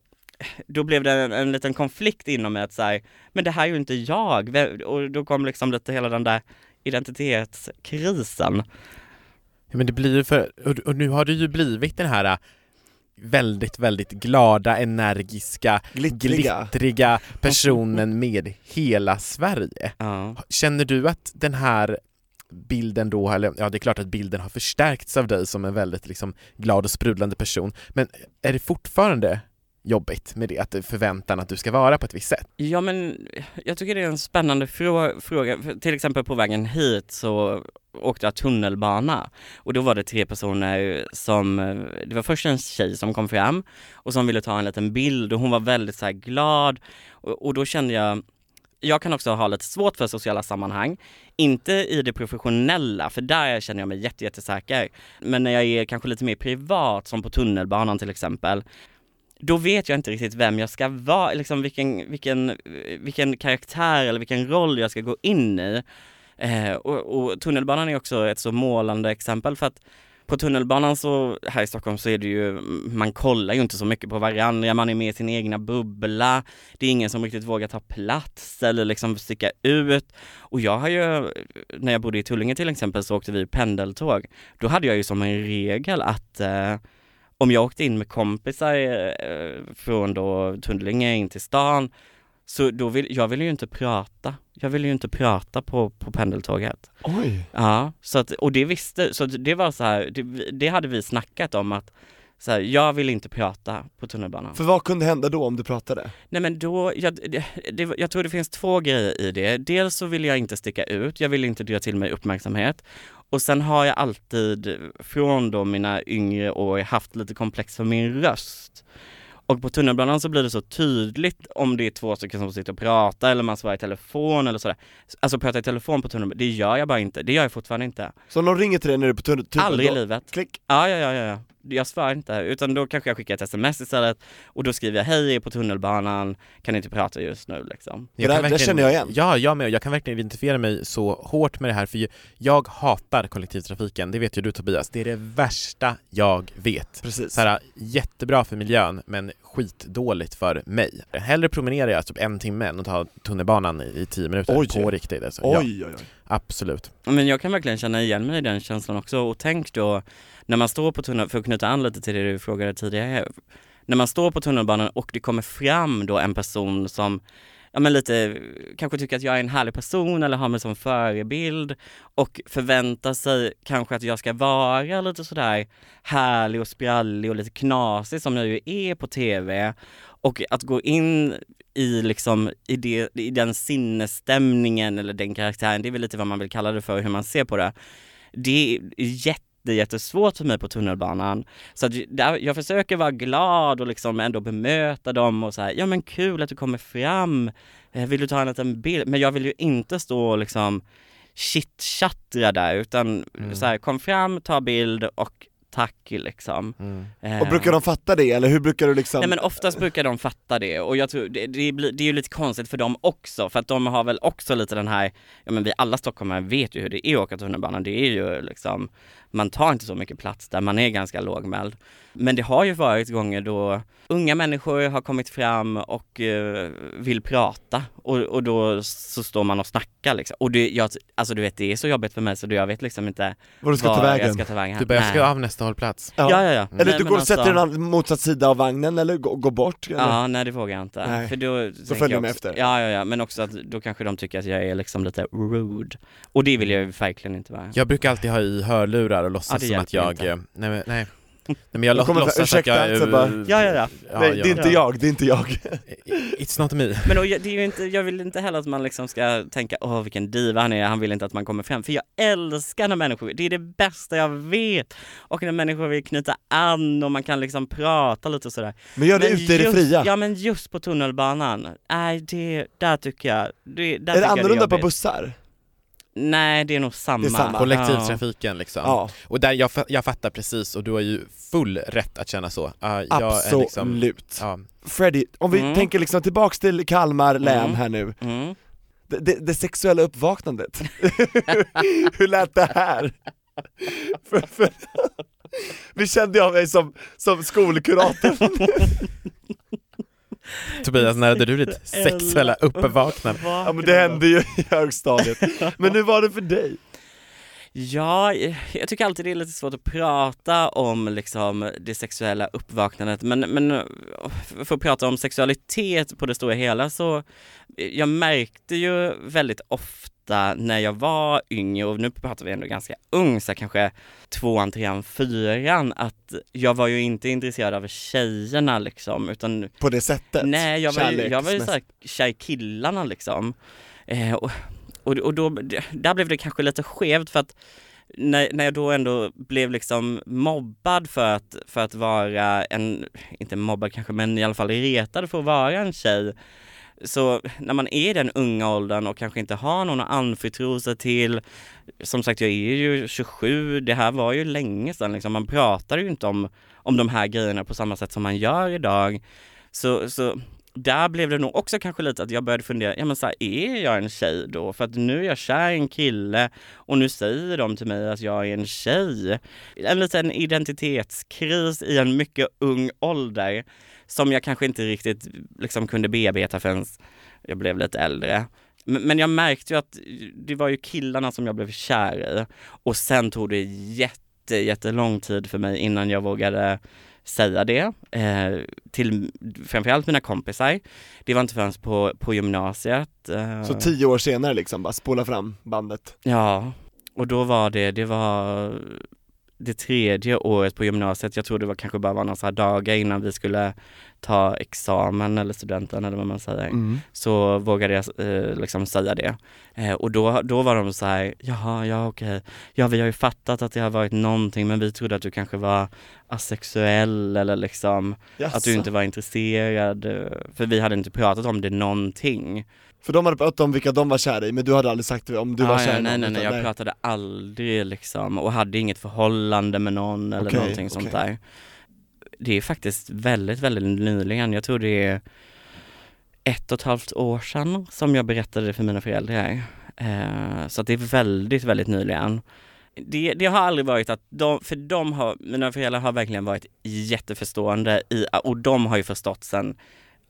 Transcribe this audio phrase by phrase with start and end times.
[0.67, 3.01] då blev det en, en liten konflikt inom mig att säga,
[3.33, 6.41] men det här är ju inte jag, och då kom liksom lite hela den där
[6.83, 8.63] identitetskrisen.
[9.71, 10.51] Ja, men det blir ju för,
[10.87, 12.37] och, nu har du ju blivit den här äh,
[13.15, 16.59] väldigt, väldigt glada, energiska, Glittriga.
[16.59, 19.91] glittriga personen med hela Sverige.
[19.97, 20.35] Ja.
[20.49, 21.99] Känner du att den här
[22.53, 25.73] bilden då, eller ja det är klart att bilden har förstärkts av dig som en
[25.73, 28.07] väldigt liksom glad och sprudlande person, men
[28.41, 29.39] är det fortfarande
[29.83, 32.47] jobbigt med det, att det förväntan att du ska vara på ett visst sätt?
[32.55, 33.27] Ja men
[33.65, 35.61] jag tycker det är en spännande frå- fråga.
[35.61, 37.63] För Till exempel på vägen hit så
[38.01, 41.55] åkte jag tunnelbana och då var det tre personer som,
[42.07, 43.63] det var först en tjej som kom fram
[43.93, 47.45] och som ville ta en liten bild och hon var väldigt så här glad och,
[47.45, 48.23] och då kände jag
[48.83, 50.97] jag kan också ha lite svårt för sociala sammanhang,
[51.35, 54.89] inte i det professionella för där känner jag mig jätte, jättesäker.
[55.19, 58.63] Men när jag är kanske lite mer privat, som på tunnelbanan till exempel,
[59.39, 62.57] då vet jag inte riktigt vem jag ska vara, liksom vilken, vilken,
[62.99, 65.83] vilken karaktär eller vilken roll jag ska gå in i.
[66.37, 69.79] Eh, och, och tunnelbanan är också ett så målande exempel för att
[70.25, 73.85] på tunnelbanan så, här i Stockholm så är det ju, man kollar ju inte så
[73.85, 76.43] mycket på varandra, man är med i sin egna bubbla,
[76.79, 80.13] det är ingen som riktigt vågar ta plats eller liksom sticka ut.
[80.37, 81.29] Och jag har ju,
[81.77, 84.25] när jag bodde i Tullinge till exempel så åkte vi pendeltåg,
[84.57, 86.75] då hade jag ju som en regel att eh,
[87.37, 91.89] om jag åkte in med kompisar eh, från då Tullinge in till stan,
[92.45, 96.11] så då vill, jag ville ju inte prata, jag ville ju inte prata på, på
[96.11, 96.89] pendeltåget.
[97.03, 97.45] Oj.
[97.51, 101.01] Ja, så att, och det visste, så det var så här, det, det hade vi
[101.01, 101.91] snackat om att
[102.39, 104.55] så här, jag vill inte prata på tunnelbanan.
[104.55, 106.09] För vad kunde hända då om du pratade?
[106.29, 109.57] Nej men då, jag, det, det, jag tror det finns två grejer i det.
[109.57, 112.83] Dels så vill jag inte sticka ut, jag vill inte dra till mig uppmärksamhet.
[113.29, 118.21] Och sen har jag alltid från då mina yngre år haft lite komplex för min
[118.21, 118.85] röst.
[119.45, 122.71] Och på tunnelbanan så blir det så tydligt om det är två stycken som sitter
[122.71, 124.77] och pratar eller man svarar i telefon eller sådär.
[125.19, 127.23] Alltså prata i telefon på tunnelbanan, det gör jag bara inte.
[127.23, 128.11] Det gör jag fortfarande inte.
[128.29, 130.23] Så om någon ringer till dig när du är på tunnel, tunnel Aldrig i livet.
[130.31, 130.61] Klick.
[130.67, 131.39] Ja, ja, ja, ja.
[131.69, 135.05] Jag svarar inte, utan då kanske jag skickar ett sms istället och då skriver jag
[135.05, 138.07] hej, jag är på tunnelbanan, kan inte prata just nu liksom.
[138.15, 139.07] Det där- kan det känner jag igen.
[139.11, 139.69] Ja, jag med.
[139.69, 144.11] Jag kan verkligen identifiera mig så hårt med det här, för jag hatar kollektivtrafiken.
[144.11, 144.89] Det vet ju du Tobias.
[144.89, 147.01] Det är det värsta jag vet.
[147.01, 147.33] Precis.
[147.33, 151.01] Så här, jättebra för miljön, men skitdåligt för mig.
[151.11, 154.67] Hellre promenerar jag typ en timme än att ta tunnelbanan i, i tio minuter Oj.
[154.67, 155.23] på riktigt.
[155.23, 155.41] Alltså.
[155.41, 156.05] Ja, Oj, oj, oj.
[156.27, 156.91] absolut.
[157.05, 160.01] Men jag kan verkligen känna igen mig i den känslan också och tänk då
[160.45, 163.27] när man står på tunnelbanan, för att knyta an lite till det du frågade tidigare,
[163.85, 167.21] när man står på tunnelbanan och det kommer fram då en person som
[167.71, 168.37] ja men lite,
[168.77, 171.75] kanske tycker att jag är en härlig person eller har mig som förebild
[172.15, 175.67] och förväntar sig kanske att jag ska vara lite sådär
[176.03, 180.81] härlig och sprallig och lite knasig som jag ju är på TV och att gå
[180.81, 181.33] in
[181.73, 186.27] i liksom i, det, i den sinnesstämningen eller den karaktären, det är väl lite vad
[186.27, 187.73] man vill kalla det för, hur man ser på det.
[188.31, 191.45] Det är jätte jättesvårt för mig på tunnelbanan.
[191.73, 195.73] Så att där, jag försöker vara glad och liksom ändå bemöta dem och så här,
[195.77, 197.51] ja men kul att du kommer fram,
[197.95, 199.07] Eh, vill du ta en liten bild?
[199.07, 200.81] Men jag vill ju inte stå och liksom
[201.35, 203.55] chitchattra där utan Mm.
[203.55, 206.73] så här, kom fram, ta bild och tack liksom.
[206.79, 207.05] Mm.
[207.21, 209.19] Eh, Och brukar de fatta det eller hur brukar du liksom?
[209.19, 212.05] Nej men oftast brukar de fatta det och jag tror det, det, blir, det är
[212.05, 215.11] ju lite konstigt för dem också för att de har väl också lite den här,
[215.43, 218.11] ja men vi alla stockholmare vet ju hur det är att åka tunnelbana, det är
[218.11, 218.89] ju liksom,
[219.33, 221.75] man tar inte så mycket plats där, man är ganska lågmäld.
[222.13, 226.69] Men det har ju varit gånger då unga människor har kommit fram och eh,
[226.99, 230.35] vill prata och, och då så står man och snackar liksom.
[230.39, 232.81] Och det, jag, alltså du vet det är så jobbigt för mig så jag vet
[232.81, 234.27] liksom inte Vad du ska ta var vägen?
[234.27, 234.79] jag ska ta vägen.
[234.79, 235.09] Du börjar Nej.
[235.09, 236.13] ska av nästa hållplats.
[236.15, 236.67] Ja, ja, ja.
[236.71, 239.35] Eller Nej, du går och sätter dig alltså- en motsatt sida av vagnen eller går,
[239.35, 239.87] går bort?
[239.87, 239.99] Eller?
[239.99, 241.07] Ja, nej det vågar jag inte.
[241.07, 241.27] Nej.
[241.27, 242.53] För då tänker följer jag de efter.
[242.57, 245.21] Ja, ja, ja, men också att då kanske de tycker att jag är liksom lite
[245.31, 245.97] rude.
[246.31, 247.71] Och det vill jag ju verkligen inte vara.
[247.73, 250.11] Jag brukar alltid ha i hörlurar och låtsas Ja, det som att jag...
[250.11, 250.35] inte.
[250.53, 251.07] Nej, men- nej.
[251.47, 252.99] nej men jag kommer låtsas att ursäkta, jag är...
[252.99, 253.87] så bara, Ja, ja, ja.
[254.19, 255.57] Nej, det är inte jag, det är inte jag.
[256.39, 256.95] It's not me.
[257.07, 259.43] Men och, jag- det är ju inte, jag vill inte heller att man liksom ska
[259.51, 261.83] tänka åh vilken diva han är, han vill inte att man kommer fram.
[261.83, 264.93] För jag älskar när människor, det är det bästa jag vet.
[265.15, 268.73] Och när människor vill knyta an och man kan liksom prata lite och sådär.
[268.95, 270.03] Men gör det Men ute i det fria.
[270.05, 274.67] Ja men just på tunnelbanan, nej det, där tycker jag, det, där är det annorlunda
[274.67, 274.81] på jobbigt.
[274.83, 275.33] bussar?
[276.15, 277.21] Nej det är nog samma.
[277.21, 277.57] Det är samma.
[277.57, 278.81] Kollektivtrafiken liksom.
[278.85, 281.21] Ja, Och där, jag, jag fattar precis och du har ju
[281.51, 282.65] full rätt att känna så.
[282.65, 284.37] Uh, jag är liksom, absolut.
[284.41, 284.59] ja.
[284.85, 285.75] Freddy, om vi Mm.
[285.75, 287.75] tänker liksom tillbaks till Kalmar län Mm.
[287.75, 288.25] här nu, Ja.
[288.27, 288.55] Mm.
[289.07, 290.81] det, det, det sexuella uppvaknandet,
[292.17, 293.13] hur lät det här?
[294.29, 294.69] för, för,
[295.93, 298.37] vi kände jag mig som, som skolkurator.
[300.83, 303.39] Tobias, när hade du ditt sexuella uppvaknande?
[303.43, 305.37] Ja men det hände ju i högstadiet.
[305.77, 306.75] Men hur var det för dig?
[307.75, 308.33] Ja,
[308.73, 313.39] jag tycker alltid det är lite svårt att prata om liksom det sexuella uppvaknandet men,
[313.39, 313.87] men
[314.65, 317.23] för att prata om sexualitet på det stora hela så
[317.77, 322.95] jag märkte ju väldigt ofta när jag var yngre och nu pratar vi ändå ganska
[323.09, 323.91] ung, så kanske
[324.29, 330.01] tvåan, trean, fyran att jag var ju inte intresserad av tjejerna liksom utan På det
[330.01, 330.41] sättet?
[330.45, 333.53] Nej, jag var ju, jag var ju såhär kär i killarna liksom.
[334.07, 334.51] Eh, och,
[335.03, 335.49] och, och då,
[335.91, 337.55] där blev det kanske lite skevt för att
[338.17, 343.05] när, när jag då ändå blev liksom mobbad för att, för att vara en,
[343.39, 346.33] inte mobbad kanske, men i alla fall retad för att vara en tjej.
[347.03, 350.79] Så när man är i den unga åldern och kanske inte har någon att anförtro
[350.79, 351.41] sig till,
[352.03, 356.01] som sagt jag är ju 27, det här var ju länge sedan liksom, man pratade
[356.01, 359.23] ju inte om, om de här grejerna på samma sätt som man gör idag.
[359.71, 360.39] Så, så
[360.75, 363.35] där blev det nog också kanske lite att jag började fundera, ja men så här,
[363.39, 364.73] är jag en tjej då?
[364.73, 368.09] För att nu är jag kär i en kille och nu säger de till mig
[368.09, 369.39] att jag är en tjej.
[369.75, 373.65] En liten identitetskris i en mycket ung ålder
[374.07, 375.27] som jag kanske inte riktigt
[375.59, 376.85] liksom kunde bearbeta förrän
[377.41, 378.45] jag blev lite äldre.
[378.85, 379.97] Men men jag märkte ju att
[380.35, 382.45] det var ju killarna som jag blev kär i
[382.83, 386.79] och sen tog det jätte, jättelång tid för mig innan jag vågade
[387.23, 388.59] säga det eh,
[388.91, 389.31] till
[389.65, 390.79] framförallt mina kompisar.
[391.23, 393.29] Det var inte förrän på, på gymnasiet.
[393.29, 396.17] Eh, Så tio år senare liksom, bara spola fram bandet?
[396.23, 396.71] Ja,
[397.15, 398.71] och då var det, det var
[399.63, 402.51] det tredje året på gymnasiet, jag tror det var kanske bara var några så här
[402.51, 403.73] dagar innan vi skulle
[404.19, 406.99] ta examen eller studenten eller vad man säger, Mm.
[407.11, 409.35] så vågade jag eh, liksom säga det.
[409.75, 412.41] Eh, och då, då var de så här, jaha, ja okej,
[412.73, 415.31] ja vi har ju fattat att det har varit någonting men vi trodde att du
[415.31, 415.87] kanske var
[416.27, 418.57] asexuell eller liksom Jaså.
[418.57, 422.65] att du inte var intresserad, eh, för vi hade inte pratat om det någonting.
[423.03, 425.29] För de hade pratat om vilka de var kära i, men du hade aldrig sagt
[425.29, 427.85] om du var Ah, kär ja, i nej, någon, nej, nej, utan jag pratade aldrig
[427.85, 431.19] liksom och hade inget förhållande med någon eller Okej, någonting sånt okej.
[431.19, 431.37] där.
[432.39, 435.21] Det är faktiskt väldigt, väldigt nyligen, jag tror det är
[436.43, 439.61] ett och ett halvt år sedan som jag berättade det för mina föräldrar.
[439.97, 442.41] Eh, så att det är väldigt, väldigt nyligen.
[442.95, 446.65] Det, det har aldrig varit att de, för de har, mina föräldrar har verkligen varit
[446.83, 449.77] jätteförstående i, och de har ju förstått sen,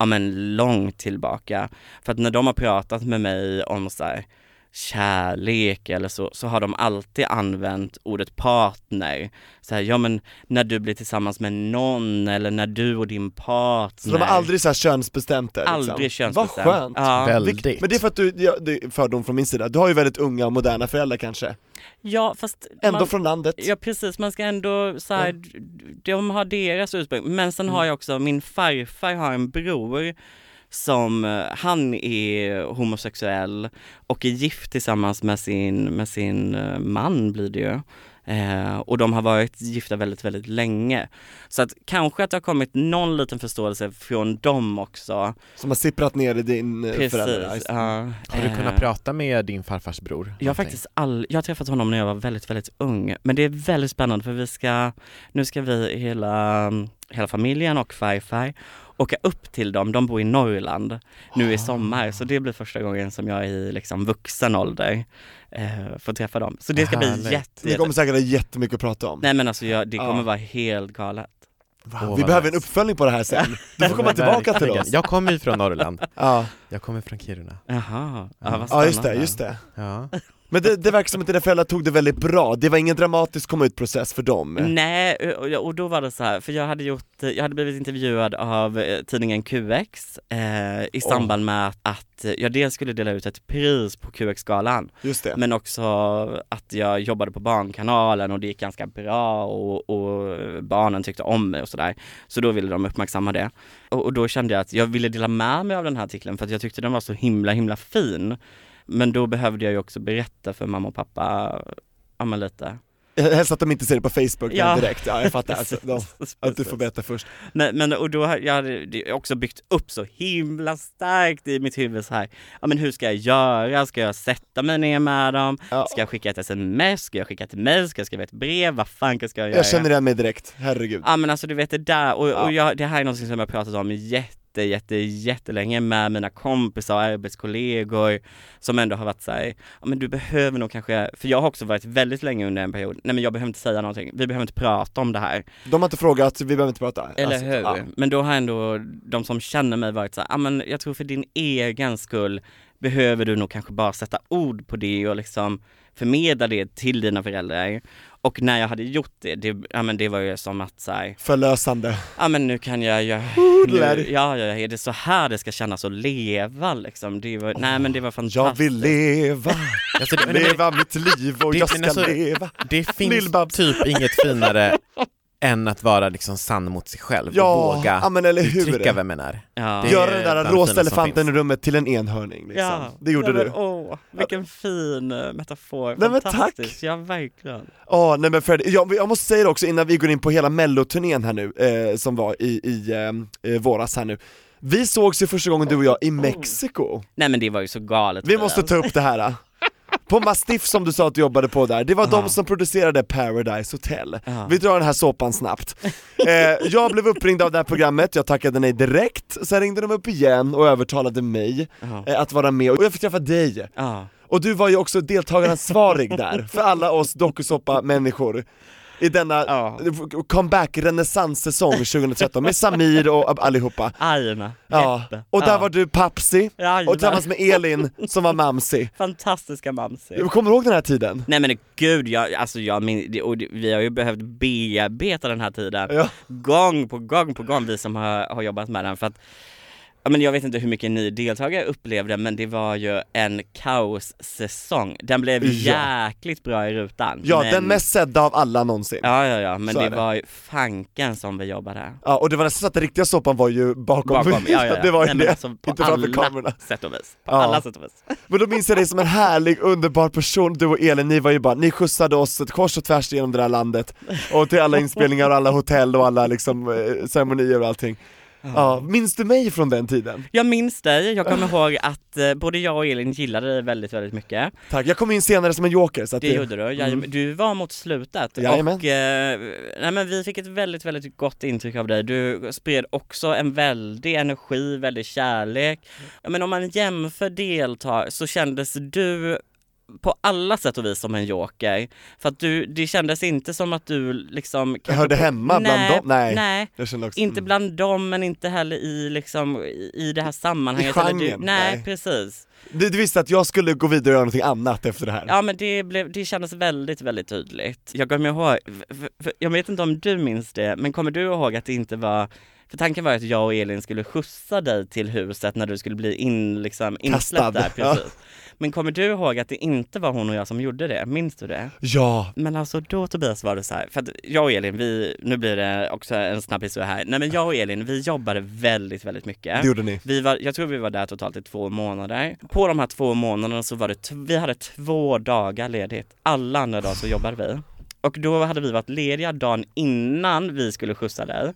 [0.04, 1.70] ja men långt tillbaka.
[2.02, 4.26] För att när de har pratat med mig om så här,
[4.74, 9.30] kärlek eller så, så har de alltid använt ordet partner.
[9.62, 13.32] Så här, ja men när du blir tillsammans med någon eller när du och din
[13.32, 14.12] partner.
[14.12, 15.76] Så de har aldrig så här könsbestämt det liksom.
[15.90, 16.66] Aldrig könsbestämt.
[16.66, 16.98] Vad skönt!
[16.98, 17.26] Ja.
[17.26, 17.82] Väldigt.
[17.82, 19.88] Men det är för att du, ja, det är fördom från min sida, du har
[19.88, 21.56] ju väldigt unga och moderna föräldrar kanske,
[22.02, 25.60] Ja fast ändå man, från landet Ja precis, man ska ändå så här, d-
[26.04, 27.24] de har deras ursprung.
[27.36, 27.76] Men sen Mm.
[27.76, 30.14] har jag också, min farfar har en bror
[30.74, 33.70] som, eh, han är homosexuell
[34.08, 37.80] och är gift tillsammans med sin, med sin eh, man blir det ju.
[38.26, 41.08] Eh, och de har varit gifta väldigt, väldigt länge.
[41.50, 45.34] Så att kanske att det har kommit någon liten förståelse från dem också.
[45.56, 47.50] som har sipprat ner i din eh, föräldrar.
[47.50, 47.66] Precis.
[47.70, 50.36] Ja, Ja, Har du eh, kunnat prata med din farfars bror?
[50.40, 53.16] jag har faktiskt all, jag har träffat honom när jag var väldigt, väldigt ung.
[53.24, 54.92] Men det är väldigt spännande för vi ska,
[55.32, 56.72] nu ska vi hela,
[57.10, 58.54] hela familjen och farfar
[58.98, 59.92] åka upp till dem.
[59.92, 61.00] De bor i Norrland
[61.36, 65.06] nu i sommar, så det blir första gången som jag i liksom vuxen ålder
[65.52, 66.58] eh, får träffa dem.
[66.60, 67.32] Så det ska bli Härligt.
[67.32, 69.20] jätte, Ni kommer säkert ha jättemycket att prata om.
[69.24, 70.22] Nej men alltså jag, det kommer Ja.
[70.22, 71.30] vara helt galet.
[71.94, 73.46] Åh, Vi behöver en uppföljning på det här sen.
[73.78, 74.88] Du får komma tillbaka till oss.
[74.92, 76.02] Jag kommer ju från Norrland.
[76.16, 77.58] Ja, Jag kommer från Kiruna.
[77.66, 79.58] Jaha, ja, vad ja just det, just det.
[79.76, 80.10] Ja.
[80.54, 82.96] Men det, det verkar som att dina föräldrar tog det väldigt bra, det var ingen
[82.96, 84.54] dramatisk komma ut-process för dem.
[84.62, 87.76] Nej, och, och då var det så här, för jag hade gjort, jag hade blivit
[87.76, 93.26] intervjuad av eh, tidningen QX eh, i samband med att, jag dels skulle dela ut
[93.26, 94.92] ett pris på QX-galan,
[95.36, 95.84] men också
[96.50, 101.52] att jag jobbade på Barnkanalen och det gick ganska bra och, och barnen tyckte om
[101.52, 101.96] mig och sådär.
[102.28, 103.50] Så då ville de uppmärksamma det.
[103.90, 106.38] Och, och då kände jag att jag ville dela med mig av den här artikeln
[106.38, 108.38] för att jag tyckte den var så himla, himla fin.
[108.86, 111.62] Men då behövde jag ju också berätta för mamma och pappa,
[112.18, 112.78] ja men lite.
[113.18, 114.76] Helst att de inte ser det på Facebook Ja.
[114.76, 115.54] direkt, ja jag fattar.
[115.54, 116.02] Alltså, de,
[116.40, 117.28] att du får berätta först.
[117.54, 121.60] Men, men och då har jag hade det också byggt upp så himla starkt i
[121.60, 122.30] mitt huvud så här.
[122.62, 123.86] Ja men hur ska jag göra?
[123.86, 125.58] Ska jag sätta mig ner med dem?
[125.72, 125.88] Ja.
[125.90, 127.04] Ska jag skicka ett sms?
[127.04, 127.90] Ska jag skicka ett mail?
[127.90, 128.74] Ska jag skriva ett brev?
[128.74, 129.58] Vad fan ska jag göra?
[129.58, 131.04] Jag känner igen mig direkt, herregud.
[131.06, 133.40] Ja men alltså du vet det där, och, och jag, det här är något som
[133.40, 138.20] jag pratat om jätte, jätte, jättelänge med mina kompisar och arbetskollegor
[138.60, 141.66] som ändå har varit såhär, ja men du behöver nog kanske, för jag har också
[141.66, 144.42] varit väldigt länge under en period, nej men jag behöver inte säga någonting, vi behöver
[144.44, 145.44] inte prata om det här.
[145.66, 147.12] De har inte frågat, vi behöver inte prata.
[147.16, 147.56] Eller Alltså, hur?
[147.62, 147.78] ja.
[147.98, 150.94] Men då har ändå de som känner mig varit så här, ja men jag tror
[150.94, 152.42] för din egen skull
[152.80, 155.62] behöver du nog kanske bara sätta ord på det och liksom
[155.96, 157.82] förmedla det till dina föräldrar.
[158.26, 160.92] Och när jag hade gjort det, det, ja, men det var ju som att så
[160.92, 161.98] här, Förlösande.
[162.18, 163.96] ja men nu kan jag, Odlar.
[163.96, 167.22] nu, ja, ja, är det så här det ska kännas att leva liksom?
[167.22, 168.36] Det var, nej men det var fantastiskt.
[168.36, 169.52] Jag vill leva,
[170.00, 172.50] Alltså, det, leva mitt liv och Det- jag ska alltså- leva.
[172.70, 173.56] det finns Lill-Babs.
[173.58, 174.78] typ inget finare
[175.44, 178.62] än att vara liksom sann mot sig själv Ja, och våga ja men eller hur.
[178.70, 179.42] uttrycka vem man är.
[179.56, 179.82] Ja.
[179.86, 182.66] Det- Göra den där rosa elefanten i rummet till en enhörning liksom.
[182.66, 183.34] Ja, Det gjorde du.
[183.34, 185.96] men, Åh, vilken fin eh, metafor.
[185.98, 186.32] Nej, men tack.
[186.34, 186.84] Fantastiskt.
[186.84, 187.62] Ja, verkligen.
[187.90, 190.30] Ja, nej men Fred, jag, jag måste säga det också innan vi går in på
[190.32, 191.54] hela melloturnén här nu,
[191.92, 194.18] eh, som var i, i eh, eh, våras här nu.
[194.60, 197.02] Vi sågs ju första gången du och jag i Mexiko.
[197.16, 198.28] Nej men det var ju så galet.
[198.28, 199.34] Vi måste ta upp det här.
[200.14, 203.04] På Mastiff som du sa att du jobbade på där, det var de som producerade
[203.04, 204.20] Paradise Hotel.
[204.50, 205.76] Vi drar den här såpan snabbt.
[206.28, 209.92] Eh, jag blev uppringd av det här programmet, jag tackade nej direkt, sen ringde de
[209.92, 211.68] upp igen och övertalade mig
[212.06, 213.68] eh, att vara med, och jag fick träffa dig.
[214.28, 218.46] Och du var ju också deltagaransvarig där, för alla oss dokusåpa-människor
[219.00, 219.80] i denna Ja.
[220.28, 223.92] comeback renässanssäsong 2013 med Samir och allihopa.
[223.98, 224.52] Aina.
[224.68, 225.04] Ja.
[225.30, 225.58] Och där ja.
[225.58, 226.88] var du Papsi, Jajamän.
[226.88, 228.90] och tillsammans med Elin som var Mamsi.
[228.98, 230.16] Fantastiska Mamsi.
[230.32, 231.24] Kommer du ihåg den här tiden?
[231.28, 235.52] Nej men gud, jag, alltså jag min, och vi har ju behövt bearbeta den här
[235.52, 236.10] tiden Ja.
[236.28, 239.20] gång på gång på gång vi som har, har jobbat med den för att
[240.06, 243.42] Ja, men jag vet inte hur mycket ni deltagare upplevde men det var ju en
[243.54, 244.96] kaossäsong.
[245.04, 246.06] Den blev Ja.
[246.08, 247.22] jäkligt bra i rutan.
[247.24, 249.00] Ja, men, den mest sedda av alla någonsin.
[249.04, 249.26] Ja.
[249.28, 249.96] Ja ja ja, men det, det.
[249.96, 251.94] var ju fanken som vi jobbade.
[252.02, 254.66] och det var nästan så att den riktiga såpan var ju bakom, Bakom, ja, ja,
[254.66, 254.82] ja.
[254.82, 256.52] det var ju Nej, det, alltså, inte framför kamerorna.
[256.68, 257.18] sätt och vis.
[257.26, 257.44] På Ja.
[257.44, 258.04] alla sätt och vis.
[258.28, 261.32] Men då minns jag dig som en härlig, underbar person, du och Elin, ni var
[261.32, 263.94] ju bara, ni skjutsade oss ett kors och tvärs genom det här landet
[264.34, 267.96] Och till alla inspelningar och alla hotell och alla liksom eh, ceremonier och allting
[268.56, 270.24] Ja, minns du mig från den tiden?
[270.32, 273.94] Jag minns dig, jag kommer ihåg att eh, både jag och Elin gillade dig väldigt,
[273.94, 274.54] väldigt mycket.
[274.70, 277.10] Tack, jag kom in senare som en joker så att Det gjorde du, Jajamän.
[277.10, 278.74] du var mot slutet Jajamän.
[278.74, 279.40] och eh,
[279.82, 282.04] nej, men vi fick ett väldigt, väldigt gott intryck av dig.
[282.04, 285.80] Du spred också en väldig energi, väldig kärlek.
[286.22, 289.38] Ja, Men om man jämför deltag så kändes du
[290.02, 291.88] på alla sätt och vis som en joker.
[292.20, 294.78] För att du, det kändes inte som att du liksom...
[294.86, 297.46] Jag hörde hemma bland nej, dem, nej, Nej, också inte mm.
[297.46, 300.98] bland dem men inte heller i liksom i det här sammanhanget.
[300.98, 301.84] I eller du, genren, nej, nej.
[301.84, 302.48] precis.
[302.72, 305.26] du, du visste att jag skulle gå vidare och göra någonting annat efter det här?
[305.28, 307.92] Ja men det, blev, det kändes väldigt, väldigt tydligt.
[307.94, 311.22] Jag kommer ihåg, för, för, jag vet inte om du minns det, men kommer du
[311.22, 312.30] ihåg att det inte var
[312.74, 315.96] för tanken var att jag och Elin skulle skjutsa dig till huset när du skulle
[315.96, 317.72] bli in, liksom, insläppt där.
[317.76, 317.94] ja.
[317.94, 318.18] Precis.
[318.58, 321.06] Men kommer du ihåg att det inte var hon och jag som gjorde det?
[321.06, 321.70] Minns du det?
[321.80, 325.16] Ja, Men alltså då Tobias var det så här, för att jag och Elin, vi,
[325.20, 327.04] nu blir det också en snabb historia här.
[327.06, 329.62] Nej men jag och Elin, vi jobbade väldigt, väldigt mycket.
[329.62, 332.36] det gjorde ni Vi var, jag tror vi var där totalt i två månader.
[332.50, 336.16] På de här två månaderna så var det, vi hade två dagar ledigt.
[336.24, 337.60] Alla andra dagar så jobbade vi.
[338.02, 341.54] Och då hade vi varit lediga dagen innan vi skulle skjutsa dig.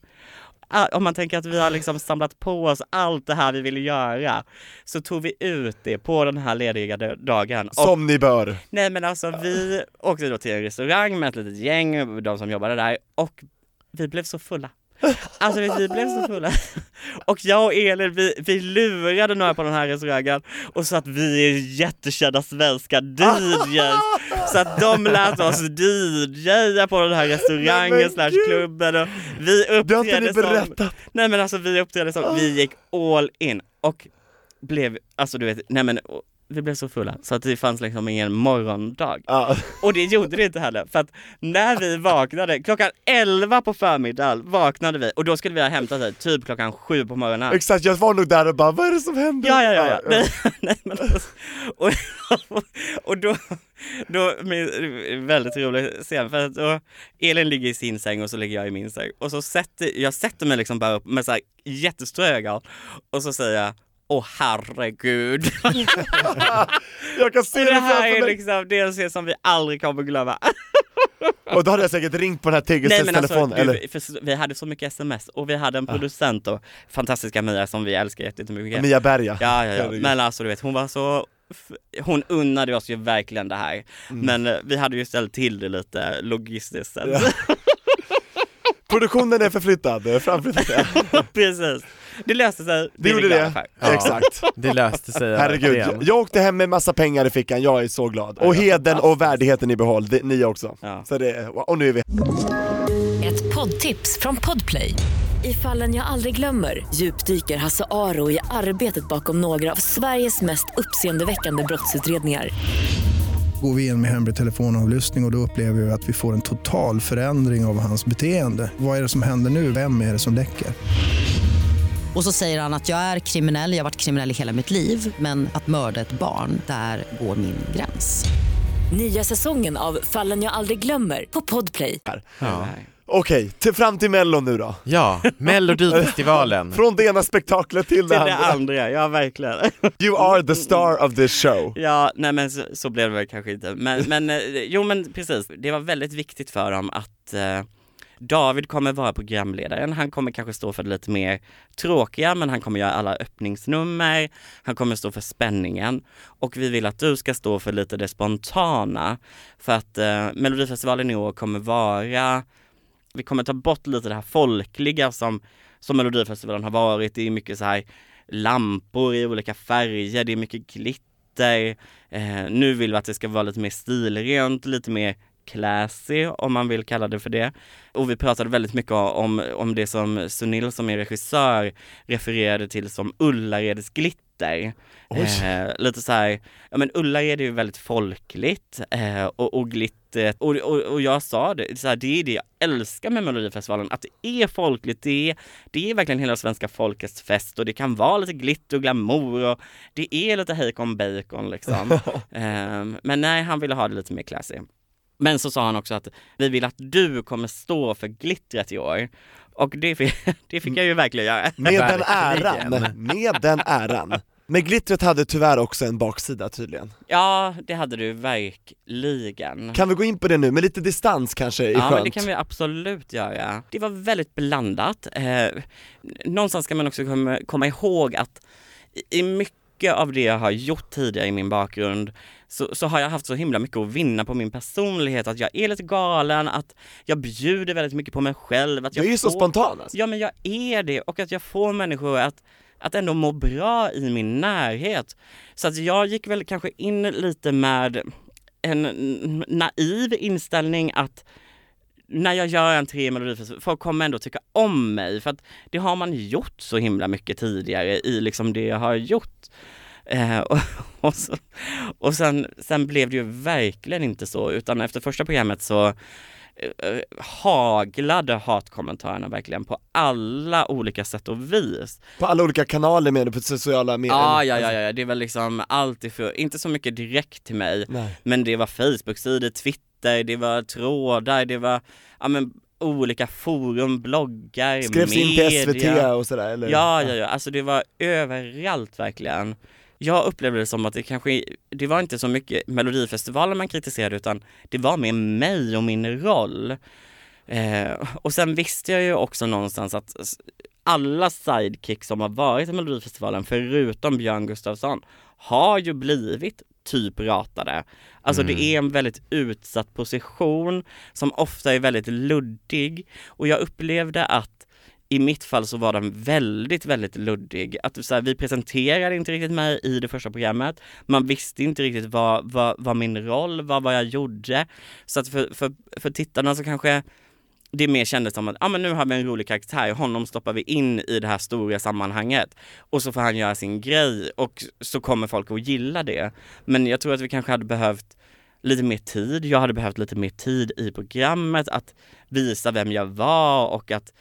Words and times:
Om 0.91 1.03
man 1.03 1.13
tänker 1.13 1.37
att 1.37 1.45
vi 1.45 1.59
har 1.59 1.69
liksom 1.69 1.99
samlat 1.99 2.39
på 2.39 2.65
oss 2.65 2.81
allt 2.89 3.27
det 3.27 3.35
här 3.35 3.51
vi 3.53 3.61
ville 3.61 3.79
göra, 3.79 4.43
så 4.85 5.01
tog 5.01 5.21
vi 5.21 5.33
ut 5.39 5.77
det 5.83 5.97
på 5.97 6.25
den 6.25 6.37
här 6.37 6.55
lediga 6.55 6.97
dagen. 7.15 7.67
Och, 7.67 7.75
Som 7.75 8.07
ni 8.07 8.19
bör! 8.19 8.55
nej 8.69 8.89
men 8.89 9.03
alltså 9.03 9.31
vi 9.41 9.83
åkte 9.99 10.29
då 10.29 10.37
till 10.37 10.51
en 10.51 10.61
restaurang 10.61 11.19
med 11.19 11.29
ett 11.29 11.35
litet 11.35 11.57
gäng, 11.57 12.23
de 12.23 12.37
som 12.37 12.51
jobbade 12.51 12.75
där, 12.75 12.97
och 13.15 13.43
vi 13.91 14.07
blev 14.07 14.23
så 14.23 14.39
fulla. 14.39 14.69
Alltså 15.37 15.61
vi, 15.61 15.69
vi 15.77 15.87
blev 15.87 16.07
så 16.07 16.27
fulla. 16.27 16.51
Och 17.25 17.45
jag 17.45 17.65
och 17.65 17.73
Elin, 17.73 18.13
vi, 18.13 18.33
vi 18.37 18.59
lurade 18.59 19.35
några 19.35 19.53
på 19.53 19.63
den 19.63 19.73
här 19.73 19.87
restaurangen 19.87 20.41
och 20.73 20.87
så 20.87 20.95
att 20.95 21.07
vi 21.07 21.49
är 21.49 21.57
jättekända 21.79 22.41
svenska 22.41 22.99
DJs. 23.01 24.51
Så 24.51 24.57
att 24.59 24.79
de 24.79 25.03
lät 25.03 25.39
oss 25.39 25.61
DJa 25.61 26.87
på 26.87 27.01
den 27.01 27.13
här 27.13 27.27
restaurangen 27.27 28.09
slash 28.09 28.31
klubben 28.47 28.95
och 28.95 29.07
vi 29.39 29.63
uppträdde 29.63 30.33
som, 30.33 30.87
nej 31.11 31.29
men 31.29 31.39
alltså 31.41 31.57
vi 31.57 31.81
uppträdde 31.81 32.13
som, 32.13 32.35
vi 32.35 32.49
gick 32.59 32.71
all 32.91 33.29
in 33.39 33.61
och 33.81 34.07
blev, 34.61 34.97
alltså 35.15 35.37
du 35.37 35.45
vet, 35.45 35.61
nej 35.69 35.83
men 35.83 35.99
vi 36.49 36.61
blev 36.61 36.75
så 36.75 36.89
fulla 36.89 37.17
så 37.21 37.35
att 37.35 37.43
det 37.43 37.57
fanns 37.57 37.81
liksom 37.81 38.07
ingen 38.07 38.33
morgondag. 38.33 39.17
Ja. 39.25 39.55
Och 39.81 39.93
det 39.93 40.03
gjorde 40.03 40.37
det 40.37 40.43
inte 40.43 40.59
heller, 40.59 40.85
för 40.91 40.99
att 40.99 41.11
när 41.39 41.79
vi 41.79 41.97
vaknade, 41.97 42.59
klockan 42.59 42.89
11 43.05 43.61
på 43.61 43.73
förmiddagen 43.73 44.51
vaknade 44.51 44.99
vi 44.99 45.11
och 45.15 45.25
då 45.25 45.37
skulle 45.37 45.55
vi 45.55 45.61
ha 45.61 45.69
hämtat 45.69 45.99
dig 45.99 46.13
typ 46.13 46.45
klockan 46.45 46.71
7 46.71 47.05
på 47.05 47.15
morgonen. 47.15 47.53
Exakt, 47.53 47.85
jag 47.85 47.95
var 47.95 48.13
nog 48.13 48.27
där 48.27 48.47
och 48.47 48.55
bara 48.55 48.71
vad 48.71 48.87
är 48.87 48.91
det 48.91 48.99
som 48.99 49.17
händer? 49.17 49.49
Ja, 49.49 49.63
ja, 49.63 49.73
ja, 49.73 49.87
ja. 49.87 49.99
Nej, 50.09 50.25
nej, 50.59 50.75
men 50.83 50.99
alltså, 50.99 51.29
och, 51.77 51.91
och 53.03 53.17
då, 53.17 53.35
då, 54.07 54.33
väldigt 55.19 55.57
rolig 55.57 55.91
scen, 56.01 56.29
för 56.29 56.45
att 56.45 56.53
då, 56.53 56.79
Elin 57.19 57.49
ligger 57.49 57.69
i 57.69 57.73
sin 57.73 57.99
säng 57.99 58.23
och 58.23 58.29
så 58.29 58.37
ligger 58.37 58.55
jag 58.55 58.67
i 58.67 58.71
min 58.71 58.91
säng 58.91 59.11
och 59.19 59.31
så 59.31 59.41
sätter, 59.41 59.99
jag 60.01 60.13
sätter 60.13 60.45
mig 60.45 60.57
liksom 60.57 60.79
bara 60.79 60.93
upp 60.93 61.05
med 61.05 61.25
så 61.25 61.31
här 61.31 61.41
jättestora 61.65 62.27
ögon 62.27 62.61
och 63.09 63.23
så 63.23 63.33
säger 63.33 63.63
jag 63.63 63.73
Åh 64.07 64.25
herregud. 64.39 65.45
Jag 67.19 67.33
kan 67.33 67.43
se 67.43 67.59
det 67.59 67.65
det 67.65 67.71
här 67.71 68.15
är 68.15 68.25
liksom, 68.25 68.91
scen 68.91 69.11
som 69.11 69.25
vi 69.25 69.33
aldrig 69.41 69.81
kommer 69.81 70.03
glömma. 70.03 70.37
Och 71.45 71.63
då 71.63 71.71
hade 71.71 71.83
jag 71.83 71.91
säkert 71.91 72.13
ringt 72.13 72.41
på 72.41 72.49
den 72.49 72.53
här 72.53 72.79
men 72.79 72.83
alltså, 72.83 72.97
tegelstenstelefon, 72.97 73.53
eller? 73.53 73.73
gud, 73.73 74.17
vi 74.21 74.35
hade 74.35 74.55
så 74.55 74.65
mycket 74.65 74.87
sms 74.87 75.27
och 75.27 75.49
vi 75.49 75.55
hade 75.55 75.77
en 75.77 75.87
producent 75.87 76.45
då, 76.45 76.59
fantastiska 76.89 77.41
Mia 77.41 77.67
som 77.67 77.83
vi 77.83 77.95
älskar 77.95 78.23
jättemycket. 78.23 78.81
Mia 78.81 78.99
Berga 78.99 79.37
Ja, 79.41 79.65
ja, 79.65 79.73
ja. 79.73 79.91
Men 79.91 80.19
alltså 80.19 80.43
du 80.43 80.49
vet, 80.49 80.59
hon 80.59 80.73
var 80.73 80.87
så 80.87 81.25
hon 82.01 82.23
unnade 82.27 82.75
oss 82.75 82.89
ju 82.89 82.95
verkligen 82.95 83.47
det 83.47 83.55
här. 83.55 83.83
Mm. 84.09 84.25
Men 84.25 84.47
eh, 84.47 84.59
vi 84.63 84.77
hade 84.77 84.97
ju 84.97 85.05
ställt 85.05 85.33
till 85.33 85.59
det 85.59 85.69
lite 85.69 86.21
logistiskt 86.21 86.93
sen. 86.93 87.09
Ja. 87.11 87.19
Produktionen 88.89 89.41
är 89.41 89.49
förflyttad, 89.49 90.07
eh, 90.07 90.19
framflyttad 90.19 90.85
Precis. 91.33 91.83
Det 92.25 92.33
löste 92.33 92.63
sig. 92.63 92.89
Det 92.95 93.09
gjorde 93.09 93.29
det. 93.29 93.51
Ja. 93.79 93.93
exakt 93.93 94.41
Det 94.55 94.73
löste 94.73 95.11
sig 95.11 95.37
Herregud, 95.37 95.75
igen. 95.75 95.97
jag, 96.01 96.17
åkte 96.17 96.39
hem 96.39 96.57
med 96.57 96.69
massa 96.69 96.93
pengar 96.93 97.25
i 97.25 97.29
fickan, 97.29 97.61
jag 97.61 97.83
är 97.83 97.87
så 97.87 98.07
glad. 98.09 98.37
Och 98.37 98.55
heden 98.55 98.99
och 98.99 99.21
värdigheten 99.21 99.71
i 99.71 99.75
behåll, 99.75 100.07
det, 100.07 100.23
ni 100.23 100.43
också. 100.43 100.77
Ja. 100.81 101.03
Så 101.05 101.17
det, 101.17 101.47
och 101.47 101.77
nu 101.77 101.89
är 101.89 101.93
vi 101.93 101.99
Ett 103.27 103.55
poddtips 103.55 104.19
från 104.19 104.35
Podplay. 104.35 104.93
I 105.43 105.53
fallen 105.53 105.93
jag 105.93 106.05
aldrig 106.05 106.35
glömmer 106.35 106.85
djupdyker 106.93 107.57
Hasse 107.57 107.85
Aro 107.89 108.31
i 108.31 108.39
arbetet 108.49 109.07
bakom 109.07 109.41
några 109.41 109.71
av 109.71 109.75
Sveriges 109.75 110.41
mest 110.41 110.65
uppseendeväckande 110.77 111.63
brottsutredningar. 111.63 112.49
Går 113.61 113.73
vi 113.73 113.87
in 113.87 114.01
med 114.01 114.11
hemlig 114.11 114.35
telefonavlyssning 114.35 115.23
och, 115.23 115.27
och 115.27 115.31
då 115.31 115.37
upplever 115.37 115.81
vi 115.81 115.91
att 115.91 116.09
vi 116.09 116.13
får 116.13 116.33
en 116.33 116.41
total 116.41 117.01
förändring 117.01 117.65
av 117.65 117.79
hans 117.79 118.05
beteende. 118.05 118.71
Vad 118.77 118.97
är 118.97 119.01
det 119.01 119.09
som 119.09 119.21
händer 119.21 119.51
nu? 119.51 119.71
Vem 119.71 120.01
är 120.01 120.13
det 120.13 120.19
som 120.19 120.33
läcker? 120.33 120.67
Och 122.17 122.23
så 122.23 122.31
säger 122.31 122.61
han 122.61 122.73
att 122.73 122.89
jag 122.89 122.99
är 122.99 123.19
kriminell, 123.19 123.71
jag 123.71 123.79
har 123.79 123.83
varit 123.83 123.97
kriminell 123.97 124.31
i 124.31 124.33
hela 124.33 124.53
mitt 124.53 124.71
liv 124.71 125.13
men 125.19 125.49
att 125.53 125.67
mörda 125.67 126.01
ett 126.01 126.11
barn, 126.11 126.61
där 126.67 127.03
går 127.19 127.35
min 127.35 127.55
gräns. 127.75 128.25
Nya 128.97 129.23
säsongen 129.23 129.77
av 129.77 129.99
Fallen 130.03 130.41
jag 130.43 130.53
aldrig 130.53 130.79
glömmer 130.79 131.25
på 131.31 131.41
Podplay. 131.41 131.99
Ja, 132.39 132.67
Okej, 133.05 133.49
till, 133.49 133.73
fram 133.73 133.97
till 133.97 134.09
mello 134.09 134.39
nu 134.39 134.57
då. 134.57 134.75
ja 134.83 135.21
Melodifestivalen. 135.37 136.71
Från 136.73 136.95
det 136.95 137.03
ena 137.05 137.23
spektaklet 137.23 137.87
till 137.87 138.07
det 138.07 138.17
Till 138.17 138.25
det 138.25 138.35
andra. 138.35 138.47
andra, 138.47 138.89
ja 138.91 139.07
verkligen. 139.07 139.55
You 139.99 140.17
are 140.17 140.43
the 140.43 140.55
star 140.55 141.03
of 141.03 141.15
this 141.15 141.41
show. 141.41 141.73
Ja, 141.75 142.11
nej 142.15 142.31
men 142.31 142.51
så, 142.51 142.61
så 142.73 142.89
blev 142.89 143.09
det 143.09 143.15
väl 143.15 143.27
kanske 143.27 143.51
inte. 143.51 143.75
Men, 143.75 144.03
men 144.07 144.29
eh, 144.29 144.37
jo 144.67 144.83
men 144.83 145.13
precis, 145.13 145.47
det 145.57 145.71
var 145.71 145.79
väldigt 145.79 146.13
viktigt 146.13 146.49
för 146.49 146.71
dem 146.71 146.89
att 146.89 147.33
eh, 147.33 147.63
David 148.19 148.67
kommer 148.67 148.93
vara 148.93 149.13
programledaren, 149.13 149.93
han 149.93 150.11
kommer 150.11 150.31
kanske 150.31 150.53
stå 150.53 150.73
för 150.73 150.83
det 150.83 150.89
lite 150.89 151.11
mer 151.11 151.39
tråkiga 151.75 152.35
men 152.35 152.49
han 152.49 152.61
kommer 152.61 152.79
göra 152.79 152.91
alla 152.91 153.15
öppningsnummer, 153.15 154.29
han 154.63 154.75
kommer 154.75 154.95
stå 154.95 155.11
för 155.11 155.21
spänningen. 155.21 156.03
Och 156.23 156.57
vi 156.57 156.69
vill 156.69 156.85
att 156.85 156.99
du 156.99 157.17
ska 157.17 157.33
stå 157.33 157.59
för 157.59 157.71
lite 157.71 157.97
det 157.97 158.07
spontana. 158.07 159.17
För 159.59 159.73
att 159.73 159.97
eh, 159.97 160.29
Melodifestivalen 160.33 161.11
i 161.11 161.15
år 161.15 161.31
kommer 161.31 161.59
vara, 161.59 162.43
vi 163.13 163.23
kommer 163.23 163.43
ta 163.43 163.53
bort 163.53 163.87
lite 163.87 164.09
det 164.09 164.15
här 164.15 164.21
folkliga 164.21 165.11
som, 165.11 165.41
som 165.79 165.97
Melodifestivalen 165.97 166.63
har 166.63 166.71
varit, 166.71 167.15
det 167.15 167.27
är 167.27 167.31
mycket 167.31 167.57
så 167.57 167.65
här 167.65 167.83
lampor 168.27 169.15
i 169.15 169.25
olika 169.25 169.53
färger, 169.53 170.23
det 170.23 170.31
är 170.31 170.35
mycket 170.35 170.67
glitter, 170.67 171.77
eh, 172.09 172.49
nu 172.49 172.73
vill 172.73 172.91
vi 172.91 172.97
att 172.97 173.05
det 173.05 173.13
ska 173.13 173.27
vara 173.27 173.43
lite 173.43 173.59
mer 173.59 173.69
stilrent, 173.69 174.65
lite 174.65 174.91
mer 174.91 175.15
classy 175.47 176.25
om 176.25 176.53
man 176.53 176.67
vill 176.67 176.83
kalla 176.83 177.07
det 177.07 177.19
för 177.19 177.29
det. 177.29 177.51
Och 177.91 178.09
vi 178.09 178.15
pratade 178.15 178.49
väldigt 178.49 178.73
mycket 178.73 178.91
om, 178.91 179.43
om 179.55 179.75
det 179.75 179.87
som 179.87 180.29
Sunil 180.29 180.71
som 180.71 180.89
är 180.89 180.97
regissör 180.97 181.73
refererade 182.05 182.67
till 182.67 182.89
som 182.89 183.13
Ullareds 183.17 183.89
glitter. 183.89 184.73
Eh, 185.09 185.71
lite 185.79 186.01
så 186.01 186.11
här, 186.11 186.39
ja 186.71 186.77
men 186.77 186.91
Ullared 186.93 187.41
är 187.41 187.45
ju 187.45 187.51
väldigt 187.51 187.77
folkligt 187.77 188.81
eh, 188.91 189.25
och, 189.25 189.53
och 189.53 189.71
glittret, 189.71 190.35
och, 190.39 190.55
och, 190.55 190.79
och 190.81 191.01
jag 191.01 191.21
sa 191.23 191.53
det, 191.53 191.79
så 191.79 191.87
här, 191.87 191.95
det 191.95 192.19
är 192.19 192.23
det 192.23 192.31
jag 192.31 192.43
älskar 192.59 193.09
med 193.09 193.23
Melodifestivalen, 193.23 193.87
att 193.91 194.01
det 194.01 194.27
är 194.41 194.47
folkligt, 194.47 195.01
det 195.01 195.29
är, 195.29 195.37
det 195.71 195.89
är 195.89 195.95
verkligen 195.95 196.19
hela 196.19 196.35
svenska 196.35 196.67
folkets 196.67 197.21
fest 197.21 197.59
och 197.59 197.65
det 197.65 197.73
kan 197.73 197.95
vara 197.95 198.17
lite 198.17 198.33
glitter 198.33 198.77
och 198.77 198.83
glamour 198.83 199.51
och 199.51 199.59
det 199.93 200.15
är 200.15 200.37
lite 200.37 200.53
hejkon 200.53 200.97
bacon 200.97 201.49
liksom. 201.49 201.91
eh, 202.31 202.85
men 203.03 203.21
nej, 203.21 203.43
han 203.43 203.59
ville 203.59 203.75
ha 203.75 203.87
det 203.87 203.95
lite 203.95 204.13
mer 204.13 204.23
classy. 204.23 204.55
Men 205.19 205.39
så 205.39 205.51
sa 205.51 205.65
han 205.65 205.75
också 205.75 205.93
att 205.93 206.07
vi 206.37 206.49
vill 206.49 206.63
att 206.63 206.75
du 206.77 207.23
kommer 207.23 207.47
stå 207.47 207.95
för 207.95 208.07
glittret 208.07 208.71
i 208.71 208.77
år. 208.77 209.09
Och 209.53 209.77
det 209.77 209.95
fick, 209.95 210.15
det 210.47 210.59
fick 210.59 210.77
jag 210.77 210.85
ju 210.85 210.93
verkligen 210.93 211.25
göra. 211.25 211.51
Med 211.57 211.73
den 211.73 212.01
äran, 212.07 212.93
med 212.95 213.37
den 213.41 213.59
äran. 213.65 214.13
Men 214.49 214.63
glittret 214.63 215.01
hade 215.01 215.25
tyvärr 215.25 215.57
också 215.57 215.85
en 215.85 215.97
baksida 215.97 216.49
tydligen. 216.49 216.93
Ja, 217.07 217.55
det 217.67 217.73
hade 217.73 217.95
du 217.95 218.13
verkligen. 218.13 219.73
Kan 219.73 219.89
vi 219.89 219.95
gå 219.95 220.03
in 220.03 220.19
på 220.19 220.27
det 220.27 220.37
nu, 220.37 220.51
med 220.51 220.63
lite 220.63 220.81
distans 220.81 221.33
kanske 221.33 221.65
är 221.65 221.71
Ja 221.71 221.79
skönt? 221.79 221.93
men 221.93 222.03
det 222.03 222.11
kan 222.11 222.25
vi 222.25 222.33
absolut 222.33 223.13
göra. 223.13 223.63
Det 223.69 223.79
var 223.79 223.89
väldigt 223.89 224.35
blandat. 224.35 225.07
Eh, 225.11 225.47
någonstans 226.25 226.65
ska 226.65 226.75
man 226.75 226.87
också 226.87 227.05
komma, 227.05 227.39
komma 227.45 227.67
ihåg 227.67 228.15
att 228.15 228.41
i, 228.93 229.19
i 229.19 229.23
mycket 229.77 229.93
av 229.93 230.11
det 230.11 230.21
jag 230.21 230.39
har 230.39 230.51
gjort 230.51 230.89
tidigare 230.89 231.27
i 231.27 231.31
min 231.31 231.49
bakgrund 231.49 232.11
så, 232.47 232.75
så 232.75 232.87
har 232.87 232.99
jag 232.99 233.09
haft 233.09 233.25
så 233.25 233.33
himla 233.33 233.59
mycket 233.59 233.77
att 233.77 233.87
vinna 233.87 234.25
på 234.25 234.33
min 234.33 234.51
personlighet, 234.51 235.27
att 235.27 235.39
jag 235.39 235.49
är 235.53 235.67
lite 235.67 235.83
galen, 235.83 236.47
att 236.47 236.75
jag 237.05 237.17
bjuder 237.17 237.73
väldigt 237.73 237.93
mycket 237.93 238.13
på 238.13 238.21
mig 238.21 238.33
själv. 238.33 238.85
Att 238.85 238.93
Du 238.93 238.99
jag 238.99 239.05
är 239.05 239.11
ju 239.11 239.17
så 239.17 239.29
spontan 239.29 239.81
alltså. 239.81 239.97
Ja 239.97 240.07
men 240.07 240.19
jag 240.19 240.31
är 240.43 240.83
det 240.83 241.01
och 241.01 241.19
att 241.19 241.31
jag 241.31 241.41
får 241.41 241.73
människor 241.73 242.19
att, 242.19 242.43
att 242.79 242.95
ändå 242.95 243.13
må 243.13 243.31
bra 243.31 243.91
i 243.91 244.09
min 244.09 244.41
närhet. 244.41 245.15
Så 245.55 245.67
att 245.67 245.77
jag 245.77 246.07
gick 246.07 246.27
väl 246.27 246.45
kanske 246.45 246.71
in 246.77 247.03
lite 247.03 247.51
med 247.51 248.01
en 248.61 249.43
naiv 249.47 250.13
inställning 250.19 250.91
att 250.95 251.25
när 252.07 252.33
jag 252.33 252.47
gör 252.47 252.75
entré 252.75 253.05
i 253.05 253.11
Melodifestivalen, 253.11 253.61
folk 253.61 253.79
kommer 253.79 254.05
ändå 254.05 254.19
tycka 254.19 254.39
om 254.51 254.95
mig 254.95 255.21
för 255.21 255.29
att 255.29 255.43
det 255.69 255.77
har 255.77 255.95
man 255.95 256.13
gjort 256.13 256.61
så 256.61 256.77
himla 256.77 257.07
mycket 257.07 257.37
tidigare 257.37 257.99
i 257.99 258.21
liksom 258.21 258.53
det 258.53 258.65
jag 258.65 258.79
har 258.79 258.95
gjort. 258.95 259.47
Eh, 260.05 260.39
och 260.39 260.59
och, 261.07 261.15
så, 261.15 261.37
och 261.99 262.13
sen, 262.13 262.47
sen 262.57 262.87
blev 262.87 263.09
det 263.09 263.15
ju 263.15 263.23
verkligen 263.23 264.03
inte 264.03 264.27
så 264.27 264.51
utan 264.51 264.81
efter 264.81 264.99
första 264.99 265.25
programmet 265.25 265.61
så 265.61 265.87
eh, 266.55 266.99
haglade 267.17 268.35
hatkommentarerna 268.35 269.27
verkligen 269.27 269.65
på 269.65 269.77
alla 269.91 270.71
olika 270.71 271.05
sätt 271.05 271.27
och 271.27 271.53
vis. 271.53 272.01
På 272.19 272.25
alla 272.25 272.43
olika 272.43 272.65
kanaler 272.65 273.11
med 273.11 273.33
på 273.33 273.39
sociala 273.39 273.97
medier. 273.97 274.17
Ja, 274.17 274.43
ja, 274.43 274.59
ja, 274.59 274.71
ja, 274.71 274.91
det 274.93 275.05
var 275.05 275.15
liksom 275.15 275.63
allt 275.69 276.03
ifrån, 276.03 276.31
inte 276.35 276.59
så 276.59 276.69
mycket 276.69 276.95
direkt 276.95 277.43
till 277.43 277.55
mig, 277.55 277.85
Nej. 277.89 278.17
men 278.23 278.43
det 278.43 278.55
var 278.55 278.67
Facebook-sidor, 278.67 279.49
Twitter, 279.49 279.86
det 280.01 280.35
var 280.35 280.61
trådar, 280.61 281.45
det 281.45 281.57
var, 281.57 281.81
ja 282.19 282.27
men 282.27 282.53
olika 282.79 283.27
forum, 283.27 284.01
bloggar, 284.01 284.81
Skrevs 284.81 285.13
in 285.13 285.27
media. 285.27 285.49
till 285.49 285.81
SVT 285.81 286.03
och 286.15 286.27
sådär 286.27 286.49
eller? 286.49 286.69
Ja, 286.69 287.03
ja, 287.03 287.15
ja, 287.15 287.25
alltså 287.25 287.51
det 287.51 287.61
var 287.61 287.83
överallt 287.99 288.99
verkligen. 288.99 289.55
Jag 289.97 290.25
upplevde 290.25 290.59
det 290.59 290.65
som 290.65 290.85
att 290.85 290.93
det 290.93 291.03
kanske, 291.03 291.43
det 291.69 291.87
var 291.87 291.99
inte 291.99 292.19
så 292.19 292.27
mycket 292.27 292.67
Melodifestivalen 292.67 293.57
man 293.57 293.67
kritiserade 293.67 294.15
utan 294.15 294.43
det 294.69 294.77
var 294.77 294.97
mer 294.97 295.13
mig 295.13 295.77
och 295.77 295.83
min 295.83 296.19
roll. 296.19 296.75
Eh, 297.45 297.91
och 298.21 298.33
sen 298.33 298.55
visste 298.55 298.91
jag 298.91 299.01
ju 299.01 299.13
också 299.13 299.45
någonstans 299.45 299.93
att 299.93 300.15
alla 300.83 301.29
sidekicks 301.29 302.07
som 302.07 302.21
har 302.21 302.29
varit 302.29 302.69
i 302.69 302.73
Melodifestivalen, 302.73 303.43
förutom 303.43 304.17
Björn 304.17 304.47
Gustafsson, 304.47 305.01
har 305.37 305.77
ju 305.79 305.93
blivit 305.93 306.61
typ 306.87 307.19
ratade. 307.19 307.83
Alltså 308.21 308.43
det 308.43 308.61
är 308.61 308.77
en 308.77 308.89
väldigt 308.89 309.21
utsatt 309.29 309.93
position 309.93 310.83
som 311.13 311.31
ofta 311.31 311.73
är 311.73 311.79
väldigt 311.79 312.07
luddig 312.07 313.07
och 313.27 313.47
jag 313.47 313.59
upplevde 313.59 314.25
att 314.25 314.67
i 315.09 315.19
mitt 315.19 315.43
fall 315.43 315.67
så 315.67 315.77
var 315.77 315.93
den 315.93 316.23
väldigt, 316.23 316.85
väldigt 316.85 317.15
luddig. 317.15 317.77
Att 317.83 318.05
så 318.05 318.15
här, 318.15 318.21
vi 318.21 318.35
presenterade 318.35 319.15
inte 319.15 319.31
riktigt 319.31 319.51
mig 319.51 319.79
i 319.83 319.99
det 319.99 320.07
första 320.07 320.31
programmet. 320.31 320.81
Man 321.05 321.25
visste 321.25 321.63
inte 321.63 321.83
riktigt 321.83 322.05
vad, 322.05 322.51
vad, 322.51 322.75
vad 322.79 322.95
min 322.95 323.17
roll 323.17 323.61
var, 323.61 323.81
vad 323.81 323.95
jag 323.95 324.03
gjorde. 324.03 324.67
Så 325.05 325.19
att 325.19 325.27
för, 325.27 325.53
för, 325.53 325.71
för 325.97 326.09
tittarna 326.09 326.55
så 326.55 326.63
kanske 326.63 327.03
det 327.71 327.87
mer 327.87 328.05
kändes 328.05 328.33
som 328.33 328.47
att 328.47 328.55
ah, 328.59 328.67
men 328.67 328.81
nu 328.81 328.93
har 328.93 329.05
vi 329.05 329.15
en 329.15 329.25
rolig 329.25 329.47
karaktär, 329.47 329.91
honom 329.91 330.25
stoppar 330.25 330.53
vi 330.53 330.61
in 330.61 330.99
i 330.99 331.19
det 331.19 331.27
här 331.27 331.37
stora 331.37 331.79
sammanhanget 331.79 332.55
och 332.79 333.03
så 333.03 333.11
får 333.11 333.21
han 333.21 333.37
göra 333.37 333.55
sin 333.55 333.81
grej 333.81 334.31
och 334.37 334.63
så 334.81 335.01
kommer 335.01 335.27
folk 335.27 335.51
att 335.51 335.67
gilla 335.67 336.03
det. 336.03 336.31
Men 336.65 336.87
jag 336.87 337.01
tror 337.01 337.13
att 337.13 337.21
vi 337.21 337.29
kanske 337.29 337.51
hade 337.51 337.65
behövt 337.65 338.17
lite 338.61 338.83
mer 338.83 338.97
tid, 338.97 339.45
jag 339.45 339.59
hade 339.59 339.73
behövt 339.73 339.97
lite 339.97 340.15
mer 340.15 340.29
tid 340.29 340.71
i 340.77 340.91
programmet 340.91 341.67
att 341.67 341.95
visa 342.29 342.71
vem 342.71 342.91
jag 342.91 343.05
var 343.05 343.67
och 343.67 343.91
att 343.91 344.13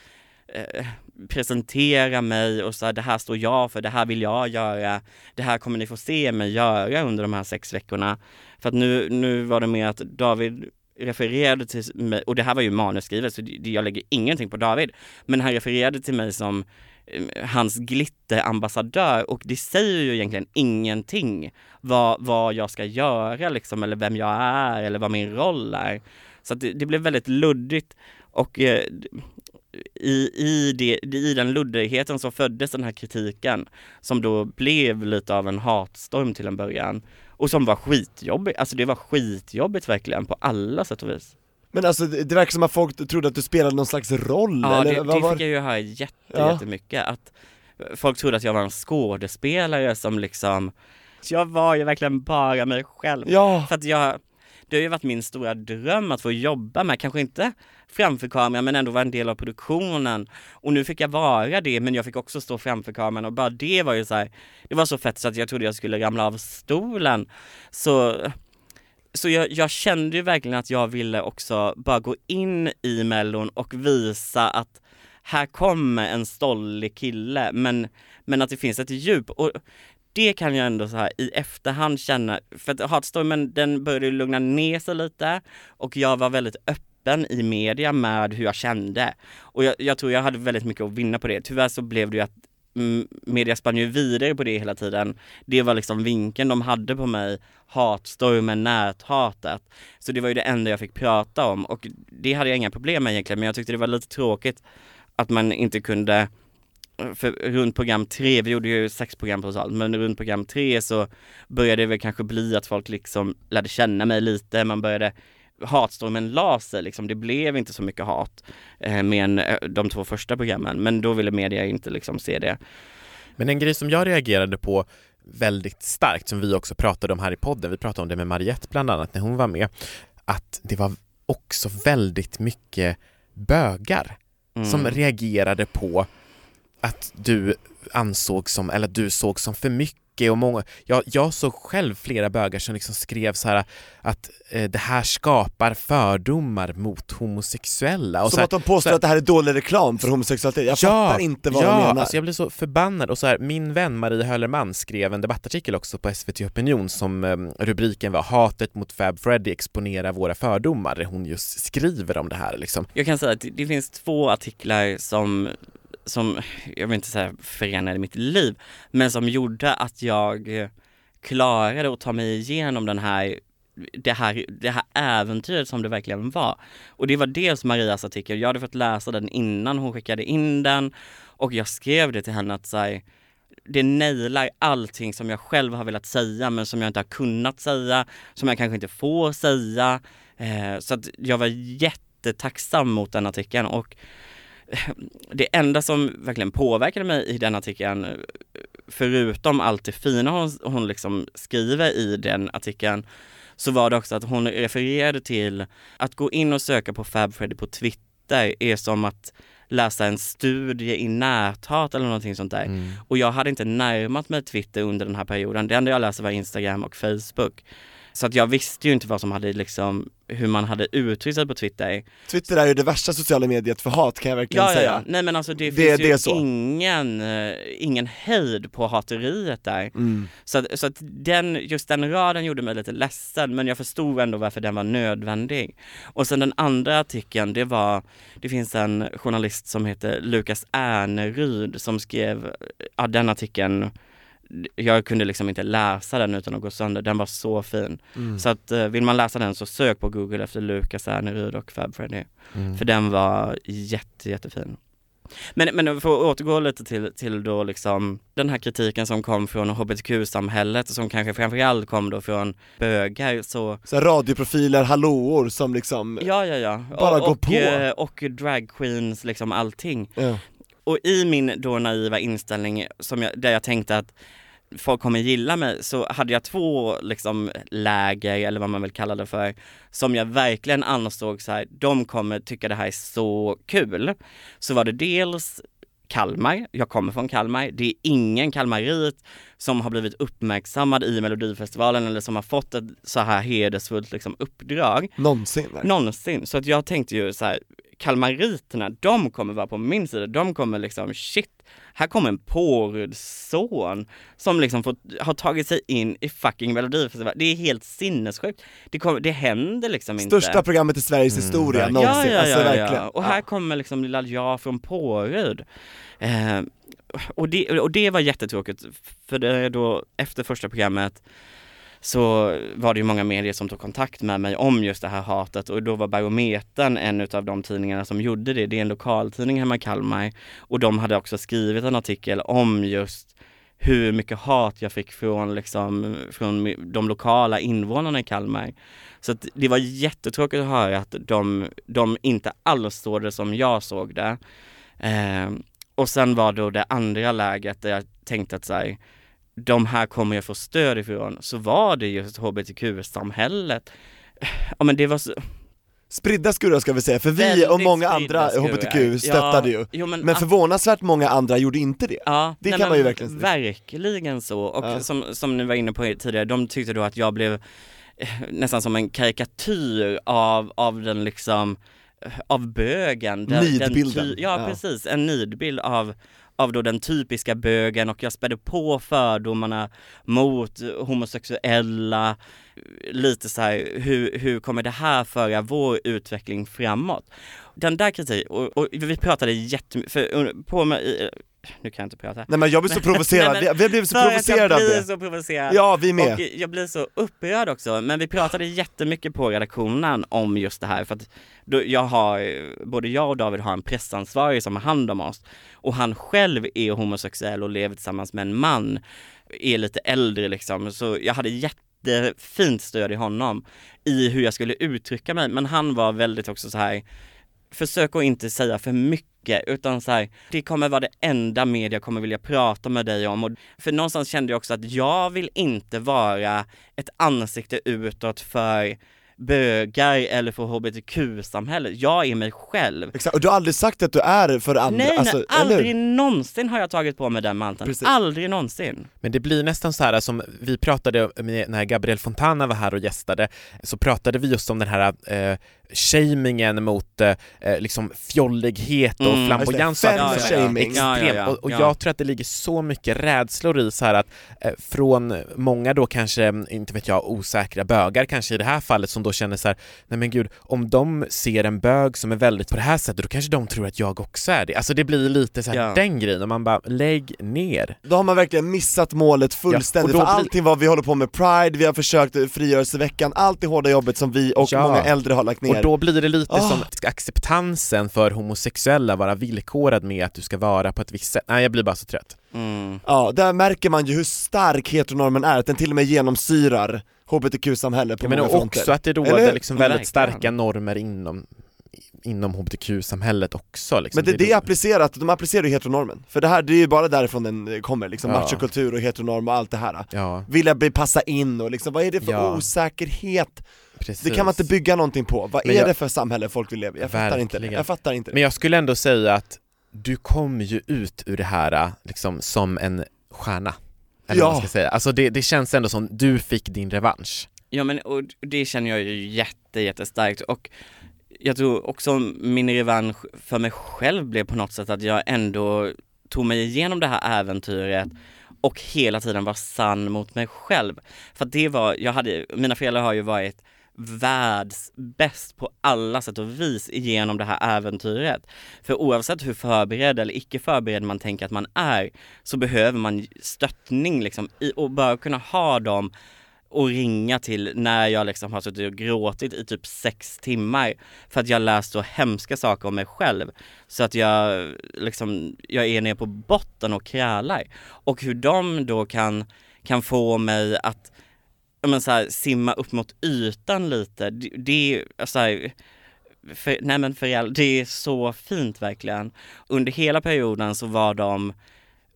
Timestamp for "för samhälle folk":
505.95-506.72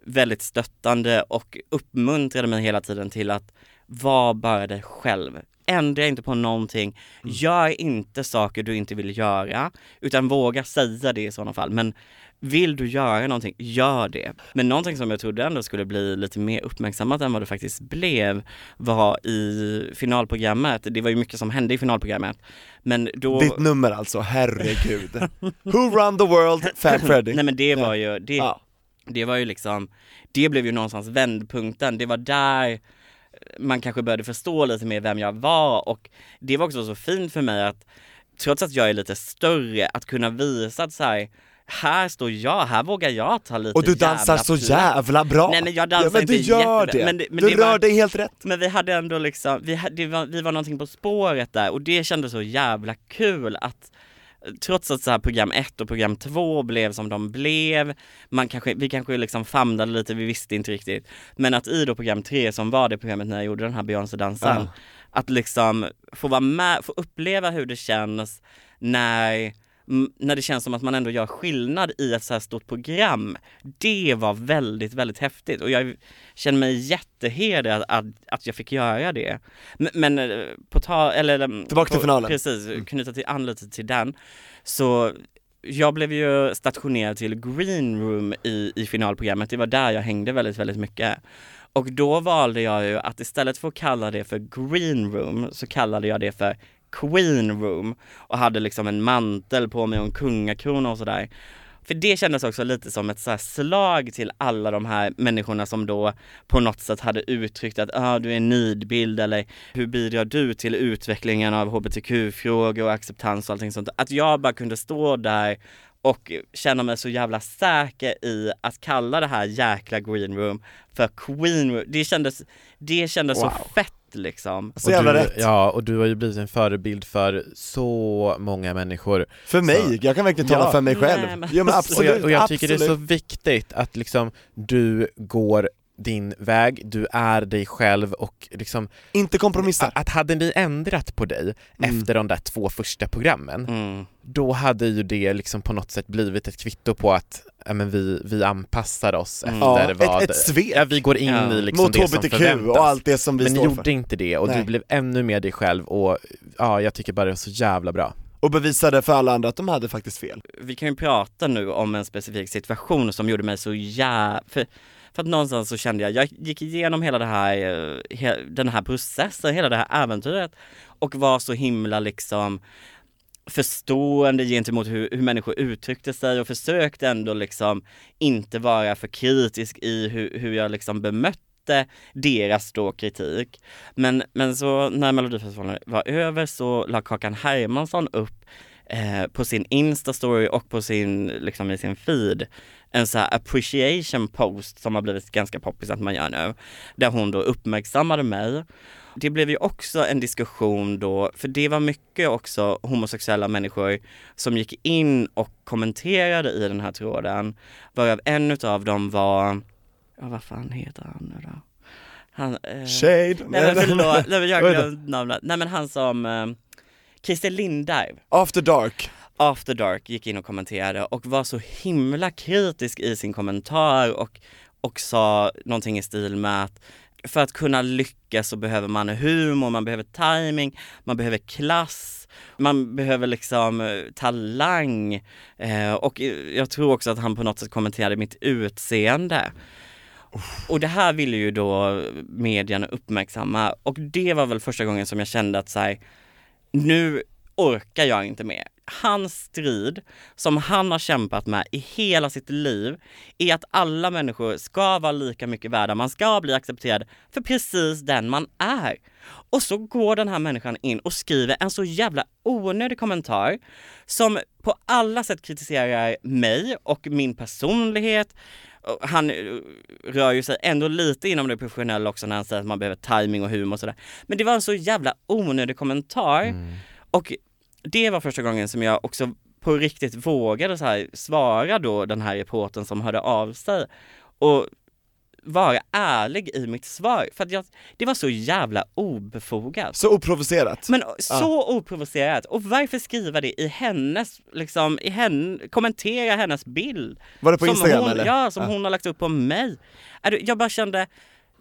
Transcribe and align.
väldigt 0.04 0.42
stöttande 0.42 1.22
och 1.22 1.58
uppmuntrade 1.68 2.48
mig 2.48 2.62
hela 2.62 2.80
tiden 2.80 3.10
till 3.10 3.30
att 3.30 3.52
vara 3.86 4.34
bara 4.34 4.66
dig 4.66 4.82
själv. 4.82 5.38
Ändra 5.70 6.06
inte 6.06 6.22
på 6.22 6.34
någonting, 6.34 6.98
gör 7.24 7.80
inte 7.80 8.24
saker 8.24 8.62
du 8.62 8.76
inte 8.76 8.94
vill 8.94 9.18
göra, 9.18 9.70
utan 10.00 10.28
våga 10.28 10.64
säga 10.64 11.12
det 11.12 11.24
i 11.24 11.32
sådana 11.32 11.52
fall. 11.52 11.70
Men 11.70 11.94
vill 12.40 12.76
du 12.76 12.88
göra 12.88 13.26
någonting, 13.26 13.54
gör 13.58 14.08
det. 14.08 14.32
Men 14.52 14.68
någonting 14.68 14.96
som 14.96 15.10
jag 15.10 15.20
trodde 15.20 15.44
ändå 15.44 15.62
skulle 15.62 15.84
bli 15.84 16.16
lite 16.16 16.38
mer 16.38 16.64
uppmärksammat 16.64 17.20
än 17.20 17.32
vad 17.32 17.42
det 17.42 17.46
faktiskt 17.46 17.80
blev 17.80 18.42
var 18.76 19.26
i 19.26 19.90
finalprogrammet, 19.94 20.86
det 20.90 21.00
var 21.00 21.10
ju 21.10 21.16
mycket 21.16 21.38
som 21.38 21.50
hände 21.50 21.74
i 21.74 21.78
finalprogrammet. 21.78 22.38
Men 22.82 23.10
då... 23.14 23.40
Ditt 23.40 23.58
nummer 23.58 23.90
alltså, 23.90 24.20
herregud 24.20 25.10
Who 25.62 25.90
run 25.90 26.18
the 26.18 26.24
world? 26.26 26.66
Fat 26.76 27.00
Freddy 27.06 27.34
Nej 27.34 27.44
men 27.44 27.56
det 27.56 27.74
var 27.74 27.94
ju, 27.94 28.18
det, 28.18 28.36
Ja. 28.36 28.60
det 29.06 29.24
var 29.24 29.36
ju 29.36 29.44
liksom, 29.44 29.88
det 30.32 30.48
blev 30.48 30.66
ju 30.66 30.72
någonstans 30.72 31.08
vändpunkten, 31.08 31.98
det 31.98 32.06
var 32.06 32.16
där 32.16 32.80
man 33.58 33.80
kanske 33.80 34.02
började 34.02 34.24
förstå 34.24 34.64
lite 34.64 34.86
mer 34.86 35.00
vem 35.00 35.18
jag 35.18 35.32
var 35.32 35.88
och 35.88 36.10
det 36.40 36.56
var 36.56 36.66
också 36.66 36.84
så 36.86 36.94
fint 36.94 37.32
för 37.32 37.42
mig 37.42 37.64
att 37.64 37.84
trots 38.40 38.62
att 38.62 38.72
jag 38.72 38.88
är 38.90 38.94
lite 38.94 39.16
större, 39.16 39.86
att 39.94 40.04
kunna 40.04 40.30
visa 40.30 40.82
att 40.84 40.92
så 40.92 41.04
här, 41.04 41.28
här 41.66 42.08
står 42.08 42.30
jag, 42.30 42.66
här 42.66 42.82
vågar 42.82 43.10
jag 43.10 43.44
ta 43.44 43.58
lite 43.58 43.78
Och 43.78 43.82
du 43.84 43.94
dansar 43.94 44.32
jävla 44.32 44.44
så 44.44 44.56
jävla 44.56 45.24
bra! 45.24 45.48
Nej, 45.50 45.62
men 45.62 45.74
jag 45.74 45.88
dansar 45.88 46.06
ja, 46.06 46.10
men 46.12 46.20
inte 46.22 46.32
du 46.32 46.38
gör 46.38 46.58
jättebra, 46.58 46.86
det! 46.86 47.04
men 47.04 47.18
det- 47.18 47.26
men 47.30 47.44
du 47.44 47.50
det 47.50 47.56
rör 47.62 47.70
var- 47.70 47.78
dig 47.78 47.94
helt 47.94 48.14
rätt! 48.14 48.44
Men 48.44 48.60
vi 48.60 48.68
hade 48.68 48.92
ändå 48.94 49.18
liksom, 49.18 49.60
vi, 49.62 49.74
hade, 49.74 50.06
var, 50.06 50.26
vi 50.26 50.42
var 50.42 50.52
någonting 50.52 50.78
på 50.78 50.86
spåret 50.86 51.52
där 51.52 51.70
och 51.70 51.80
det 51.82 52.04
kändes 52.04 52.32
så 52.32 52.42
jävla 52.42 52.94
kul 52.94 53.56
att 53.60 53.90
Trots 54.60 54.90
att 54.90 55.02
så 55.02 55.10
här 55.10 55.18
program 55.18 55.52
1 55.52 55.80
och 55.80 55.88
program 55.88 56.16
2 56.16 56.62
blev 56.62 56.92
som 56.92 57.08
de 57.08 57.30
blev, 57.30 57.94
man 58.28 58.48
kanske, 58.48 58.74
vi 58.74 58.88
kanske 58.88 59.16
liksom 59.16 59.44
famlade 59.44 59.92
lite, 59.92 60.14
vi 60.14 60.24
visste 60.24 60.54
inte 60.54 60.72
riktigt. 60.72 61.08
Men 61.36 61.54
att 61.54 61.68
i 61.68 61.84
då 61.84 61.94
program 61.94 62.22
3 62.22 62.52
som 62.52 62.70
var 62.70 62.88
det 62.88 62.98
programmet 62.98 63.26
när 63.26 63.36
jag 63.36 63.44
gjorde 63.44 63.64
den 63.64 63.74
här 63.74 63.82
Beyoncé-dansen, 63.82 64.56
Ja. 64.56 64.72
att 65.10 65.30
liksom 65.30 65.86
få 66.12 66.28
vara 66.28 66.40
med, 66.40 66.84
få 66.84 66.92
uppleva 66.96 67.50
hur 67.50 67.66
det 67.66 67.76
känns 67.76 68.42
när 68.78 69.52
när 70.18 70.36
det 70.36 70.42
känns 70.42 70.64
som 70.64 70.74
att 70.74 70.82
man 70.82 70.94
ändå 70.94 71.10
gör 71.10 71.26
skillnad 71.26 71.92
i 71.98 72.14
ett 72.14 72.22
så 72.22 72.34
här 72.34 72.40
stort 72.40 72.66
program. 72.66 73.36
Det 73.78 74.14
var 74.14 74.34
väldigt, 74.34 74.94
väldigt 74.94 75.18
häftigt 75.18 75.60
och 75.60 75.70
jag 75.70 75.94
känner 76.34 76.58
mig 76.58 76.76
jättehedrad 76.76 77.84
att, 77.88 78.04
att 78.26 78.46
jag 78.46 78.54
fick 78.54 78.72
göra 78.72 79.12
det. 79.12 79.38
Men, 79.78 79.90
men 79.94 80.18
eh, 80.18 80.46
på 80.70 80.80
ta, 80.80 81.12
eller 81.12 81.40
mm, 81.40 81.66
Tillbaka 81.66 81.90
till 81.90 82.00
finalen. 82.00 82.28
Precis, 82.28 82.84
knyta 82.86 83.12
till, 83.12 83.24
an 83.26 83.46
lite 83.46 83.68
till 83.70 83.86
den. 83.86 84.14
Så 84.62 85.12
jag 85.62 85.94
blev 85.94 86.12
ju 86.12 86.54
stationerad 86.54 87.16
till 87.16 87.34
green 87.34 88.00
room 88.00 88.34
i, 88.42 88.72
i 88.76 88.86
finalprogrammet, 88.86 89.50
det 89.50 89.56
var 89.56 89.66
där 89.66 89.90
jag 89.90 90.02
hängde 90.02 90.32
väldigt, 90.32 90.58
väldigt 90.58 90.76
mycket. 90.76 91.18
Och 91.72 91.92
då 91.92 92.20
valde 92.20 92.60
jag 92.60 92.86
ju 92.86 92.98
att 92.98 93.20
istället 93.20 93.58
för 93.58 93.68
att 93.68 93.74
kalla 93.74 94.10
det 94.10 94.24
för 94.24 94.38
green 94.38 95.12
room 95.12 95.48
så 95.52 95.66
kallade 95.66 96.08
jag 96.08 96.20
det 96.20 96.32
för 96.32 96.56
queen 96.92 97.60
room 97.62 97.94
och 98.16 98.38
hade 98.38 98.60
liksom 98.60 98.86
en 98.86 99.02
mantel 99.02 99.68
på 99.68 99.86
mig 99.86 99.98
och 99.98 100.04
en 100.04 100.12
kungakrona 100.12 100.90
och 100.90 100.98
sådär. 100.98 101.28
För 101.84 101.94
det 101.94 102.18
kändes 102.18 102.44
också 102.44 102.64
lite 102.64 102.90
som 102.90 103.10
ett 103.10 103.18
så 103.18 103.38
slag 103.38 104.10
till 104.12 104.30
alla 104.38 104.70
de 104.70 104.84
här 104.84 105.12
människorna 105.16 105.66
som 105.66 105.86
då 105.86 106.12
på 106.46 106.60
något 106.60 106.80
sätt 106.80 107.00
hade 107.00 107.30
uttryckt 107.30 107.78
att 107.78 107.90
ah, 107.94 108.18
du 108.18 108.32
är 108.32 108.36
en 108.36 108.48
nidbild 108.48 109.20
eller 109.20 109.46
hur 109.72 109.86
bidrar 109.86 110.24
du 110.24 110.54
till 110.54 110.74
utvecklingen 110.74 111.54
av 111.54 111.68
hbtq-frågor 111.68 112.84
och 112.84 112.92
acceptans 112.92 113.48
och 113.48 113.52
allting 113.52 113.72
sånt. 113.72 113.88
Att 113.96 114.10
jag 114.10 114.40
bara 114.40 114.52
kunde 114.52 114.76
stå 114.76 115.16
där 115.16 115.56
och 116.02 116.32
känna 116.52 116.82
mig 116.82 116.96
så 116.96 117.08
jävla 117.08 117.40
säker 117.40 118.24
i 118.24 118.52
att 118.60 118.80
kalla 118.80 119.20
det 119.20 119.26
här 119.26 119.44
jäkla 119.44 120.00
green 120.00 120.36
room 120.36 120.62
för 120.96 121.08
queen 121.08 121.70
room. 121.72 121.84
Det 121.88 122.04
kändes, 122.04 122.42
det 122.78 123.08
kändes 123.10 123.38
så 123.38 123.44
Wow. 123.44 123.68
fett 123.74 123.94
liksom. 124.14 124.72
Så 124.76 124.90
jävla 124.90 125.12
du, 125.12 125.18
rätt. 125.18 125.32
Ja, 125.36 125.70
och 125.70 125.84
du 125.84 125.98
har 125.98 126.06
ju 126.06 126.14
blivit 126.14 126.36
en 126.36 126.48
förebild 126.48 127.04
för 127.04 127.44
så 127.54 128.36
många 128.38 128.74
människor. 128.74 129.26
För 129.46 129.60
mig, 129.62 129.82
Så- 129.98 130.06
jag 130.06 130.16
kan 130.16 130.24
verkligen 130.24 130.48
tala 130.48 130.64
Ja. 130.64 130.72
för 130.72 130.80
mig 130.80 130.96
själv. 130.96 131.22
Nej, 131.26 131.36
men- 131.36 131.48
ja 131.52 131.64
men 131.64 131.72
och 131.74 131.78
absolut, 131.78 132.10
jag, 132.10 132.24
och 132.24 132.30
jag 132.30 132.48
tycker 132.48 132.68
det 132.68 132.74
är 132.74 132.78
så 132.78 132.84
absolut. 132.84 133.10
viktigt 133.10 133.72
att 133.72 133.96
liksom 133.96 134.30
du 134.54 135.08
går 135.16 135.70
din 136.02 136.34
väg, 136.38 136.82
du 136.84 137.06
är 137.12 137.40
dig 137.44 137.66
själv 137.66 138.12
och 138.12 138.48
liksom 138.50 138.88
Inte 139.12 139.38
kompromissa. 139.38 139.86
att, 139.86 139.98
att 139.98 140.08
hade 140.08 140.34
ni 140.34 140.52
ändrat 140.54 141.16
på 141.16 141.24
dig 141.24 141.54
Mm. 141.78 141.98
efter 142.00 142.14
de 142.14 142.28
där 142.28 142.36
två 142.36 142.68
första 142.68 143.08
programmen, 143.08 143.64
Mm. 143.68 144.06
då 144.22 144.52
hade 144.52 144.86
ju 144.86 145.02
det 145.02 145.32
liksom 145.34 145.62
på 145.62 145.72
något 145.72 145.90
sätt 145.90 146.06
blivit 146.06 146.48
ett 146.48 146.56
kvitto 146.56 146.94
på 146.94 147.12
att 147.12 147.42
ja, 147.66 147.74
men 147.74 147.90
vi, 147.90 148.20
vi 148.24 148.44
anpassar 148.44 149.14
oss 149.14 149.44
Mm. 149.44 149.54
efter 149.62 149.88
Ja, 149.88 149.94
vad... 150.12 150.22
ett, 150.22 150.30
ett 150.30 150.36
svek 150.36 150.72
ja, 150.76 150.84
vi 150.84 151.00
går 151.00 151.16
in 151.16 151.28
Ja. 151.28 151.52
i 151.54 151.62
liksom 151.62 151.84
mot 151.84 151.92
det 151.92 152.08
som 152.08 152.18
HBTQ 152.18 152.30
förväntas. 152.36 152.68
och 152.78 152.86
allt 152.86 153.04
det 153.04 153.18
som 153.18 153.38
vi 153.38 153.44
men 153.44 153.52
ni 153.52 153.62
gjorde 153.64 153.74
för. 153.84 153.88
inte 153.90 154.16
det 154.16 154.38
och 154.38 154.48
Nej. 154.48 154.58
du 154.58 154.64
blev 154.64 154.82
ännu 154.88 155.22
mer 155.22 155.40
dig 155.40 155.52
själv 155.52 155.84
och 155.84 156.18
ja, 156.58 156.80
jag 156.80 156.94
tycker 156.94 157.12
bara 157.12 157.24
det 157.24 157.30
var 157.32 157.36
så 157.36 157.50
jävla 157.50 157.92
bra. 157.92 158.14
Och 158.40 158.50
bevisade 158.50 159.02
för 159.02 159.12
alla 159.12 159.32
andra 159.32 159.48
att 159.48 159.56
de 159.56 159.68
hade 159.68 159.88
faktiskt 159.88 160.18
fel. 160.18 160.42
vi 160.60 160.74
kan 160.74 160.88
ju 160.88 160.94
prata 160.94 161.46
nu 161.46 161.70
om 161.70 161.94
en 161.94 162.04
specifik 162.04 162.48
situation 162.48 163.12
som 163.12 163.28
gjorde 163.28 163.42
mig 163.42 163.58
så 163.58 163.74
jävla... 163.74 164.40
För, 165.12 165.22
att 165.22 165.28
någonstans 165.28 165.68
så 165.68 165.76
kände 165.76 166.02
jag, 166.02 166.12
jag 166.12 166.28
gick 166.38 166.62
igenom 166.62 167.02
hela 167.02 167.18
det 167.18 167.24
här, 167.24 167.56
eh, 168.10 168.32
den 168.48 168.68
här 168.68 168.82
processen, 168.82 169.54
hela 169.54 169.68
det 169.68 169.76
här 169.76 170.02
äventyret 170.02 170.52
och 170.86 171.14
var 171.14 171.38
så 171.38 171.52
himla 171.52 172.00
liksom 172.00 172.60
förstående 173.46 174.44
gentemot 174.44 174.86
hur, 174.86 175.08
hur 175.12 175.22
människor 175.22 175.58
uttryckte 175.58 176.12
sig 176.12 176.40
och 176.40 176.46
försökte 176.46 177.08
ändå 177.08 177.34
liksom 177.34 177.84
inte 178.18 178.58
vara 178.58 178.96
för 178.96 179.08
kritisk 179.08 179.78
i 179.78 180.08
hur, 180.08 180.38
hur 180.38 180.52
jag 180.52 180.70
liksom 180.70 181.00
bemötte 181.00 181.86
deras 182.12 182.72
då 182.72 182.92
kritik. 182.92 183.60
Men, 183.94 184.22
men 184.32 184.56
så 184.56 184.88
när 184.88 185.12
Melodifestivalen 185.12 185.78
var 185.86 186.08
över 186.08 186.46
så 186.46 186.86
la 186.86 187.02
Kakan 187.02 187.34
Hermansson 187.34 188.08
upp 188.12 188.44
eh, 188.90 189.26
på 189.32 189.44
sin 189.44 189.64
Insta-story 189.64 190.48
och 190.48 190.68
på 190.68 190.82
sin, 190.82 191.26
liksom 191.26 191.70
i 191.70 191.78
sin 191.78 191.96
feed 191.96 192.46
en 192.90 193.06
så 193.06 193.18
här 193.18 193.34
appreciation 193.34 194.28
post 194.28 194.78
som 194.78 194.94
har 194.94 195.02
blivit 195.02 195.30
ganska 195.30 195.60
poppis 195.60 195.90
att 195.90 196.00
man 196.00 196.14
gör 196.14 196.28
nu. 196.28 196.54
Där 196.96 197.10
hon 197.10 197.30
då 197.30 197.40
uppmärksammade 197.40 198.22
mig. 198.22 198.64
Det 199.16 199.30
blev 199.30 199.50
ju 199.50 199.56
också 199.56 200.06
en 200.06 200.20
diskussion 200.20 200.98
då, 200.98 201.30
för 201.34 201.48
det 201.48 201.68
var 201.68 201.80
mycket 201.80 202.28
också 202.28 202.78
homosexuella 202.82 203.48
människor 203.48 203.98
som 204.36 204.56
gick 204.56 204.80
in 204.82 205.26
och 205.34 205.50
kommenterade 205.64 206.50
i 206.50 206.68
den 206.68 206.80
här 206.80 206.92
tråden. 206.92 207.56
Varav 207.94 208.20
en 208.24 208.50
utav 208.50 208.84
dem 208.84 209.10
var, 209.10 209.60
ja 210.20 210.28
vad 210.28 210.42
fan 210.42 210.70
heter 210.70 211.02
han 211.02 211.32
nu 211.34 211.46
då? 211.48 211.60
Han, 212.32 212.58
eh, 212.62 212.86
Shade. 212.86 213.36
Nej 213.48 213.74
men 213.74 213.74
förlåt, 213.74 214.26
nej, 214.28 214.40
men 214.40 214.48
jag 214.48 214.60
glömde 214.60 215.10
namnet. 215.10 215.38
Nej 215.42 215.56
men 215.56 215.68
han 215.68 215.88
som, 215.88 216.26
eh, 216.26 216.46
Christer 217.22 217.50
Lindarw, 217.50 218.16
After 218.28 218.62
dark. 218.62 219.10
After 219.36 219.74
Dark 219.74 220.10
gick 220.10 220.26
in 220.26 220.36
och 220.36 220.44
kommenterade 220.44 221.04
och 221.04 221.26
var 221.26 221.44
så 221.44 221.58
himla 221.82 222.30
kritisk 222.30 223.00
i 223.00 223.16
sin 223.16 223.32
kommentar 223.32 224.10
och, 224.10 224.40
och 224.80 225.00
sa 225.00 225.50
någonting 225.64 225.98
i 225.98 226.02
stil 226.02 226.36
med 226.36 226.64
att 226.64 226.80
för 227.24 227.40
att 227.40 227.52
kunna 227.52 227.82
lyckas 227.82 228.48
så 228.48 228.56
behöver 228.56 228.88
man 228.88 229.08
humor, 229.08 229.70
man 229.70 229.84
behöver 229.84 230.04
timing, 230.04 230.78
man 231.04 231.16
behöver 231.16 231.38
klass, 231.38 232.28
man 232.56 232.96
behöver 232.96 233.26
liksom 233.26 233.80
eh, 233.80 234.12
talang 234.14 235.14
eh, 235.58 235.94
och 235.94 236.20
jag 236.54 236.70
tror 236.70 236.92
också 236.92 237.10
att 237.10 237.18
han 237.18 237.36
på 237.36 237.42
något 237.42 237.58
sätt 237.58 237.70
kommenterade 237.70 238.16
mitt 238.16 238.36
utseende. 238.40 239.52
Och 240.68 240.80
det 240.80 240.86
här 240.86 241.12
ville 241.12 241.36
ju 241.36 241.50
då 241.50 242.02
medierna 242.28 242.86
uppmärksamma 242.86 243.74
och 243.82 243.96
det 244.00 244.34
var 244.34 244.46
väl 244.46 244.60
första 244.60 244.84
gången 244.84 245.06
som 245.06 245.18
jag 245.18 245.28
kände 245.28 245.58
att 245.58 245.68
så 245.68 245.78
här, 245.78 245.98
nu 246.70 247.22
orkar 247.56 248.04
jag 248.04 248.26
inte 248.26 248.44
mer. 248.44 248.64
Hans 249.02 249.34
strid, 249.34 250.00
som 250.36 250.56
han 250.56 250.90
har 250.90 250.98
kämpat 250.98 251.46
med 251.46 251.66
i 251.72 251.78
hela 251.78 252.30
sitt 252.30 252.50
liv, 252.50 252.96
är 253.38 253.54
att 253.54 253.64
alla 253.70 254.10
människor 254.10 254.56
ska 254.56 254.98
vara 254.98 255.12
lika 255.12 255.46
mycket 255.46 255.70
värda, 255.70 255.94
man 255.94 256.10
ska 256.10 256.40
bli 256.40 256.52
accepterad 256.52 257.04
för 257.34 257.40
precis 257.40 258.00
den 258.00 258.28
man 258.28 258.46
är. 258.58 258.96
Och 259.50 259.62
så 259.62 259.78
går 259.78 260.16
den 260.16 260.28
här 260.28 260.38
människan 260.38 260.76
in 260.82 260.98
och 260.98 261.12
skriver 261.12 261.56
en 261.60 261.70
så 261.70 261.84
jävla 261.84 262.24
onödig 262.42 262.98
kommentar 262.98 263.58
som 264.06 264.38
på 264.62 264.74
alla 264.86 265.24
sätt 265.24 265.42
kritiserar 265.42 266.16
mig 266.22 266.76
och 266.82 267.06
min 267.06 267.34
personlighet. 267.36 268.34
Han 269.00 269.30
eh, 269.30 269.36
rör 270.04 270.32
ju 270.32 270.42
sig 270.42 270.56
ändå 270.62 270.88
lite 270.88 271.28
inom 271.28 271.48
det 271.48 271.56
professionella 271.56 272.10
också 272.10 272.26
när 272.26 272.36
han 272.36 272.44
säger 272.44 272.60
att 272.60 272.66
man 272.66 272.78
behöver 272.78 272.96
timing 272.96 273.42
och 273.42 273.50
humor 273.50 273.72
och 273.72 273.80
sådär. 273.80 273.94
Men 274.22 274.38
det 274.38 274.44
var 274.44 274.54
en 274.54 274.62
så 274.62 274.74
jävla 274.74 275.14
onödig 275.26 275.76
kommentar. 275.76 276.54
Och 277.10 277.32
det 277.82 278.10
var 278.10 278.20
första 278.20 278.42
gången 278.42 278.68
som 278.68 278.82
jag 278.82 279.04
också 279.04 279.34
på 279.60 279.76
riktigt 279.76 280.26
vågade 280.26 280.78
så 280.78 280.84
här 280.84 281.08
svara 281.12 281.78
då 281.78 282.06
den 282.06 282.20
här 282.20 282.36
reporten 282.36 282.84
som 282.84 283.00
hörde 283.00 283.20
av 283.20 283.52
sig 283.52 283.86
och 284.38 284.66
vara 285.42 285.80
ärlig 285.92 286.50
i 286.54 286.66
mitt 286.66 286.84
svar. 286.84 287.28
För 287.34 287.44
att 287.44 287.50
jag, 287.50 287.64
det 287.96 288.06
var 288.06 288.14
så 288.14 288.28
jävla 288.28 288.84
obefogat. 288.94 289.96
Så 289.96 290.14
oprovocerat. 290.14 290.88
Men 290.88 291.02
så 291.18 291.76
oprovocerat. 291.76 292.44
Och 292.44 292.62
varför 292.62 292.98
skriva 292.98 293.40
det 293.40 293.60
i 293.60 293.66
hennes, 293.66 294.40
liksom, 294.52 294.98
i 295.02 295.10
henne, 295.10 295.68
kommentera 295.68 296.36
hennes 296.36 296.64
bild? 296.64 297.20
Var 297.40 297.52
det 297.52 297.58
på 297.58 297.64
som 297.64 297.74
Instagram 297.74 298.02
hon, 298.02 298.10
eller? 298.10 298.26
Ja, 298.26 298.50
som 298.50 298.66
hon 298.66 298.84
har 298.84 298.90
lagt 298.90 299.06
upp 299.06 299.18
på 299.18 299.28
mig. 299.28 299.78
Jag 300.40 300.58
bara 300.58 300.68
kände, 300.68 301.06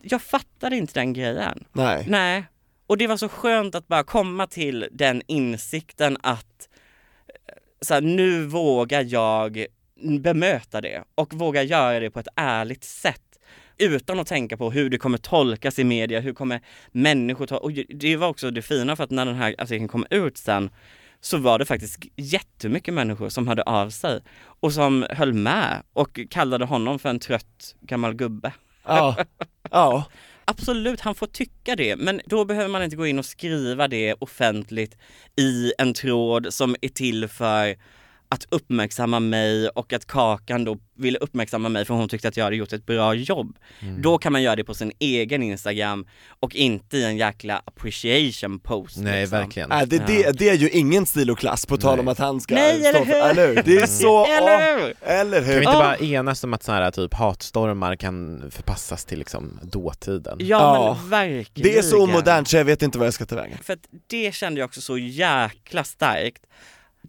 jag 0.01 0.21
fattade 0.21 0.75
inte 0.75 0.93
den 0.93 1.13
grejen. 1.13 1.65
Nej. 1.73 2.05
Nej. 2.07 2.43
Och 2.87 2.97
det 2.97 3.07
var 3.07 3.17
så 3.17 3.29
skönt 3.29 3.75
att 3.75 3.87
bara 3.87 4.03
komma 4.03 4.47
till 4.47 4.87
den 4.91 5.21
insikten 5.27 6.17
att 6.21 6.69
eh, 7.27 7.53
så 7.81 7.93
här, 7.93 8.01
nu 8.01 8.45
vågar 8.45 9.05
jag 9.07 9.65
bemöta 10.19 10.81
det 10.81 11.03
och 11.15 11.33
våga 11.33 11.63
göra 11.63 11.99
det 11.99 12.11
på 12.11 12.19
ett 12.19 12.27
ärligt 12.35 12.83
sätt 12.83 13.28
utan 13.79 14.19
att 14.19 14.27
tänka 14.27 14.57
på 14.57 14.71
hur 14.71 14.89
det 14.89 14.97
kommer 14.97 15.17
tolkas 15.17 15.79
i 15.79 15.83
media, 15.83 16.19
hur 16.19 16.33
kommer 16.33 16.61
människor 16.91 17.47
ta... 17.47 17.57
Och 17.57 17.71
det 17.89 18.17
var 18.17 18.27
också 18.27 18.51
det 18.51 18.61
fina 18.61 18.95
för 18.95 19.03
att 19.03 19.11
när 19.11 19.25
den 19.25 19.35
här 19.35 19.55
artikeln 19.57 19.87
kom 19.87 20.05
ut 20.09 20.37
sen 20.37 20.69
så 21.21 21.37
var 21.37 21.59
det 21.59 21.65
faktiskt 21.65 21.99
jättemycket 22.15 22.93
människor 22.93 23.29
som 23.29 23.47
hörde 23.47 23.63
av 23.63 23.89
sig 23.89 24.21
och 24.39 24.73
som 24.73 25.05
höll 25.09 25.33
med 25.33 25.83
och 25.93 26.19
kallade 26.29 26.65
honom 26.65 26.99
för 26.99 27.09
en 27.09 27.19
trött 27.19 27.75
gammal 27.81 28.13
gubbe. 28.13 28.53
Ja. 28.85 29.15
Ja. 29.71 30.05
Absolut, 30.45 31.01
han 31.01 31.15
får 31.15 31.27
tycka 31.27 31.75
det, 31.75 31.95
men 31.95 32.21
då 32.25 32.45
behöver 32.45 32.69
man 32.69 32.83
inte 32.83 32.95
gå 32.95 33.07
in 33.07 33.19
och 33.19 33.25
skriva 33.25 33.87
det 33.87 34.13
offentligt 34.13 34.97
i 35.35 35.73
en 35.77 35.93
tråd 35.93 36.53
som 36.53 36.75
är 36.81 36.89
till 36.89 37.27
för 37.27 37.75
att 38.31 38.45
uppmärksamma 38.49 39.19
mig 39.19 39.69
och 39.69 39.93
att 39.93 40.05
Kakan 40.07 40.63
då 40.63 40.77
ville 40.97 41.17
uppmärksamma 41.17 41.69
mig 41.69 41.85
för 41.85 41.93
hon 41.93 42.09
tyckte 42.09 42.27
att 42.27 42.37
jag 42.37 42.43
hade 42.43 42.55
gjort 42.55 42.73
ett 42.73 42.85
bra 42.85 43.13
jobb. 43.13 43.57
Mm. 43.79 44.01
Då 44.01 44.17
kan 44.17 44.31
man 44.31 44.41
göra 44.43 44.55
det 44.55 44.63
på 44.63 44.73
sin 44.73 44.91
egen 44.99 45.43
Instagram 45.43 46.07
och 46.39 46.55
inte 46.55 46.97
i 46.97 47.03
en 47.05 47.17
jäkla 47.17 47.61
appreciation 47.65 48.59
post. 48.59 48.97
Nej, 48.97 49.21
liksom. 49.21 49.39
verkligen. 49.39 49.69
Nej, 49.69 49.87
det, 49.87 49.97
det, 50.07 50.31
det 50.39 50.49
är 50.49 50.53
ju 50.55 50.69
ingen 50.69 51.05
stil 51.05 51.31
och 51.31 51.37
klass 51.39 51.65
på 51.65 51.77
tal 51.77 51.91
Nej. 51.95 51.99
om 51.99 52.07
att 52.07 52.17
han 52.19 52.41
ska 52.41 52.55
Nej, 52.55 52.85
eller 52.85 52.99
för, 52.99 53.05
hur? 53.05 53.15
eller 53.15 53.47
hur? 53.47 53.63
Det 53.63 53.77
är 53.77 53.85
så, 54.01 54.25
Eller 54.25 54.77
hur? 54.79 54.93
eller 55.01 55.39
Kan 55.39 55.47
vi 55.47 55.53
hur? 55.53 55.61
inte 55.61 55.71
bara 55.73 55.97
enas 55.97 56.43
om 56.43 56.53
att 56.53 56.63
sådana 56.63 56.83
här 56.83 56.91
typ 56.91 57.13
hatstormar 57.13 57.95
kan 57.95 58.43
förpassas 58.51 59.05
till 59.05 59.19
liksom 59.19 59.59
dåtiden? 59.63 60.37
Ja, 60.39 60.45
Ja. 60.59 60.97
men 61.01 61.09
verkligen. 61.09 61.71
Det 61.71 61.77
är 61.77 61.81
så 61.81 62.03
omodernt 62.03 62.47
så 62.47 62.57
jag 62.57 62.65
vet 62.65 62.81
inte 62.81 62.97
vad 62.97 63.07
jag 63.07 63.13
ska 63.13 63.25
ta 63.25 63.35
vägen. 63.35 63.57
För 63.63 63.73
att 63.73 63.79
det 64.07 64.35
kände 64.35 64.59
jag 64.59 64.67
också 64.67 64.81
så 64.81 64.97
jäkla 64.97 65.83
starkt. 65.83 66.43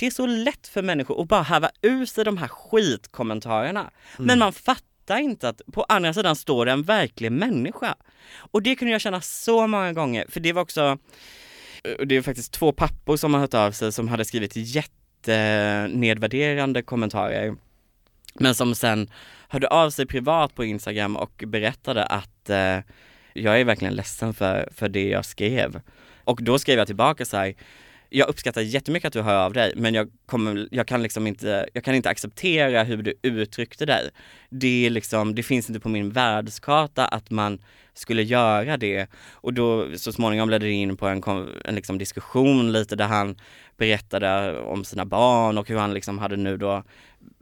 Det 0.01 0.07
är 0.07 0.11
så 0.11 0.27
lätt 0.27 0.67
för 0.67 0.83
människor 0.83 1.23
att 1.23 1.29
bara 1.29 1.43
häva 1.43 1.71
ur 1.83 2.07
sig 2.07 2.25
de 2.25 2.39
här 2.39 2.49
skitkommentarerna. 2.49 3.81
Mm. 3.81 4.27
Men 4.27 4.39
man 4.39 4.53
fattar 4.53 5.19
inte 5.19 5.49
att 5.49 5.61
på 5.73 5.85
andra 5.89 6.15
sidan 6.15 6.37
står 6.37 6.67
det 6.67 6.73
en 6.73 6.83
verklig 6.83 7.33
människa. 7.33 7.95
Och 8.37 8.63
det 8.63 8.75
kunde 8.75 8.93
jag 8.93 9.01
känna 9.01 9.21
så 9.21 9.67
många 9.67 9.93
gånger, 9.93 10.27
för 10.29 10.41
det 10.41 10.53
var 10.53 10.63
också, 10.63 10.99
och 11.99 12.07
det 12.07 12.17
är 12.17 12.23
faktiskt 12.23 12.53
två 12.53 12.73
pappor 12.73 13.17
som 13.17 13.35
har 13.35 13.41
hört 13.41 13.55
av 13.55 13.73
sig 13.73 13.93
som 13.93 14.09
hade 14.09 14.25
skrivit 14.25 14.53
jättenedvärderande 14.57 16.83
kommentarer. 16.83 17.57
Men 18.35 18.55
som 18.55 18.75
sen 18.75 19.11
hörde 19.49 19.69
av 19.69 19.91
sig 19.91 20.07
privat 20.07 20.55
på 20.55 20.65
Instagram 20.65 21.17
och 21.17 21.45
berättade 21.47 22.05
att 22.05 22.51
eh, 22.51 22.79
jag 23.33 23.61
är 23.61 23.65
verkligen 23.65 23.95
ledsen 23.95 24.35
för, 24.35 24.69
för 24.75 24.89
det 24.89 25.09
jag 25.09 25.25
skrev. 25.25 25.81
Och 26.25 26.43
då 26.43 26.59
skrev 26.59 26.79
jag 26.79 26.87
tillbaka 26.87 27.25
så 27.25 27.37
här, 27.37 27.55
jag 28.11 28.29
uppskattar 28.29 28.61
jättemycket 28.61 29.07
att 29.07 29.13
du 29.13 29.23
hör 29.23 29.45
av 29.45 29.53
dig 29.53 29.73
men 29.77 29.95
jag, 29.95 30.11
kommer, 30.27 30.69
jag, 30.71 30.87
kan 30.87 31.03
liksom 31.03 31.27
inte, 31.27 31.69
jag 31.73 31.85
kan 31.85 31.95
inte 31.95 32.11
acceptera 32.11 32.83
hur 32.83 33.03
du 33.03 33.15
uttryckte 33.23 33.87
dig. 33.87 34.11
Det, 34.49 34.87
är 34.87 34.91
liksom, 34.91 35.35
det 35.35 35.43
finns 35.43 35.71
inte 35.71 35.81
på 35.81 35.89
min 35.89 36.11
världskarta 36.11 37.07
att 37.07 37.31
man 37.31 37.59
skulle 37.95 38.23
göra 38.23 38.77
det. 38.77 39.07
Och 39.33 39.55
då 39.55 39.97
så 39.97 40.13
småningom 40.13 40.51
ledde 40.51 40.67
det 40.67 40.73
in 40.73 40.97
på 40.97 41.07
en, 41.07 41.23
en 41.65 41.75
liksom 41.75 41.99
diskussion 41.99 42.73
lite 42.73 42.97
där 42.97 43.07
han 43.07 43.37
berättade 43.77 44.61
om 44.61 44.85
sina 44.85 45.05
barn 45.05 45.59
och 45.59 45.69
hur 45.69 45.77
han 45.77 45.95
liksom 45.95 46.19
hade 46.19 46.37
nu 46.37 46.57
då 46.57 46.85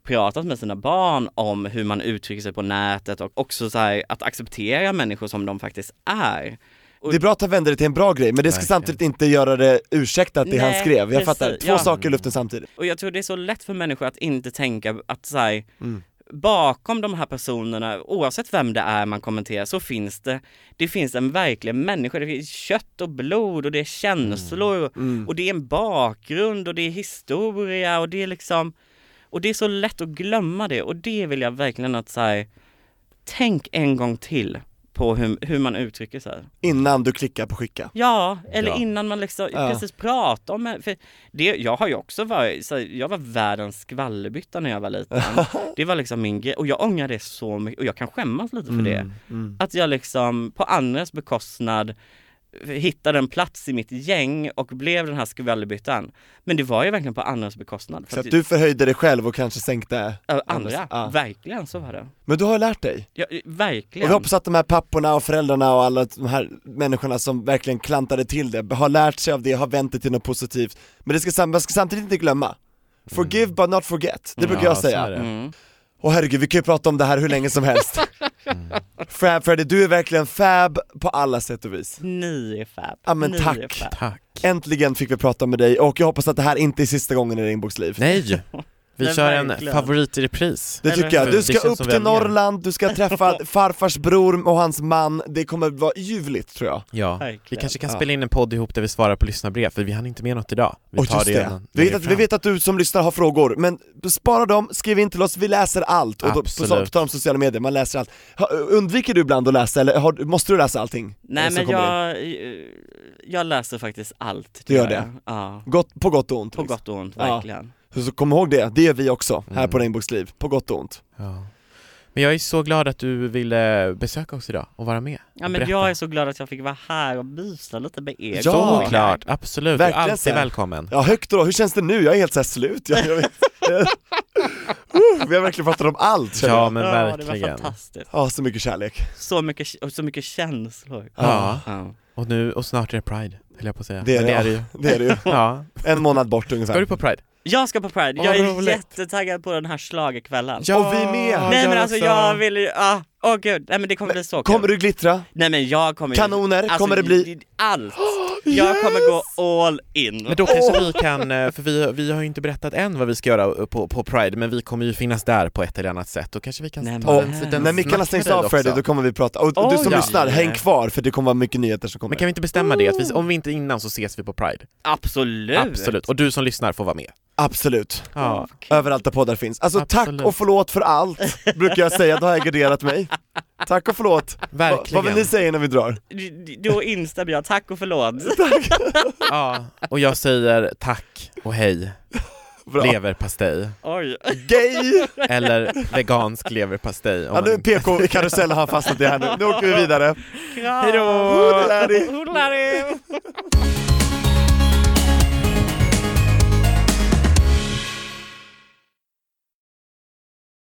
pratat 0.03 0.47
med 0.47 0.59
sina 0.59 0.77
barn 0.77 1.29
om 1.35 1.67
hur 1.67 1.85
man 1.85 2.01
uttrycker 2.01 2.43
sig 2.43 2.53
på 2.53 2.63
nätet 2.63 3.21
och 3.21 3.31
också 3.35 3.71
så 3.71 3.79
här, 3.79 4.03
att 4.09 4.23
acceptera 4.23 4.93
människor 4.93 5.27
som 5.27 5.47
de 5.47 5.59
faktiskt 5.59 5.95
är. 6.05 6.59
Det 7.03 7.17
är 7.17 7.21
bra 7.21 7.33
att 7.33 7.41
han 7.41 7.51
vänder 7.51 7.71
det 7.71 7.77
till 7.77 7.87
en 7.87 7.95
bra 7.95 8.13
grej, 8.13 8.33
men 8.33 8.45
det 8.45 8.53
ska 8.53 8.59
Verkligen. 8.61 8.67
samtidigt 8.67 9.03
inte 9.03 9.27
göra 9.27 9.57
det 9.57 9.81
ursäktat 9.91 10.51
det 10.51 10.59
han 10.59 10.71
Nej, 10.71 10.81
skrev. 10.81 10.97
Jag 10.97 11.09
precis, 11.11 11.25
fattar, 11.27 11.57
två 11.57 11.69
ja. 11.69 11.79
saker 11.79 12.09
i 12.09 12.13
luften 12.13 12.33
samtidigt. 12.33 12.71
Och 12.77 12.87
jag 12.87 12.99
tror 12.99 13.11
det 13.11 13.19
är 13.19 13.23
så 13.23 13.37
lätt 13.37 13.65
för 13.65 13.75
människor 13.75 14.07
att 14.07 14.17
inte 14.17 14.51
tänka 14.51 14.97
att 15.07 15.27
så 15.27 15.39
här, 15.39 15.65
Mm. 15.81 16.03
bakom 16.31 17.01
de 17.01 17.15
här 17.15 17.27
personerna, 17.27 18.03
oavsett 18.03 18.55
vem 18.55 18.73
det 18.73 18.81
är 18.81 19.07
man 19.07 19.21
kommenterar, 19.21 19.65
så 19.65 19.81
finns 19.81 20.21
det, 20.21 20.41
det 20.77 20.89
finns 20.89 21.15
en 21.15 21.33
verklig 21.33 21.75
människa, 21.75 22.19
det 22.19 22.27
finns 22.27 22.49
kött 22.51 23.01
och 23.01 23.09
blod 23.09 23.67
och 23.67 23.73
det 23.73 23.81
är 23.81 23.85
känslor 23.85 24.91
Mm. 24.97 25.29
och 25.29 25.35
det 25.35 25.43
är 25.43 25.51
en 25.51 25.67
bakgrund 25.67 26.69
och 26.69 26.75
det 26.75 26.83
är 26.83 26.91
historia 26.91 28.01
och 28.01 28.09
det 28.09 28.23
är 28.23 28.27
liksom, 28.27 28.73
och 29.23 29.41
det 29.41 29.49
är 29.49 29.55
så 29.55 29.69
lätt 29.69 30.01
att 30.01 30.09
glömma 30.09 30.69
det 30.69 30.83
och 30.83 30.97
det 30.97 31.27
vill 31.27 31.41
jag 31.41 31.51
verkligen 31.51 31.95
att 31.95 32.09
så 32.09 32.21
här, 32.21 32.47
tänk 33.25 33.69
en 33.73 33.97
gång 33.97 34.17
till 34.17 34.59
på 34.99 35.15
hur, 35.17 35.39
hur 35.41 35.59
man 35.59 35.77
uttrycker 35.77 36.21
sig. 36.21 36.43
Innan 36.61 37.03
du 37.05 37.13
klickar 37.13 37.47
på 37.47 37.57
skicka. 37.57 37.91
Ja, 37.93 38.39
eller 38.53 38.69
Ja. 38.69 38.77
innan 38.77 39.09
man 39.09 39.21
liksom 39.21 39.49
Ja. 39.53 39.69
precis 39.73 39.93
pratar 39.93 40.55
om 40.55 40.77
för 40.83 40.97
det. 41.33 41.57
Jag 41.57 41.77
har 41.77 41.89
ju 41.89 41.95
också 41.95 42.25
varit, 42.25 42.67
så 42.67 42.79
jag 42.79 43.09
var 43.09 43.19
världens 43.19 43.81
skvallerbytta 43.81 44.61
när 44.61 44.71
jag 44.71 44.81
var 44.81 44.91
liten. 44.91 45.23
Det 45.77 45.85
var 45.85 45.95
liksom 45.95 46.21
min 46.21 46.41
grej 46.41 46.55
och 46.55 46.67
jag 46.67 46.81
ångrar 46.81 47.09
det 47.09 47.23
så 47.23 47.59
mycket 47.59 47.79
och 47.81 47.85
jag 47.87 47.97
kan 47.97 48.09
skämmas 48.09 48.53
lite 48.53 48.67
för 48.67 48.83
det. 48.83 49.11
Mm. 49.31 49.57
Att 49.61 49.75
jag 49.75 49.91
liksom 49.91 50.53
på 50.57 50.63
andras 50.63 51.13
bekostnad 51.13 51.95
hittade 52.67 53.19
en 53.19 53.29
plats 53.29 53.69
i 53.69 53.73
mitt 53.73 53.93
gäng 53.93 54.51
och 54.51 54.67
blev 54.67 55.07
den 55.07 55.17
här 55.17 55.25
skvallerbyttan. 55.25 56.11
Men 56.45 56.57
det 56.57 56.63
var 56.63 56.85
ju 56.85 56.91
verkligen 56.91 57.15
på 57.15 57.21
andras 57.23 57.57
bekostnad. 57.57 58.07
Så 58.09 58.21
att 58.21 58.31
du 58.31 58.45
förhöjde 58.45 58.85
dig 58.85 58.95
själv 58.95 59.27
och 59.27 59.35
kanske 59.35 59.61
sänkte 59.61 60.15
Ö, 60.29 60.41
andra, 60.47 60.87
Ja. 60.91 61.11
verkligen 61.13 61.67
så 61.67 61.79
var 61.79 61.93
det. 61.93 62.07
Men 62.25 62.39
du 62.39 62.45
har 62.45 62.59
lärt 62.59 62.83
dig. 62.83 63.09
Ja, 63.13 63.25
Och 63.25 63.41
verkligen. 63.45 64.09
vi 64.09 64.15
hoppas 64.15 64.33
att 64.33 64.45
de 64.45 64.55
här 64.55 64.63
papporna 64.63 65.15
och 65.15 65.23
föräldrarna 65.23 65.75
och 65.75 65.85
alla 65.85 66.05
de 66.05 66.27
här 66.27 66.49
människorna 66.65 67.19
som 67.19 67.45
verkligen 67.45 67.79
klantade 67.79 68.25
till 68.25 68.51
det, 68.51 68.75
har 68.75 68.89
lärt 68.89 69.19
sig 69.19 69.33
av 69.35 69.43
det, 69.43 69.53
har 69.53 69.67
vänt 69.67 69.93
det 69.93 69.99
till 69.99 70.13
något 70.13 70.25
positivt. 70.25 70.79
Men 71.01 71.15
det 71.15 71.21
ska, 71.21 71.47
man 71.47 71.61
ska 71.61 71.73
samtidigt 71.73 72.03
inte 72.05 72.17
glömma. 72.17 72.57
Forgive 73.07 73.53
but 73.53 73.71
not 73.71 73.85
forget, 73.85 74.35
det 74.37 74.47
brukar 74.47 74.63
Ja, 74.65 74.69
jag 74.71 74.79
säga. 74.79 75.09
det. 75.09 75.17
Mm. 75.17 75.53
Och 76.01 76.13
herregud, 76.13 76.41
vi 76.41 76.47
kan 76.47 76.59
ju 76.59 76.63
prata 76.63 76.89
om 76.89 76.97
det 76.99 77.05
här 77.05 77.19
hur 77.19 77.29
länge 77.29 77.51
som 77.51 77.65
helst. 77.65 78.01
Fab 79.09 79.45
Freddy, 79.45 79.65
du 79.65 79.85
är 79.85 79.89
verkligen 79.89 80.27
fab 80.27 80.79
på 81.01 81.09
alla 81.09 81.41
sätt 81.41 81.65
och 81.65 81.75
vis. 81.75 81.99
Ni 82.01 82.59
är 82.61 82.65
fab. 82.65 82.99
Ja, 83.07 83.15
men 83.15 83.31
Ni 83.31 83.39
tack. 83.39 83.83
Tack. 83.99 84.23
Äntligen 84.43 84.95
fick 84.95 85.11
vi 85.11 85.17
prata 85.17 85.47
med 85.47 85.59
dig 85.59 85.79
och 85.81 86.01
jag 86.01 86.07
hoppas 86.07 86.29
att 86.29 86.37
det 86.37 86.43
här 86.43 86.57
inte 86.57 86.83
är 86.83 86.87
sista 86.87 87.15
gången 87.15 87.39
i 87.39 87.43
Regnbågs 87.43 87.79
liv. 87.79 87.97
Nej! 87.99 88.43
Vi 88.99 89.05
Men 89.05 89.15
kör 89.15 89.33
en 89.33 89.49
verkligen. 89.49 89.75
favorit 89.75 90.19
i 90.19 90.23
repris. 90.23 90.81
Det 90.83 90.91
tycker 90.91 91.13
jag, 91.17 91.31
du 91.31 91.43
ska 91.43 91.59
upp 91.69 91.91
till. 91.91 92.03
Norrland, 92.03 92.63
du 92.63 92.73
ska 92.73 92.95
träffa 92.95 93.39
farfars 93.45 93.99
bror 93.99 94.49
och 94.49 94.57
hans 94.57 94.81
man, 94.81 95.23
det 95.27 95.45
kommer 95.45 95.71
vara 95.71 95.93
ljuvligt 95.97 96.55
tror 96.57 96.71
jag. 96.71 96.83
Ja, 96.91 97.17
Verkligen. 97.17 97.41
vi 97.51 97.57
kanske 97.57 97.79
kan 97.79 97.91
Ja. 97.91 97.97
spela 97.97 98.13
in 98.13 98.23
en 98.23 98.29
podd 98.29 98.53
ihop 98.53 98.75
där 98.75 98.83
vi 98.83 98.89
svarar 98.89 99.17
på 99.17 99.27
lyssnarbrev, 99.27 99.71
för 99.71 99.85
vi 99.85 99.93
hann 99.93 100.07
inte 100.07 100.23
med 100.23 100.37
något 100.37 100.53
idag. 100.53 100.77
Vi 100.91 101.07
tar 101.07 101.25
det, 101.25 101.33
det, 101.33 101.43
en- 101.43 101.67
vi 101.73 101.85
vet, 101.85 101.95
att, 101.95 102.05
vi 102.07 102.15
vet 102.15 102.33
att 102.33 102.43
du 102.43 102.61
som 102.61 102.79
lyssnar 102.79 103.03
har 103.03 103.11
frågor, 103.11 103.55
men 103.59 103.79
spara 104.11 104.47
dem, 104.47 104.69
skriv 104.73 104.99
in 104.99 105.11
till 105.11 105.23
oss, 105.23 105.37
vi 105.37 105.49
läser 105.49 105.83
allt. 105.83 106.23
Och 106.23 106.29
då, 106.29 106.35
på, 106.35 106.41
Absolut. 106.41 106.85
på 106.85 106.91
tal 106.91 107.03
om 107.03 107.09
sociala 107.09 107.39
medier, 107.39 107.61
man 107.61 107.73
läser 107.73 107.99
allt. 107.99 108.11
Undviker 108.71 109.15
du 109.15 109.21
ibland 109.21 109.49
att 109.49 109.55
läsa 109.55 109.81
eller 109.81 109.99
har, 109.99 110.13
måste 110.25 110.53
du 110.53 110.57
läsa 110.59 110.81
allting? 110.81 111.15
Nej 111.23 111.51
men 111.51 111.63
in? 111.63 111.69
jag, 111.71 112.17
jag 113.27 113.47
läser 113.47 113.79
faktiskt 113.79 114.13
allt. 114.19 114.63
Du 114.67 114.75
gör 114.75 114.83
jag. 114.83 114.91
det? 114.91 115.09
Ja. 115.25 115.63
Gott, 115.67 115.89
på 116.01 116.11
gott 116.11 116.31
och 116.33 116.41
ont. 116.41 116.57
På 116.57 116.63
liksom. 116.63 116.77
gott 116.77 116.89
och 116.89 116.97
ont, 116.97 117.15
Ja. 117.19 117.35
verkligen. 117.35 117.65
Så, 117.65 117.71
så 118.03 118.13
kom 118.13 118.33
ihåg 118.33 118.51
det, 118.51 118.71
det 118.75 118.83
gör 118.83 118.95
vi 118.95 119.11
också 119.11 119.45
här 119.51 119.57
Mm. 119.59 119.71
på 119.71 119.79
Regnbågsliv, 119.79 120.31
på 120.39 120.49
gott 120.49 120.71
och 120.71 120.81
ont. 120.81 121.03
Ja. 121.17 121.47
Men 122.13 122.23
jag 122.23 122.35
är 122.35 122.39
så 122.39 122.63
glad 122.63 122.89
att 122.89 122.99
du 122.99 123.29
ville 123.29 123.95
besöka 124.01 124.37
oss 124.37 124.51
idag 124.51 124.67
och 124.77 124.87
vara 124.87 125.01
med. 125.01 125.19
Ja 125.35 125.43
men 125.43 125.53
berätta. 125.53 125.71
jag 125.71 125.91
är 125.91 125.95
så 125.95 126.07
glad 126.07 126.29
att 126.29 126.39
jag 126.39 126.49
fick 126.49 126.63
vara 126.63 126.77
här 126.89 127.19
och 127.19 127.27
mysa 127.27 127.79
lite 127.79 128.01
med 128.01 128.15
er. 128.19 128.41
Ja. 128.45 128.81
Såklart, 128.83 129.21
absolut. 129.27 129.79
Du 129.79 129.85
är 129.85 129.89
Verkligen 129.89 130.11
alltid 130.11 130.35
välkommen. 130.35 130.89
Ja 130.93 131.03
högt 131.03 131.31
då, 131.31 131.45
hur 131.45 131.53
känns 131.53 131.73
det 131.73 131.83
nu? 131.83 132.03
Jag 132.03 132.15
är 132.15 132.19
helt 132.19 132.33
såhär 132.33 132.45
slut, 132.45 132.89
jag, 132.89 133.07
jag 133.07 133.17
vet. 133.17 133.31
Uh, 134.95 135.29
Vi 135.29 135.35
har 135.35 135.43
verkligen 135.43 135.65
pratat 135.67 135.87
om 135.87 135.97
allt 135.99 136.43
Ja 136.43 136.49
jag. 136.49 136.73
men 136.73 136.83
Ja, 136.83 136.91
det 136.95 137.11
var 137.11 137.17
verkligen. 137.19 137.59
fantastiskt. 137.59 138.07
Ja, 138.13 138.31
så 138.31 138.43
mycket 138.43 138.63
kärlek. 138.63 139.01
Så 139.17 139.43
mycket, 139.43 139.75
och 139.83 139.93
så 139.93 140.03
mycket 140.03 140.25
känslor. 140.25 141.11
Ja. 141.17 141.61
Ja. 141.67 141.95
Och 142.15 142.29
nu, 142.29 142.53
och 142.53 142.67
snart 142.67 142.93
är 142.93 142.97
det 142.99 143.03
Pride, 143.03 143.37
höll 143.57 143.67
jag 143.67 143.75
på 143.75 143.81
att 143.81 143.87
säga. 143.87 144.03
Det 144.07 144.17
är 144.17 144.21
det, 144.23 144.27
det, 144.27 144.33
är 144.35 144.45
det 144.45 144.51
ju. 144.51 144.63
Det 144.73 144.95
är 144.95 144.99
det 144.99 145.05
ju. 145.05 145.17
Ja. 145.31 145.65
En 145.85 146.03
månad 146.03 146.29
bort 146.29 146.53
ungefär. 146.53 146.73
Ska 146.75 146.81
du 146.81 146.87
på 146.87 146.97
Pride? 146.97 147.23
Jag 147.49 147.69
ska 147.69 147.81
på 147.81 147.89
Pride, 147.89 148.23
jag 148.25 148.37
är 148.37 148.45
roligt. 148.45 148.69
jättetaggad 148.69 149.45
på 149.45 149.53
den 149.53 149.67
här 149.67 149.79
schlagerkvällen. 149.79 150.57
Och 150.57 150.93
vi 150.93 151.07
med. 151.07 151.41
Nej 151.51 151.69
men 151.69 151.79
alltså 151.79 151.97
jag 151.97 152.35
vill 152.35 152.57
ju, 152.57 152.69
ah, 152.77 153.01
åh 153.23 153.37
gud, 153.37 153.65
nej 153.69 153.79
men 153.79 153.89
det 153.89 153.97
kommer 153.97 154.13
bli 154.13 154.25
så 154.25 154.43
kul. 154.43 154.55
Kommer 154.55 154.69
du 154.69 154.77
glittra? 154.77 155.23
Nej 155.33 155.51
men 155.51 155.69
jag 155.69 155.97
kommer 155.97 156.15
Kanoner? 156.17 156.63
alltså, 156.63 156.79
Kommer 156.79 156.97
det 156.97 157.03
bli- 157.03 157.41
Allt! 157.57 157.95
Jag 158.45 158.81
kommer 158.83 159.11
gå 159.11 159.23
all 159.63 159.81
in. 159.95 160.25
Men 160.25 160.37
då 160.37 160.47
kanske 160.47 160.81
vi 160.81 160.93
kan, 160.93 161.31
eh, 161.31 161.51
för 161.51 161.63
vi, 161.63 161.93
vi 161.93 162.13
har 162.13 162.21
ju 162.21 162.27
inte 162.27 162.41
berättat 162.41 162.75
än 162.75 162.99
vad 162.99 163.09
vi 163.09 163.15
ska 163.15 163.31
göra 163.31 163.67
på, 163.67 163.89
på 163.89 164.05
Pride, 164.05 164.37
men 164.37 164.51
vi 164.51 164.63
kommer 164.63 164.87
ju 164.87 164.93
finnas 164.93 165.25
där 165.25 165.49
på 165.49 165.63
ett 165.63 165.79
eller 165.79 165.91
annat 165.91 166.09
sätt, 166.09 166.33
då 166.33 166.41
kanske 166.41 166.63
vi 166.63 166.71
kan 166.71 166.85
Nej, 166.85 167.03
ta 167.03 167.21
men- 167.21 167.35
en 167.35 167.41
liten 167.41 167.63
När 167.63 167.73
mickarna 167.73 168.05
stängs 168.07 168.27
av 168.27 168.49
Freddy, 168.49 168.71
då 168.77 168.83
kommer 168.83 169.03
vi 169.03 169.13
prata. 169.13 169.39
Och, 169.41 169.59
och 169.59 169.73
du 169.73 169.79
som 169.79 169.93
ja. 169.93 169.99
lyssnar, 169.99 170.27
häng 170.27 170.53
kvar 170.53 170.89
för 170.89 171.03
det 171.03 171.11
kommer 171.11 171.27
vara 171.27 171.35
mycket 171.35 171.61
nyheter 171.61 171.89
som 171.89 171.99
kommer. 171.99 172.09
Men 172.11 172.19
kan 172.19 172.27
vi 172.27 172.31
inte 172.31 172.41
bestämma 172.41 172.77
det, 172.77 172.89
att 172.89 173.01
vi, 173.01 173.13
om 173.13 173.27
vi 173.27 173.35
inte 173.35 173.51
innan 173.51 173.81
så 173.81 173.87
ses 173.89 174.19
vi 174.19 174.23
på 174.23 174.33
Pride? 174.33 174.65
Absolut! 174.83 175.59
Absolut, 175.59 176.07
och 176.09 176.17
du 176.17 176.31
som 176.31 176.45
lyssnar 176.45 176.73
får 176.73 176.85
vara 176.85 176.95
med. 176.95 177.11
Absolut. 177.41 178.03
Ja, 178.15 178.49
Överallt 178.71 179.05
där 179.05 179.11
poddar 179.11 179.37
finns. 179.37 179.61
Alltså 179.61 179.79
Absolut. 179.81 180.19
tack 180.19 180.27
och 180.27 180.37
förlåt 180.37 180.71
för 180.71 180.81
allt, 180.81 181.19
brukar 181.57 181.83
jag 181.83 181.93
säga, 181.93 182.17
då 182.21 182.27
har 182.27 182.33
jag 182.37 182.45
garderat 182.45 182.83
mig. 182.83 183.08
Tack 183.67 183.89
och 183.89 183.97
förlåt. 183.97 184.39
Verkligen. 184.51 184.95
vad 184.95 185.05
vill 185.05 185.15
ni 185.23 185.25
säga 185.29 185.53
när 185.53 185.59
vi 185.59 185.67
drar? 185.67 185.97
Då 186.59 186.83
instämmer 186.83 187.33
jag, 187.33 187.45
tack 187.45 187.71
och 187.71 187.79
förlåt. 187.79 188.15
Ja, 189.31 189.65
och 189.91 189.99
jag 190.01 190.17
säger 190.17 190.73
tack 190.79 191.31
och 191.45 191.55
hej, 191.55 191.91
Bra. 192.67 192.83
leverpastej, 192.85 193.69
Oj. 193.83 194.17
Gay! 194.49 195.07
eller 195.29 195.73
vegansk 195.95 196.51
leverpastej. 196.51 197.23
Ja 197.23 197.41
nu 197.41 197.59
PK-karusellen 197.59 198.57
har 198.57 198.67
fastnat 198.67 199.01
i 199.01 199.05
här 199.05 199.19
nu, 199.19 199.27
nu 199.39 199.45
åker 199.45 199.67
vi 199.67 199.75
vidare. 199.75 200.15
Kram. 200.55 200.85
Hejdå! 200.85 201.05
Hoodlady. 202.13 202.85